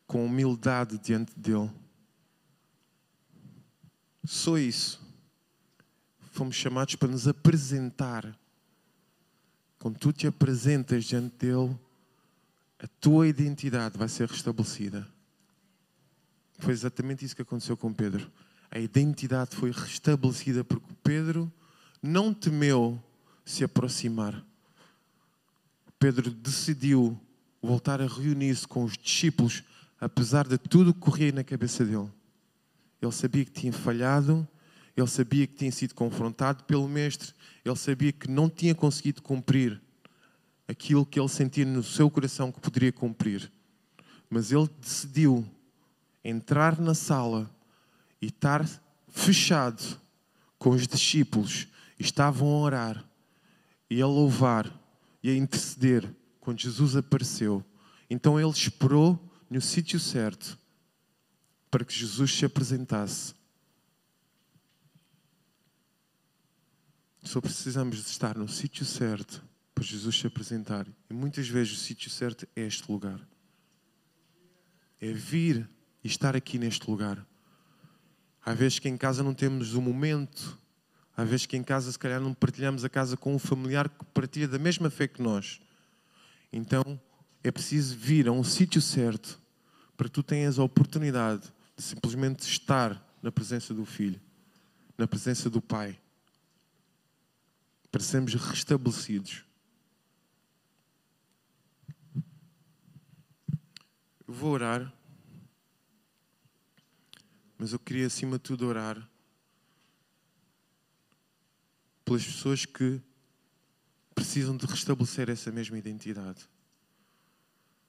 com 0.08 0.26
humildade 0.26 0.98
diante 1.00 1.38
dele. 1.38 1.72
Só 4.24 4.58
isso. 4.58 5.02
Fomos 6.20 6.56
chamados 6.56 6.96
para 6.96 7.10
nos 7.10 7.28
apresentar. 7.28 8.38
Quando 9.78 10.00
tu 10.00 10.14
te 10.14 10.26
apresentas 10.26 11.04
diante 11.06 11.36
dele, 11.36 11.78
a 12.84 12.88
tua 13.00 13.30
identidade 13.30 13.98
vai 13.98 14.10
ser 14.10 14.28
restabelecida. 14.28 15.08
Foi 16.60 16.74
exatamente 16.74 17.24
isso 17.24 17.34
que 17.34 17.42
aconteceu 17.42 17.78
com 17.78 17.94
Pedro. 17.94 18.30
A 18.70 18.78
identidade 18.78 19.56
foi 19.56 19.72
restabelecida 19.72 20.66
porque 20.66 20.94
Pedro 21.02 21.50
não 22.02 22.34
temeu 22.34 23.02
se 23.46 23.64
aproximar. 23.64 24.46
Pedro 25.98 26.30
decidiu 26.30 27.18
voltar 27.62 28.02
a 28.02 28.06
reunir-se 28.06 28.68
com 28.68 28.84
os 28.84 28.98
discípulos 28.98 29.64
apesar 29.98 30.46
de 30.46 30.58
tudo 30.58 30.94
que 30.94 31.00
corria 31.00 31.32
na 31.32 31.44
cabeça 31.46 31.86
dele. 31.86 32.12
Ele 33.02 33.12
sabia 33.14 33.46
que 33.46 33.52
tinha 33.52 33.72
falhado, 33.72 34.46
ele 34.98 35.08
sabia 35.08 35.48
que 35.48 35.56
tinha 35.56 35.72
sido 35.72 35.96
confrontado 35.96 36.66
pelo 36.66 36.90
Mestre, 36.90 37.34
ele 37.64 37.76
sabia 37.78 38.12
que 38.12 38.30
não 38.30 38.50
tinha 38.50 38.76
conseguido 38.76 39.22
cumprir 39.22 39.82
aquilo 40.68 41.06
que 41.06 41.20
ele 41.20 41.30
sentia 41.30 41.66
no 41.66 41.84
seu 41.84 42.10
coração 42.10 42.52
que 42.52 42.60
poderia 42.60 42.92
cumprir. 42.92 43.52
Mas 44.30 44.52
ele 44.52 44.70
decidiu 44.80 45.46
entrar 46.24 46.80
na 46.80 46.94
sala 46.94 47.50
e 48.22 48.28
estar 48.28 48.68
fechado 49.10 50.00
com 50.58 50.72
os 50.72 50.88
discípulos. 50.88 51.68
Estavam 52.00 52.48
a 52.48 52.60
orar 52.60 53.06
e 53.90 54.02
a 54.02 54.08
louvar 54.08 54.72
e 55.22 55.30
a 55.30 55.36
interceder 55.36 56.10
quando 56.40 56.60
Jesus 56.60 56.96
apareceu. 56.96 57.64
Então 58.10 58.40
ele 58.40 58.50
esperou 58.50 59.20
no 59.50 59.62
sítio 59.62 60.00
certo 60.00 60.58
para 61.70 61.86
que 61.86 61.94
Jesus 61.94 62.34
se 62.34 62.46
apresentasse. 62.46 63.34
Só 67.24 67.40
precisamos 67.40 67.98
de 67.98 68.04
estar 68.04 68.38
no 68.38 68.48
sítio 68.48 68.86
certo 68.86 69.42
Jesus 69.84 70.18
se 70.18 70.28
apresentar. 70.28 70.88
E 71.10 71.14
muitas 71.14 71.48
vezes 71.48 71.74
o 71.74 71.76
sítio 71.78 72.10
certo 72.10 72.48
é 72.56 72.62
este 72.62 72.92
lugar. 72.92 73.20
É 75.00 75.12
vir 75.12 75.70
e 76.04 76.08
estar 76.08 76.36
aqui 76.36 76.58
neste 76.58 76.90
lugar. 76.90 77.26
Há 78.46 78.54
vezes 78.54 78.80
que 78.80 78.90
em 78.90 78.98
casa 78.98 79.24
não 79.24 79.34
temos 79.34 79.74
o 79.74 79.82
momento, 79.82 80.58
há 81.16 81.24
vezes 81.24 81.46
que 81.46 81.56
em 81.56 81.64
casa 81.64 81.92
se 81.92 82.00
calhar 82.00 82.20
não 82.20 82.34
partilhamos 82.34 82.84
a 82.84 82.90
casa 82.90 83.16
com 83.16 83.34
um 83.34 83.40
familiar 83.40 83.88
que 83.88 84.04
partilha 84.06 84.48
da 84.48 84.60
mesma 84.60 84.90
fé 84.90 85.08
que 85.08 85.22
nós. 85.22 85.62
Então 86.52 87.00
é 87.44 87.52
preciso 87.52 87.96
vir 87.98 88.28
a 88.28 88.32
um 88.32 88.44
sítio 88.44 88.82
certo 88.82 89.42
para 89.96 90.08
que 90.08 90.14
tu 90.14 90.24
tenhas 90.24 90.60
a 90.60 90.64
oportunidade 90.64 91.54
de 91.76 91.84
simplesmente 91.84 92.42
estar 92.42 93.02
na 93.22 93.32
presença 93.32 93.74
do 93.74 93.86
Filho, 93.86 94.20
na 94.98 95.08
presença 95.08 95.50
do 95.50 95.62
Pai, 95.62 95.98
para 97.90 98.02
sermos 98.02 98.34
restabelecidos. 98.34 99.46
Eu 104.28 104.34
vou 104.34 104.52
orar, 104.52 104.94
mas 107.58 107.74
eu 107.74 107.80
queria 107.80 108.08
acima 108.08 108.38
de 108.38 108.44
tudo 108.44 108.66
orar 108.68 109.10
pelas 112.06 112.24
pessoas 112.24 112.66
que 112.66 113.02
precisam 114.16 114.56
de 114.56 114.66
restabelecer 114.66 115.30
essa 115.30 115.52
mesma 115.52 115.78
identidade. 115.78 116.48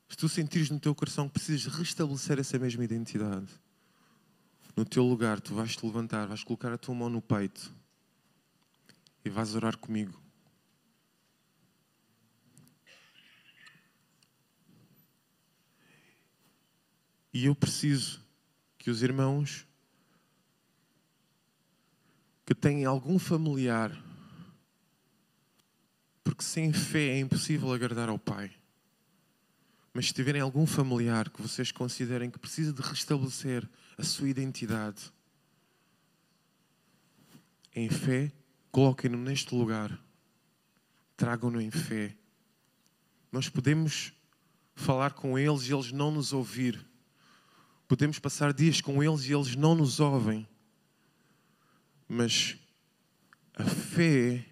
Se 0.08 0.16
tu 0.16 0.28
sentires 0.28 0.70
no 0.70 0.80
teu 0.80 0.94
coração 0.94 1.28
que 1.28 1.34
precisas 1.34 1.72
restabelecer 1.72 2.38
essa 2.38 2.58
mesma 2.58 2.84
identidade, 2.84 3.48
no 4.76 4.84
teu 4.84 5.04
lugar 5.04 5.40
tu 5.40 5.54
vais 5.54 5.76
te 5.76 5.84
levantar, 5.84 6.26
vais 6.26 6.42
colocar 6.42 6.72
a 6.72 6.78
tua 6.78 6.94
mão 6.94 7.08
no 7.08 7.22
peito 7.22 7.74
e 9.24 9.30
vais 9.30 9.54
orar 9.54 9.76
comigo. 9.76 10.23
E 17.34 17.46
eu 17.46 17.54
preciso 17.54 18.22
que 18.78 18.88
os 18.88 19.02
irmãos 19.02 19.66
que 22.46 22.54
têm 22.54 22.84
algum 22.84 23.18
familiar, 23.18 23.90
porque 26.22 26.44
sem 26.44 26.72
fé 26.72 27.08
é 27.08 27.18
impossível 27.18 27.72
agradar 27.72 28.08
ao 28.08 28.20
Pai. 28.20 28.54
Mas 29.92 30.06
se 30.06 30.14
tiverem 30.14 30.40
algum 30.40 30.64
familiar 30.64 31.28
que 31.28 31.42
vocês 31.42 31.72
considerem 31.72 32.30
que 32.30 32.38
precisa 32.38 32.72
de 32.72 32.80
restabelecer 32.80 33.68
a 33.98 34.04
sua 34.04 34.28
identidade, 34.28 35.12
em 37.74 37.90
fé, 37.90 38.30
coloquem-no 38.70 39.18
neste 39.18 39.52
lugar. 39.52 40.00
Tragam-no 41.16 41.60
em 41.60 41.72
fé. 41.72 42.16
Nós 43.32 43.48
podemos 43.48 44.12
falar 44.76 45.14
com 45.14 45.36
eles 45.36 45.62
e 45.62 45.72
eles 45.72 45.90
não 45.90 46.12
nos 46.12 46.32
ouvir. 46.32 46.93
Podemos 47.94 48.18
passar 48.18 48.52
dias 48.52 48.80
com 48.80 49.00
eles 49.04 49.24
e 49.24 49.32
eles 49.32 49.54
não 49.54 49.72
nos 49.72 50.00
ouvem. 50.00 50.48
Mas 52.08 52.56
a 53.54 53.62
fé, 53.62 54.44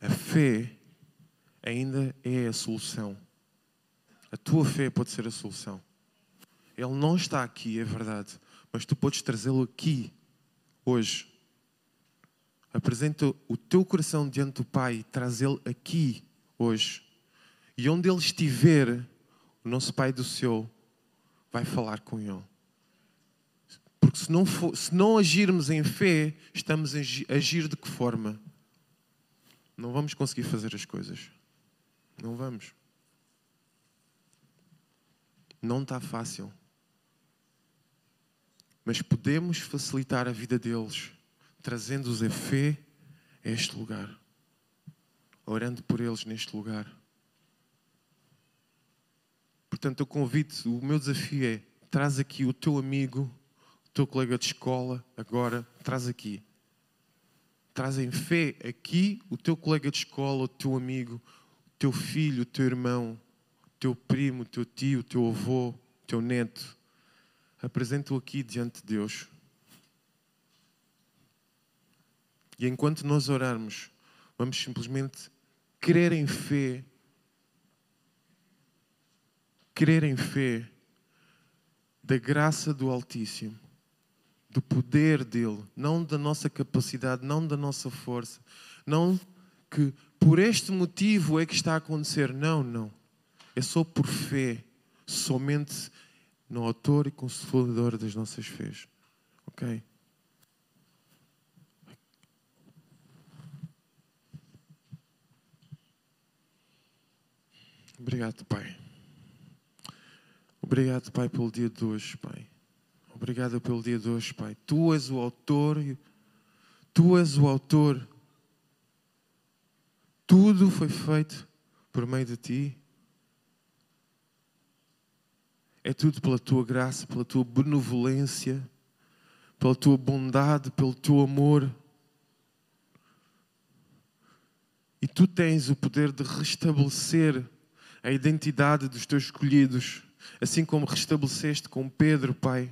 a 0.00 0.08
fé 0.08 0.70
ainda 1.60 2.14
é 2.22 2.46
a 2.46 2.52
solução. 2.52 3.18
A 4.30 4.36
tua 4.36 4.64
fé 4.64 4.88
pode 4.90 5.10
ser 5.10 5.26
a 5.26 5.30
solução. 5.32 5.82
Ele 6.78 6.92
não 6.92 7.16
está 7.16 7.42
aqui, 7.42 7.80
é 7.80 7.84
verdade, 7.84 8.38
mas 8.72 8.84
tu 8.84 8.94
podes 8.94 9.20
trazê-lo 9.20 9.64
aqui, 9.64 10.12
hoje. 10.84 11.36
Apresenta 12.72 13.34
o 13.48 13.56
teu 13.56 13.84
coração 13.84 14.28
diante 14.28 14.58
do 14.58 14.64
Pai, 14.64 15.04
traz-lo 15.10 15.60
aqui, 15.64 16.22
hoje. 16.56 17.04
E 17.76 17.90
onde 17.90 18.08
ele 18.08 18.18
estiver, 18.18 19.04
o 19.64 19.68
nosso 19.68 19.92
Pai 19.92 20.12
do 20.12 20.22
céu 20.22 20.70
vai 21.52 21.64
falar 21.64 22.00
com 22.00 22.20
ele. 22.20 22.42
Porque 24.00 24.18
se 24.18 24.30
não, 24.30 24.46
for, 24.46 24.76
se 24.76 24.94
não 24.94 25.18
agirmos 25.18 25.70
em 25.70 25.82
fé, 25.82 26.34
estamos 26.54 26.94
a 26.94 26.98
agir 27.34 27.68
de 27.68 27.76
que 27.76 27.88
forma? 27.88 28.40
Não 29.76 29.92
vamos 29.92 30.14
conseguir 30.14 30.44
fazer 30.44 30.74
as 30.74 30.84
coisas. 30.84 31.30
Não 32.22 32.36
vamos. 32.36 32.74
Não 35.60 35.82
está 35.82 36.00
fácil. 36.00 36.52
Mas 38.84 39.02
podemos 39.02 39.58
facilitar 39.58 40.28
a 40.28 40.32
vida 40.32 40.58
deles, 40.58 41.10
trazendo-os 41.60 42.22
a 42.22 42.30
fé 42.30 42.78
a 43.44 43.50
este 43.50 43.76
lugar, 43.76 44.08
orando 45.44 45.82
por 45.82 46.00
eles 46.00 46.24
neste 46.24 46.54
lugar. 46.56 46.95
Portanto, 49.76 50.00
eu 50.00 50.06
convido, 50.06 50.54
o 50.64 50.82
meu 50.82 50.98
desafio 50.98 51.44
é: 51.44 51.60
traz 51.90 52.18
aqui 52.18 52.46
o 52.46 52.54
teu 52.54 52.78
amigo, 52.78 53.30
o 53.84 53.90
teu 53.90 54.06
colega 54.06 54.38
de 54.38 54.46
escola, 54.46 55.04
agora, 55.14 55.68
traz 55.84 56.08
aqui. 56.08 56.42
Traz 57.74 57.98
em 57.98 58.10
fé 58.10 58.56
aqui 58.66 59.20
o 59.28 59.36
teu 59.36 59.54
colega 59.54 59.90
de 59.90 59.98
escola, 59.98 60.44
o 60.44 60.48
teu 60.48 60.74
amigo, 60.74 61.16
o 61.16 61.70
teu 61.78 61.92
filho, 61.92 62.44
o 62.44 62.46
teu 62.46 62.64
irmão, 62.64 63.20
o 63.66 63.70
teu 63.78 63.94
primo, 63.94 64.44
o 64.44 64.46
teu 64.46 64.64
tio, 64.64 65.00
o 65.00 65.04
teu 65.04 65.28
avô, 65.28 65.68
o 65.68 66.06
teu 66.06 66.22
neto. 66.22 66.74
Apresenta-o 67.60 68.16
aqui 68.16 68.42
diante 68.42 68.80
de 68.80 68.86
Deus. 68.94 69.28
E 72.58 72.66
enquanto 72.66 73.06
nós 73.06 73.28
orarmos, 73.28 73.90
vamos 74.38 74.56
simplesmente 74.56 75.30
crer 75.78 76.12
em 76.12 76.26
fé 76.26 76.82
crer 79.76 80.04
em 80.04 80.16
fé 80.16 80.66
da 82.02 82.16
graça 82.16 82.72
do 82.72 82.88
Altíssimo, 82.90 83.58
do 84.48 84.62
poder 84.62 85.22
dele, 85.22 85.62
não 85.76 86.02
da 86.02 86.16
nossa 86.16 86.48
capacidade, 86.48 87.26
não 87.26 87.46
da 87.46 87.58
nossa 87.58 87.90
força, 87.90 88.40
não 88.86 89.20
que 89.70 89.92
por 90.18 90.38
este 90.38 90.72
motivo 90.72 91.38
é 91.38 91.44
que 91.44 91.54
está 91.54 91.74
a 91.74 91.76
acontecer. 91.76 92.32
Não, 92.32 92.62
não. 92.62 92.90
É 93.54 93.60
só 93.60 93.84
por 93.84 94.06
fé, 94.06 94.64
somente 95.06 95.92
no 96.48 96.62
autor 96.64 97.06
e 97.06 97.10
consolador 97.10 97.98
das 97.98 98.14
nossas 98.14 98.46
fés. 98.46 98.88
Ok? 99.46 99.82
Obrigado, 107.98 108.42
Pai. 108.46 108.85
Obrigado, 110.66 111.12
Pai, 111.12 111.28
pelo 111.28 111.48
dia 111.48 111.70
de 111.70 111.84
hoje, 111.84 112.16
Pai. 112.16 112.44
Obrigado 113.14 113.60
pelo 113.60 113.80
dia 113.80 114.00
de 114.00 114.08
hoje, 114.08 114.34
Pai. 114.34 114.56
Tu 114.66 114.92
és 114.92 115.08
o 115.12 115.18
autor, 115.18 115.78
tu 116.92 117.16
és 117.16 117.38
o 117.38 117.46
autor. 117.46 118.04
Tudo 120.26 120.68
foi 120.68 120.88
feito 120.88 121.46
por 121.92 122.04
meio 122.04 122.26
de 122.26 122.36
ti. 122.36 122.78
É 125.84 125.94
tudo 125.94 126.20
pela 126.20 126.36
tua 126.36 126.64
graça, 126.64 127.06
pela 127.06 127.24
tua 127.24 127.44
benevolência, 127.44 128.68
pela 129.60 129.76
tua 129.76 129.96
bondade, 129.96 130.72
pelo 130.72 130.94
teu 130.94 131.20
amor. 131.20 131.72
E 135.00 135.06
tu 135.06 135.28
tens 135.28 135.70
o 135.70 135.76
poder 135.76 136.10
de 136.10 136.24
restabelecer 136.24 137.48
a 138.02 138.10
identidade 138.10 138.88
dos 138.88 139.06
teus 139.06 139.26
escolhidos 139.26 140.05
assim 140.40 140.64
como 140.64 140.86
restabeleceste 140.86 141.68
com 141.68 141.88
Pedro, 141.88 142.34
Pai. 142.34 142.70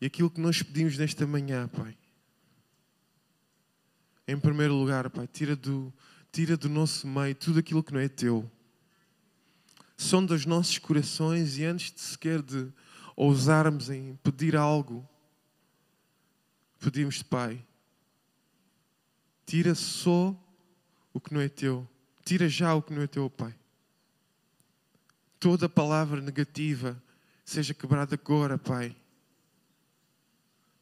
E 0.00 0.06
aquilo 0.06 0.30
que 0.30 0.40
nós 0.40 0.62
pedimos 0.62 0.98
nesta 0.98 1.26
manhã, 1.26 1.68
Pai. 1.68 1.96
Em 4.28 4.38
primeiro 4.38 4.74
lugar, 4.74 5.08
Pai, 5.10 5.26
tira 5.26 5.56
do, 5.56 5.92
tira 6.30 6.56
do 6.56 6.68
nosso 6.68 7.06
meio 7.06 7.34
tudo 7.34 7.58
aquilo 7.58 7.82
que 7.82 7.92
não 7.92 8.00
é 8.00 8.08
teu. 8.08 8.50
Sonda 9.96 10.34
os 10.34 10.44
nossos 10.44 10.78
corações 10.78 11.56
e 11.56 11.64
antes 11.64 11.90
de 11.92 12.00
sequer 12.00 12.42
de 12.42 12.68
ousarmos 13.14 13.88
em 13.88 14.16
pedir 14.22 14.54
algo, 14.54 15.08
pedimos-te, 16.78 17.24
Pai, 17.24 17.64
tira 19.46 19.74
só 19.74 20.36
o 21.14 21.20
que 21.20 21.32
não 21.32 21.40
é 21.40 21.48
teu. 21.48 21.88
Tira 22.24 22.48
já 22.48 22.74
o 22.74 22.82
que 22.82 22.92
não 22.92 23.02
é 23.02 23.06
teu, 23.06 23.30
Pai 23.30 23.54
Toda 25.46 25.68
palavra 25.68 26.20
negativa 26.20 27.00
seja 27.44 27.72
quebrada 27.72 28.16
agora, 28.16 28.58
Pai. 28.58 28.96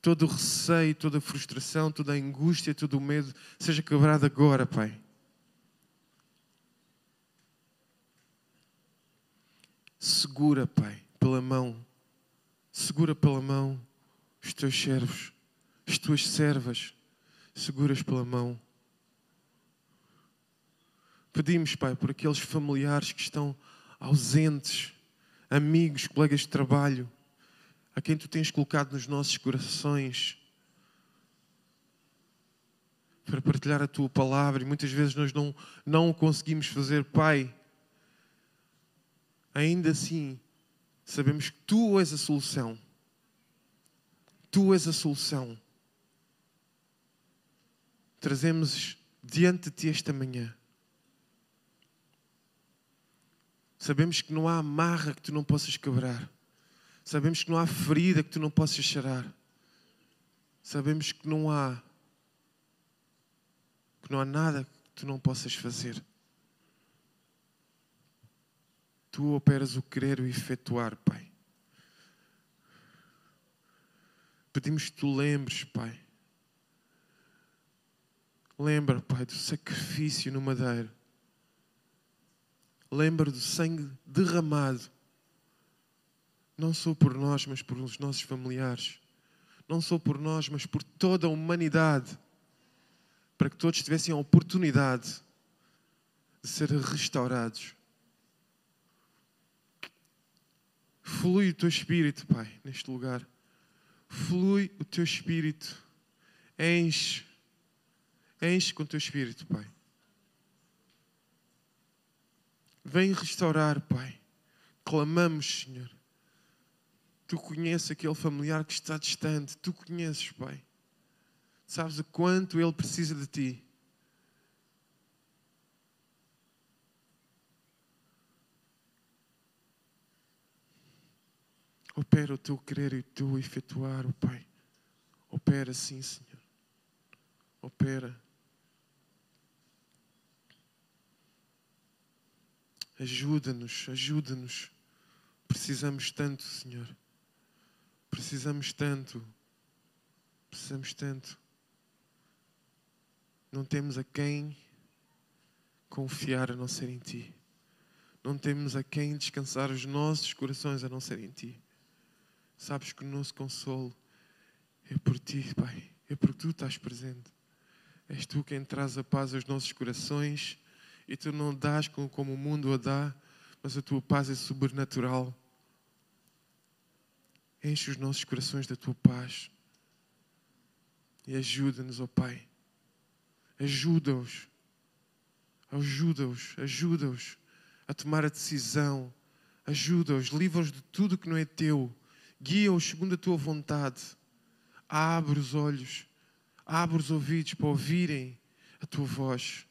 Todo 0.00 0.22
o 0.22 0.26
receio, 0.26 0.94
toda 0.94 1.18
a 1.18 1.20
frustração, 1.20 1.92
toda 1.92 2.14
a 2.14 2.16
angústia, 2.16 2.74
todo 2.74 2.94
o 2.94 3.00
medo 3.00 3.30
seja 3.58 3.82
quebrado 3.82 4.24
agora, 4.24 4.64
Pai. 4.64 4.98
Segura, 9.98 10.66
Pai, 10.66 10.98
pela 11.20 11.42
mão, 11.42 11.84
segura 12.72 13.14
pela 13.14 13.42
mão 13.42 13.78
os 14.42 14.54
teus 14.54 14.74
servos, 14.80 15.30
as 15.86 15.98
tuas 15.98 16.26
servas, 16.26 16.94
seguras 17.54 18.02
pela 18.02 18.24
mão. 18.24 18.58
Pedimos, 21.34 21.76
Pai, 21.76 21.94
por 21.94 22.12
aqueles 22.12 22.38
familiares 22.38 23.12
que 23.12 23.20
estão 23.20 23.54
ausentes, 24.05 24.92
amigos, 25.48 26.07
colegas 26.07 26.40
de 26.40 26.48
trabalho, 26.48 27.11
a 27.96 28.02
quem 28.02 28.16
tu 28.16 28.28
tens 28.28 28.50
colocado 28.50 28.92
nos 28.92 29.07
nossos 29.07 29.38
corações 29.38 30.38
para 33.24 33.40
partilhar 33.40 33.80
a 33.80 33.88
tua 33.88 34.09
palavra 34.09 34.62
e 34.62 34.66
muitas 34.66 34.90
vezes 34.90 35.14
nós 35.14 35.32
não, 35.32 35.55
não 35.86 36.11
o 36.11 36.14
conseguimos 36.14 36.66
fazer, 36.66 37.02
Pai. 37.05 37.55
Ainda 39.55 39.92
assim, 39.92 40.38
sabemos 41.05 41.48
que 41.48 41.59
tu 41.66 41.98
és 41.98 42.12
a 42.12 42.18
solução. 42.18 42.78
Tu 44.50 44.74
és 44.74 44.86
a 44.86 44.92
solução. 44.92 45.59
Trazemos 48.20 48.98
diante 49.22 49.70
de 49.70 49.76
ti 49.76 49.88
esta 49.88 50.12
manhã 50.12 50.55
Sabemos 53.85 54.22
que 54.22 54.32
não 54.32 54.49
há 54.49 54.57
amarra 54.57 55.12
que 55.12 55.20
tu 55.20 55.30
não 55.30 55.45
possas 55.45 55.76
quebrar. 55.76 56.26
Sabemos 57.05 57.45
que 57.45 57.51
não 57.51 57.59
há 57.59 57.66
ferida 57.66 58.22
que 58.22 58.30
tu 58.30 58.41
não 58.41 58.51
possas 58.51 58.82
cheirar. 58.82 59.30
Sabemos 60.62 61.12
que 61.12 61.28
não 61.28 61.51
há 61.51 61.82
que 64.03 64.11
não 64.11 64.20
há 64.20 64.24
nada 64.24 64.64
que 64.64 64.91
tu 64.95 65.07
não 65.07 65.20
possas 65.20 65.55
fazer. 65.55 66.03
Tu 69.11 69.35
operas 69.35 69.76
o 69.76 69.82
querer 69.82 70.18
e 70.18 70.22
o 70.22 70.26
efetuar, 70.28 70.97
Pai. 71.05 71.30
Pedimos 74.51 74.89
que 74.89 74.97
tu 74.97 75.14
lembres, 75.14 75.62
Pai. 75.62 76.01
Lembra, 78.59 79.03
Pai, 79.03 79.26
do 79.26 79.35
sacrifício 79.35 80.32
no 80.32 80.41
madeiro 80.41 80.91
lembra 82.91 83.30
do 83.30 83.41
sangue 83.41 83.91
derramado, 84.05 84.80
não 86.57 86.72
só 86.72 86.95
por 86.95 87.14
nós, 87.14 87.47
mas 87.47 87.62
por 87.62 87.78
os 87.78 87.99
nossos 87.99 88.22
familiares, 88.22 89.01
não 89.68 89.80
só 89.80 89.99
por 89.99 90.18
nós, 90.18 90.49
mas 90.49 90.66
por 90.66 90.82
toda 90.82 91.26
a 91.26 91.30
humanidade, 91.30 92.18
para 93.37 93.51
que 93.51 93.57
todos 93.57 93.82
tivessem 93.82 94.12
a 94.14 94.16
oportunidade 94.16 95.20
de 96.43 96.49
ser 96.49 96.70
restaurados. 96.70 97.74
Flui 101.03 101.51
o 101.51 101.55
teu 101.55 101.68
espírito, 101.68 102.26
Pai, 102.26 102.51
neste 102.64 102.91
lugar. 102.91 103.26
Flui 104.09 104.70
o 104.78 104.85
teu 104.85 105.05
espírito. 105.05 105.82
Enche. 106.59 107.24
Enche 108.41 108.72
com 108.72 108.85
o 108.85 108.87
teu 108.87 108.99
espírito, 108.99 109.47
Pai. 109.47 109.66
Vem 112.85 113.12
restaurar, 113.12 113.80
Pai. 113.80 114.20
Clamamos, 114.85 115.62
Senhor. 115.62 115.91
Tu 117.26 117.39
conheces 117.39 117.91
aquele 117.91 118.14
familiar 118.14 118.64
que 118.64 118.74
está 118.74 118.99
distante. 118.99 119.57
Tu 119.57 119.72
conheces, 119.72 120.30
Pai. 120.32 120.62
Sabes 121.66 121.99
o 121.99 122.05
quanto 122.05 122.61
ele 122.61 122.72
precisa 122.72 123.14
de 123.14 123.26
ti. 123.26 123.64
Opera 131.97 132.35
o 132.35 132.39
teu 132.39 132.59
querer 132.59 132.93
e 132.93 132.99
o 132.99 133.03
teu 133.03 133.39
efetuar, 133.39 134.05
oh 134.05 134.12
Pai. 134.14 134.45
Opera 135.30 135.72
sim, 135.72 136.03
Senhor. 136.03 136.41
Opera. 137.62 138.23
Ajuda-nos, 142.99 143.88
ajuda-nos. 143.88 144.70
Precisamos 145.49 146.11
tanto, 146.11 146.42
Senhor. 146.42 146.97
Precisamos 148.11 148.72
tanto. 148.72 149.24
Precisamos 150.51 150.95
tanto. 150.95 151.38
Não 153.51 153.64
temos 153.64 153.99
a 153.99 154.05
quem 154.05 154.57
confiar 155.88 156.51
a 156.51 156.57
não 156.57 156.68
ser 156.68 156.88
em 156.88 156.99
Ti. 156.99 157.34
Não 158.22 158.38
temos 158.38 158.74
a 158.74 158.82
quem 158.82 159.16
descansar 159.16 159.70
os 159.70 159.84
nossos 159.84 160.32
corações 160.32 160.82
a 160.82 160.88
não 160.88 161.01
ser 161.01 161.18
em 161.18 161.30
Ti. 161.30 161.61
Sabes 162.57 162.92
que 162.92 163.05
o 163.05 163.07
nosso 163.07 163.34
consolo 163.34 163.95
é 164.90 164.97
por 164.99 165.18
Ti, 165.18 165.55
Pai. 165.55 165.90
É 166.09 166.14
porque 166.14 166.38
Tu 166.38 166.51
estás 166.51 166.78
presente. 166.78 167.32
És 168.09 168.26
Tu 168.26 168.42
quem 168.45 168.64
traz 168.64 168.97
a 168.97 169.05
paz 169.05 169.34
aos 169.34 169.45
nossos 169.45 169.72
corações 169.72 170.59
e 171.07 171.16
tu 171.16 171.32
não 171.32 171.55
dás 171.55 171.88
como 171.88 172.34
o 172.34 172.36
mundo 172.36 172.72
a 172.72 172.76
dá, 172.76 173.14
mas 173.62 173.76
a 173.76 173.82
tua 173.82 174.00
paz 174.00 174.30
é 174.30 174.34
sobrenatural. 174.34 175.34
Enche 177.62 177.90
os 177.90 177.96
nossos 177.96 178.24
corações 178.24 178.66
da 178.66 178.76
tua 178.76 178.94
paz 178.94 179.50
e 181.26 181.34
ajuda-nos, 181.34 182.00
ó 182.00 182.05
oh 182.05 182.09
Pai. 182.09 182.46
Ajuda-os, 183.59 184.48
ajuda-os, 185.70 186.55
ajuda-os 186.59 187.38
a 187.88 187.94
tomar 187.94 188.24
a 188.24 188.28
decisão. 188.28 189.12
Ajuda-os, 189.66 190.26
livra-os 190.26 190.70
de 190.70 190.82
tudo 190.82 191.16
que 191.16 191.28
não 191.28 191.36
é 191.36 191.44
teu. 191.44 191.94
Guia-os 192.40 192.84
segundo 192.84 193.14
a 193.14 193.18
tua 193.18 193.36
vontade. 193.36 194.02
Abre 194.86 195.38
os 195.38 195.55
olhos, 195.55 196.07
abre 196.66 196.98
os 196.98 197.11
ouvidos 197.11 197.55
para 197.55 197.68
ouvirem 197.68 198.38
a 198.80 198.86
tua 198.86 199.07
voz. 199.07 199.66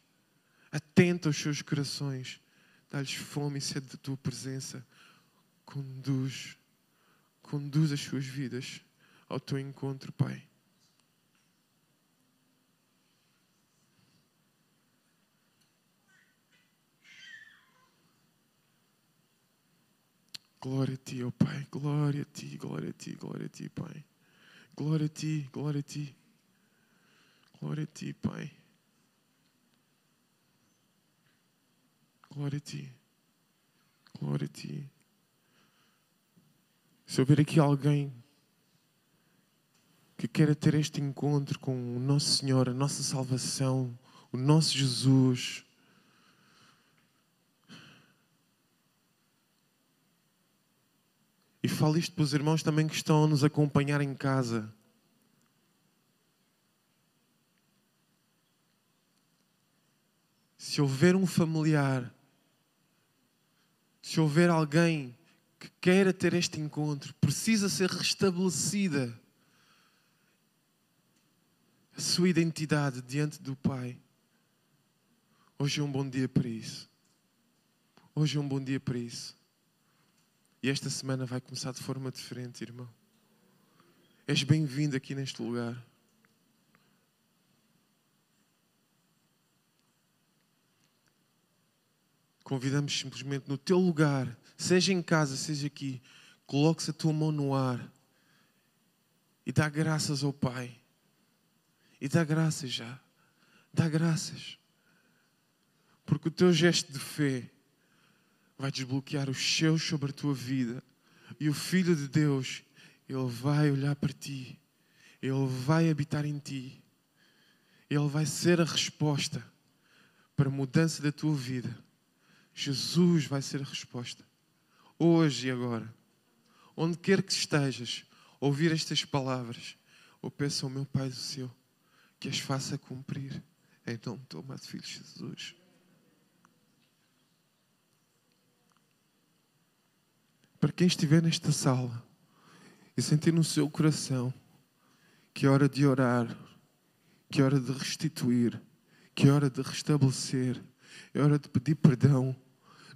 Atenta 0.73 1.29
aos 1.29 1.37
seus 1.37 1.61
corações. 1.61 2.41
Dá-lhes 2.89 3.13
fome 3.13 3.59
e 3.59 3.61
sede 3.61 3.85
da 3.85 3.97
tua 3.97 4.17
presença. 4.17 4.83
Conduz, 5.63 6.57
conduz 7.43 7.91
as 7.91 7.99
suas 7.99 8.25
vidas 8.25 8.81
ao 9.29 9.39
teu 9.39 9.59
encontro, 9.59 10.11
Pai. 10.11 10.43
Glória 20.59 20.95
a 20.95 20.97
ti, 20.97 21.21
ó 21.21 21.27
oh 21.27 21.31
Pai. 21.31 21.67
Glória 21.69 22.23
a 22.23 22.25
ti, 22.25 22.57
glória 22.57 22.89
a 22.89 22.93
ti, 22.93 23.13
glória 23.13 23.45
a 23.45 23.49
ti, 23.49 23.69
Pai. 23.69 24.03
Glória 24.75 25.05
a 25.05 25.09
ti, 25.09 25.47
glória 25.53 25.81
a 25.81 25.83
ti. 25.83 26.15
Glória 27.59 27.83
a 27.83 27.87
ti, 27.87 28.11
Pai. 28.13 28.62
Glória 32.35 32.57
a 32.57 32.59
ti. 32.59 32.91
Glória 34.19 34.45
a 34.45 34.47
ti. 34.47 34.89
Se 37.05 37.21
houver 37.21 37.39
aqui 37.39 37.59
alguém 37.59 38.11
que 40.17 40.27
queira 40.27 40.55
ter 40.55 40.73
este 40.73 40.99
encontro 40.99 41.59
com 41.59 41.95
o 41.95 41.99
nosso 41.99 42.37
Senhor, 42.37 42.69
a 42.69 42.73
nossa 42.73 43.03
salvação, 43.03 43.95
o 44.31 44.37
nosso 44.37 44.75
Jesus, 44.75 45.63
E 51.63 51.67
falo 51.69 51.97
isto 51.97 52.13
para 52.13 52.23
os 52.23 52.33
irmãos 52.33 52.61
também 52.61 52.85
que 52.85 52.93
estão 52.93 53.23
a 53.23 53.27
nos 53.27 53.41
acompanhar 53.41 54.01
em 54.01 54.13
casa. 54.13 54.69
Se 60.57 60.81
houver 60.81 61.15
um 61.15 61.25
familiar 61.25 62.13
se 64.03 64.19
houver 64.19 64.49
alguém 64.49 65.17
que 65.57 65.71
queira 65.79 66.11
ter 66.11 66.33
este 66.33 66.59
encontro, 66.59 67.15
precisa 67.21 67.69
ser 67.69 67.89
restabelecida 67.89 69.17
a 71.95 72.01
sua 72.01 72.27
identidade 72.27 73.01
diante 73.01 73.41
do 73.41 73.55
Pai. 73.55 73.97
Hoje 75.57 75.79
é 75.79 75.83
um 75.83 75.89
bom 75.89 76.07
dia 76.07 76.27
para 76.27 76.49
isso. 76.49 76.89
Hoje 78.13 78.37
é 78.37 78.41
um 78.41 78.47
bom 78.47 78.61
dia 78.61 78.77
para 78.77 78.97
isso. 78.97 79.37
E 80.61 80.69
esta 80.69 80.89
semana 80.89 81.25
vai 81.25 81.39
começar 81.39 81.71
de 81.71 81.81
forma 81.81 82.11
diferente, 82.11 82.61
irmão. 82.61 82.89
És 84.27 84.43
bem-vindo 84.43 84.97
aqui 84.97 85.15
neste 85.15 85.41
lugar. 85.41 85.81
Convidamos 92.43 92.97
simplesmente 92.97 93.47
no 93.47 93.57
teu 93.57 93.79
lugar, 93.79 94.37
seja 94.57 94.91
em 94.91 95.01
casa, 95.01 95.37
seja 95.37 95.67
aqui, 95.67 96.01
coloques 96.45 96.89
a 96.89 96.93
tua 96.93 97.13
mão 97.13 97.31
no 97.31 97.53
ar 97.53 97.91
e 99.45 99.51
dá 99.51 99.69
graças 99.69 100.23
ao 100.23 100.33
Pai. 100.33 100.75
E 101.99 102.07
dá 102.07 102.23
graças 102.23 102.71
já. 102.71 102.99
Dá 103.73 103.87
graças. 103.87 104.57
Porque 106.05 106.27
o 106.27 106.31
teu 106.31 106.51
gesto 106.53 106.91
de 106.91 106.99
fé 106.99 107.49
vai 108.57 108.71
desbloquear 108.71 109.29
os 109.29 109.37
céus 109.37 109.83
sobre 109.83 110.11
a 110.11 110.13
tua 110.13 110.33
vida. 110.33 110.83
E 111.39 111.49
o 111.49 111.53
Filho 111.53 111.95
de 111.95 112.07
Deus, 112.07 112.63
Ele 113.07 113.27
vai 113.29 113.71
olhar 113.71 113.95
para 113.95 114.13
ti. 114.13 114.59
Ele 115.21 115.47
vai 115.47 115.89
habitar 115.89 116.25
em 116.25 116.39
ti. 116.39 116.83
Ele 117.89 118.07
vai 118.07 118.25
ser 118.25 118.59
a 118.61 118.65
resposta 118.65 119.43
para 120.35 120.49
a 120.49 120.51
mudança 120.51 121.01
da 121.01 121.11
tua 121.11 121.35
vida. 121.35 121.75
Jesus 122.53 123.25
vai 123.25 123.41
ser 123.41 123.61
a 123.61 123.65
resposta. 123.65 124.23
Hoje 124.97 125.47
e 125.47 125.51
agora. 125.51 125.93
Onde 126.75 126.97
quer 126.97 127.21
que 127.21 127.31
estejas, 127.31 128.05
ouvir 128.39 128.71
estas 128.71 129.05
palavras, 129.05 129.77
ou 130.21 130.31
peço 130.31 130.65
ao 130.65 130.69
meu 130.69 130.85
Pai 130.85 131.09
do 131.09 131.15
céu 131.15 131.53
que 132.19 132.29
as 132.29 132.39
faça 132.39 132.77
cumprir. 132.77 133.43
Em 133.85 133.99
nome 134.05 134.21
do 134.29 134.39
amado 134.39 134.61
Filho 134.61 134.85
Jesus. 134.85 135.55
Para 140.57 140.71
quem 140.71 140.87
estiver 140.87 141.21
nesta 141.21 141.51
sala 141.51 142.01
e 142.95 143.01
sentir 143.01 143.33
no 143.33 143.43
seu 143.43 143.69
coração 143.69 144.33
que 145.33 145.45
é 145.45 145.49
hora 145.49 145.67
de 145.67 145.85
orar, 145.85 146.33
que 147.29 147.41
é 147.41 147.43
hora 147.43 147.59
de 147.59 147.71
restituir, 147.73 148.61
que 149.13 149.27
é 149.27 149.31
hora 149.31 149.49
de 149.49 149.61
restabelecer, 149.61 150.63
é 151.13 151.21
hora 151.21 151.37
de 151.37 151.49
pedir 151.49 151.75
perdão, 151.75 152.33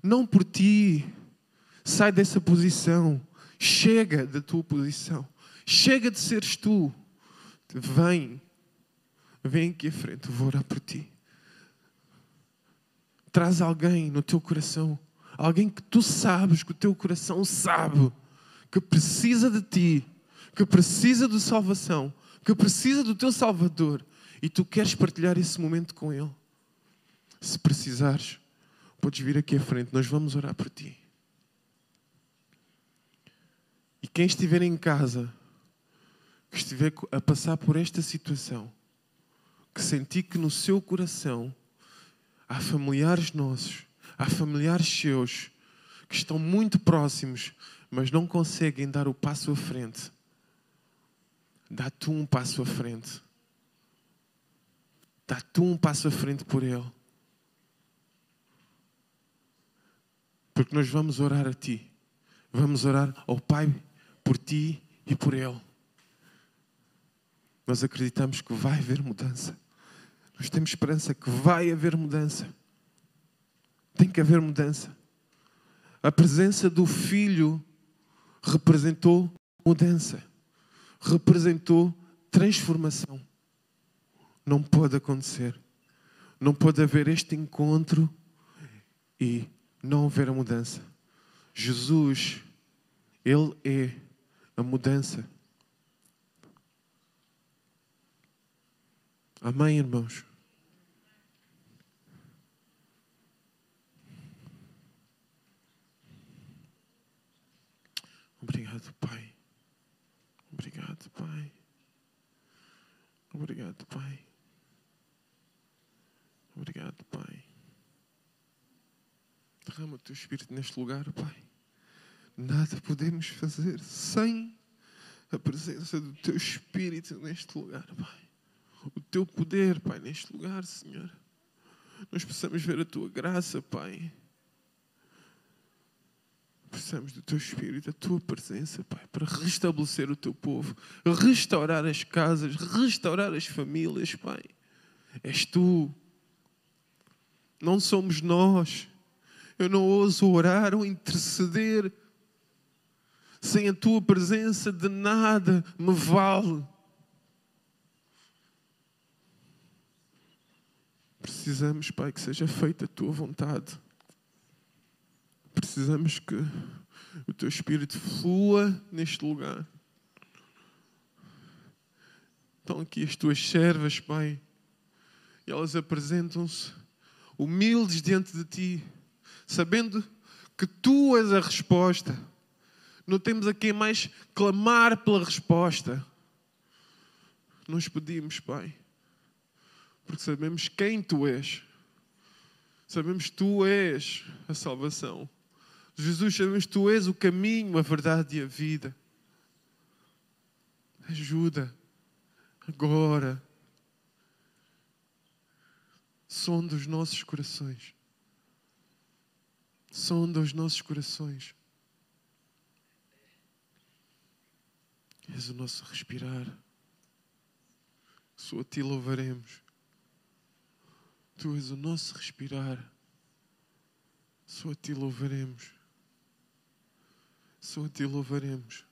não 0.01 0.25
por 0.25 0.43
ti, 0.43 1.05
sai 1.83 2.11
dessa 2.11 2.39
posição, 2.39 3.21
chega 3.59 4.25
da 4.25 4.41
tua 4.41 4.63
posição, 4.63 5.27
chega 5.65 6.11
de 6.11 6.19
seres 6.19 6.55
tu, 6.55 6.93
vem, 7.73 8.41
vem 9.43 9.71
aqui 9.71 9.87
à 9.87 9.91
frente, 9.91 10.29
vou 10.29 10.47
orar 10.47 10.63
por 10.63 10.79
ti. 10.79 11.11
Traz 13.31 13.61
alguém 13.61 14.09
no 14.09 14.21
teu 14.21 14.41
coração. 14.41 14.97
Alguém 15.37 15.69
que 15.69 15.83
tu 15.83 16.01
sabes, 16.01 16.63
que 16.63 16.71
o 16.71 16.73
teu 16.73 16.95
coração 16.95 17.45
sabe, 17.45 18.11
que 18.71 18.81
precisa 18.81 19.51
de 19.51 19.61
ti, 19.61 20.07
que 20.55 20.65
precisa 20.65 21.27
de 21.27 21.39
salvação, 21.39 22.11
que 22.43 22.55
precisa 22.55 23.03
do 23.03 23.13
teu 23.13 23.31
Salvador. 23.31 24.03
E 24.41 24.49
tu 24.49 24.65
queres 24.65 24.95
partilhar 24.95 25.37
esse 25.37 25.61
momento 25.61 25.93
com 25.93 26.11
ele. 26.11 26.29
Se 27.39 27.59
precisares, 27.59 28.39
podes 29.01 29.19
vir 29.19 29.37
aqui 29.37 29.55
à 29.55 29.59
frente, 29.59 29.93
nós 29.93 30.05
vamos 30.07 30.35
orar 30.35 30.53
por 30.53 30.69
ti. 30.69 30.97
E 34.01 34.07
quem 34.07 34.25
estiver 34.25 34.61
em 34.61 34.77
casa, 34.77 35.33
que 36.51 36.57
estiver 36.57 36.93
a 37.11 37.19
passar 37.19 37.57
por 37.57 37.75
esta 37.75 38.01
situação, 38.01 38.71
que 39.73 39.81
sentir 39.81 40.23
que 40.23 40.37
no 40.37 40.49
seu 40.49 40.81
coração 40.81 41.53
há 42.47 42.59
familiares 42.59 43.33
nossos 43.33 43.87
Há 44.17 44.27
familiares 44.27 44.87
seus 44.87 45.51
que 46.09 46.15
estão 46.15 46.39
muito 46.39 46.79
próximos, 46.79 47.53
mas 47.89 48.09
não 48.09 48.25
conseguem 48.25 48.89
dar 48.89 49.07
o 49.07 49.13
passo 49.13 49.51
à 49.51 49.55
frente. 49.55 50.11
Dá 51.69 51.89
tu 51.89 52.11
um 52.11 52.25
passo 52.25 52.61
à 52.63 52.65
frente. 52.65 53.21
Dá 55.27 55.39
tu 55.39 55.63
um 55.63 55.77
passo 55.77 56.07
à 56.07 56.11
frente 56.11 56.43
por 56.43 56.63
ele. 56.63 56.85
Porque 60.57 60.75
nós 60.75 60.89
vamos 60.89 61.19
orar 61.19 61.45
a 61.45 61.53
ti. 61.53 61.87
Vamos 62.51 62.83
orar 62.83 63.13
ao 63.27 63.39
Pai 63.39 63.71
por 64.23 64.39
ti 64.39 64.81
e 65.05 65.15
por 65.15 65.35
ele. 65.35 65.61
Nós 67.67 67.83
acreditamos 67.83 68.41
que 68.41 68.55
vai 68.55 68.79
haver 68.79 68.99
mudança. 69.03 69.55
Nós 70.35 70.49
temos 70.49 70.71
esperança 70.71 71.13
que 71.13 71.29
vai 71.29 71.71
haver 71.71 71.95
mudança. 71.95 72.51
Tem 73.93 74.09
que 74.09 74.19
haver 74.19 74.41
mudança. 74.41 74.97
A 76.01 76.11
presença 76.11 76.71
do 76.71 76.87
Filho 76.87 77.63
representou 78.41 79.31
mudança, 79.63 80.23
representou 80.99 81.93
transformação. 82.31 83.21
Não 84.43 84.63
pode 84.63 84.95
acontecer. 84.95 85.55
Não 86.39 86.51
pode 86.51 86.81
haver 86.81 87.07
este 87.07 87.35
encontro 87.35 88.11
e 89.21 89.47
não 89.82 90.05
haver 90.05 90.30
a 90.30 90.34
mudança. 90.34 90.82
Jesus, 91.53 92.41
Ele 93.23 93.55
é 93.63 93.91
a 94.55 94.63
mudança. 94.63 95.28
Amém, 99.41 99.78
irmãos? 99.78 100.25
Obrigado, 108.41 108.93
Pai. 108.99 109.34
Obrigado, 110.51 111.09
Pai. 111.11 111.51
Obrigado, 113.34 113.86
Pai. 113.86 114.25
Obrigado, 116.55 117.03
Pai. 117.05 117.36
Derrama 119.78 119.95
o 119.95 119.99
teu 119.99 120.13
espírito 120.13 120.51
neste 120.51 120.80
lugar, 120.80 121.11
Pai. 121.11 121.36
Nada 122.36 122.82
podemos 122.82 123.28
fazer 123.28 123.80
sem 123.80 124.57
a 125.32 125.38
presença 125.38 126.01
do 126.01 126.13
teu 126.15 126.36
espírito 126.36 127.15
neste 127.19 127.55
lugar, 127.55 127.86
Pai. 127.93 128.30
O 128.95 128.99
teu 128.99 129.23
poder, 129.23 129.80
Pai, 129.80 129.99
neste 129.99 130.34
lugar, 130.34 130.65
Senhor. 130.65 131.15
Nós 132.11 132.25
possamos 132.25 132.63
ver 132.63 132.80
a 132.80 132.86
tua 132.86 133.07
graça, 133.07 133.61
Pai 133.61 134.11
Precisamos 136.71 137.13
do 137.13 137.21
teu 137.21 137.38
espírito, 137.38 137.86
da 137.86 137.93
tua 137.93 138.19
presença, 138.19 138.84
Pai, 138.84 139.05
para 139.11 139.25
restabelecer 139.25 140.09
o 140.09 140.15
teu 140.15 140.34
povo, 140.34 140.75
restaurar 141.05 141.86
as 141.86 142.03
casas, 142.03 142.55
restaurar 142.55 143.32
as 143.32 143.45
famílias, 143.45 144.15
Pai. 144.15 144.41
És 145.23 145.45
tu. 145.45 145.93
Não 147.61 147.80
somos 147.80 148.21
nós. 148.21 148.88
Eu 149.57 149.69
não 149.69 149.83
ouso 149.83 150.29
orar 150.29 150.75
ou 150.75 150.85
interceder. 150.85 151.91
Sem 153.41 153.69
a 153.69 153.73
tua 153.73 154.01
presença, 154.01 154.71
de 154.71 154.89
nada 154.89 155.63
me 155.77 155.93
vale. 155.93 156.65
Precisamos, 161.21 161.91
Pai, 161.91 162.11
que 162.11 162.21
seja 162.21 162.47
feita 162.47 162.85
a 162.85 162.87
tua 162.87 163.11
vontade. 163.11 163.79
Precisamos 165.53 166.19
que 166.19 166.35
o 167.27 167.33
teu 167.33 167.49
Espírito 167.49 167.99
flua 167.99 168.79
neste 168.91 169.25
lugar. 169.25 169.67
Estão 172.59 172.81
aqui 172.81 173.03
as 173.03 173.15
tuas 173.15 173.49
servas, 173.49 173.99
Pai, 173.99 174.39
e 175.45 175.51
elas 175.51 175.75
apresentam-se 175.75 176.71
humildes 177.37 178.01
diante 178.01 178.35
de 178.35 178.43
ti, 178.43 178.83
sabendo 179.47 180.03
que 180.57 180.67
tu 180.67 181.17
és 181.17 181.31
a 181.31 181.39
resposta. 181.39 182.19
Não 183.07 183.17
temos 183.17 183.47
a 183.47 183.53
quem 183.53 183.71
mais 183.71 184.09
clamar 184.35 184.97
pela 184.97 185.23
resposta. 185.23 186.05
Nós 187.67 187.87
pedimos, 187.87 188.39
Pai, 188.39 188.75
porque 190.05 190.21
sabemos 190.21 190.67
quem 190.67 191.01
tu 191.01 191.25
és. 191.25 191.63
Sabemos 192.87 193.25
que 193.25 193.31
tu 193.31 193.65
és 193.65 194.23
a 194.47 194.53
salvação. 194.53 195.29
Jesus, 195.95 196.35
sabemos 196.35 196.65
que 196.65 196.71
tu 196.71 196.89
és 196.89 197.07
o 197.07 197.13
caminho, 197.13 197.77
a 197.77 197.81
verdade 197.81 198.37
e 198.37 198.41
a 198.41 198.45
vida. 198.45 198.95
Ajuda 201.09 201.73
agora. 202.67 203.41
Sonda 206.27 206.75
os 206.75 206.85
nossos 206.85 207.23
corações. 207.23 207.96
Sonda 209.97 210.39
os 210.39 210.53
nossos 210.53 210.79
corações. 210.79 211.55
És 215.27 215.49
o 215.49 215.55
nosso 215.55 215.83
respirar. 215.85 216.55
Só 218.35 218.59
a 218.59 218.63
ti 218.63 218.83
louvaremos. 218.83 219.63
Tu 221.35 221.55
és 221.55 221.71
o 221.71 221.75
nosso 221.75 222.13
respirar. 222.13 222.77
Só 224.45 224.69
a 224.69 224.75
ti 224.75 224.93
louvaremos. 224.93 225.73
Só 227.59 227.85
a 227.85 227.89
ti 227.89 228.05
louvaremos. 228.05 228.86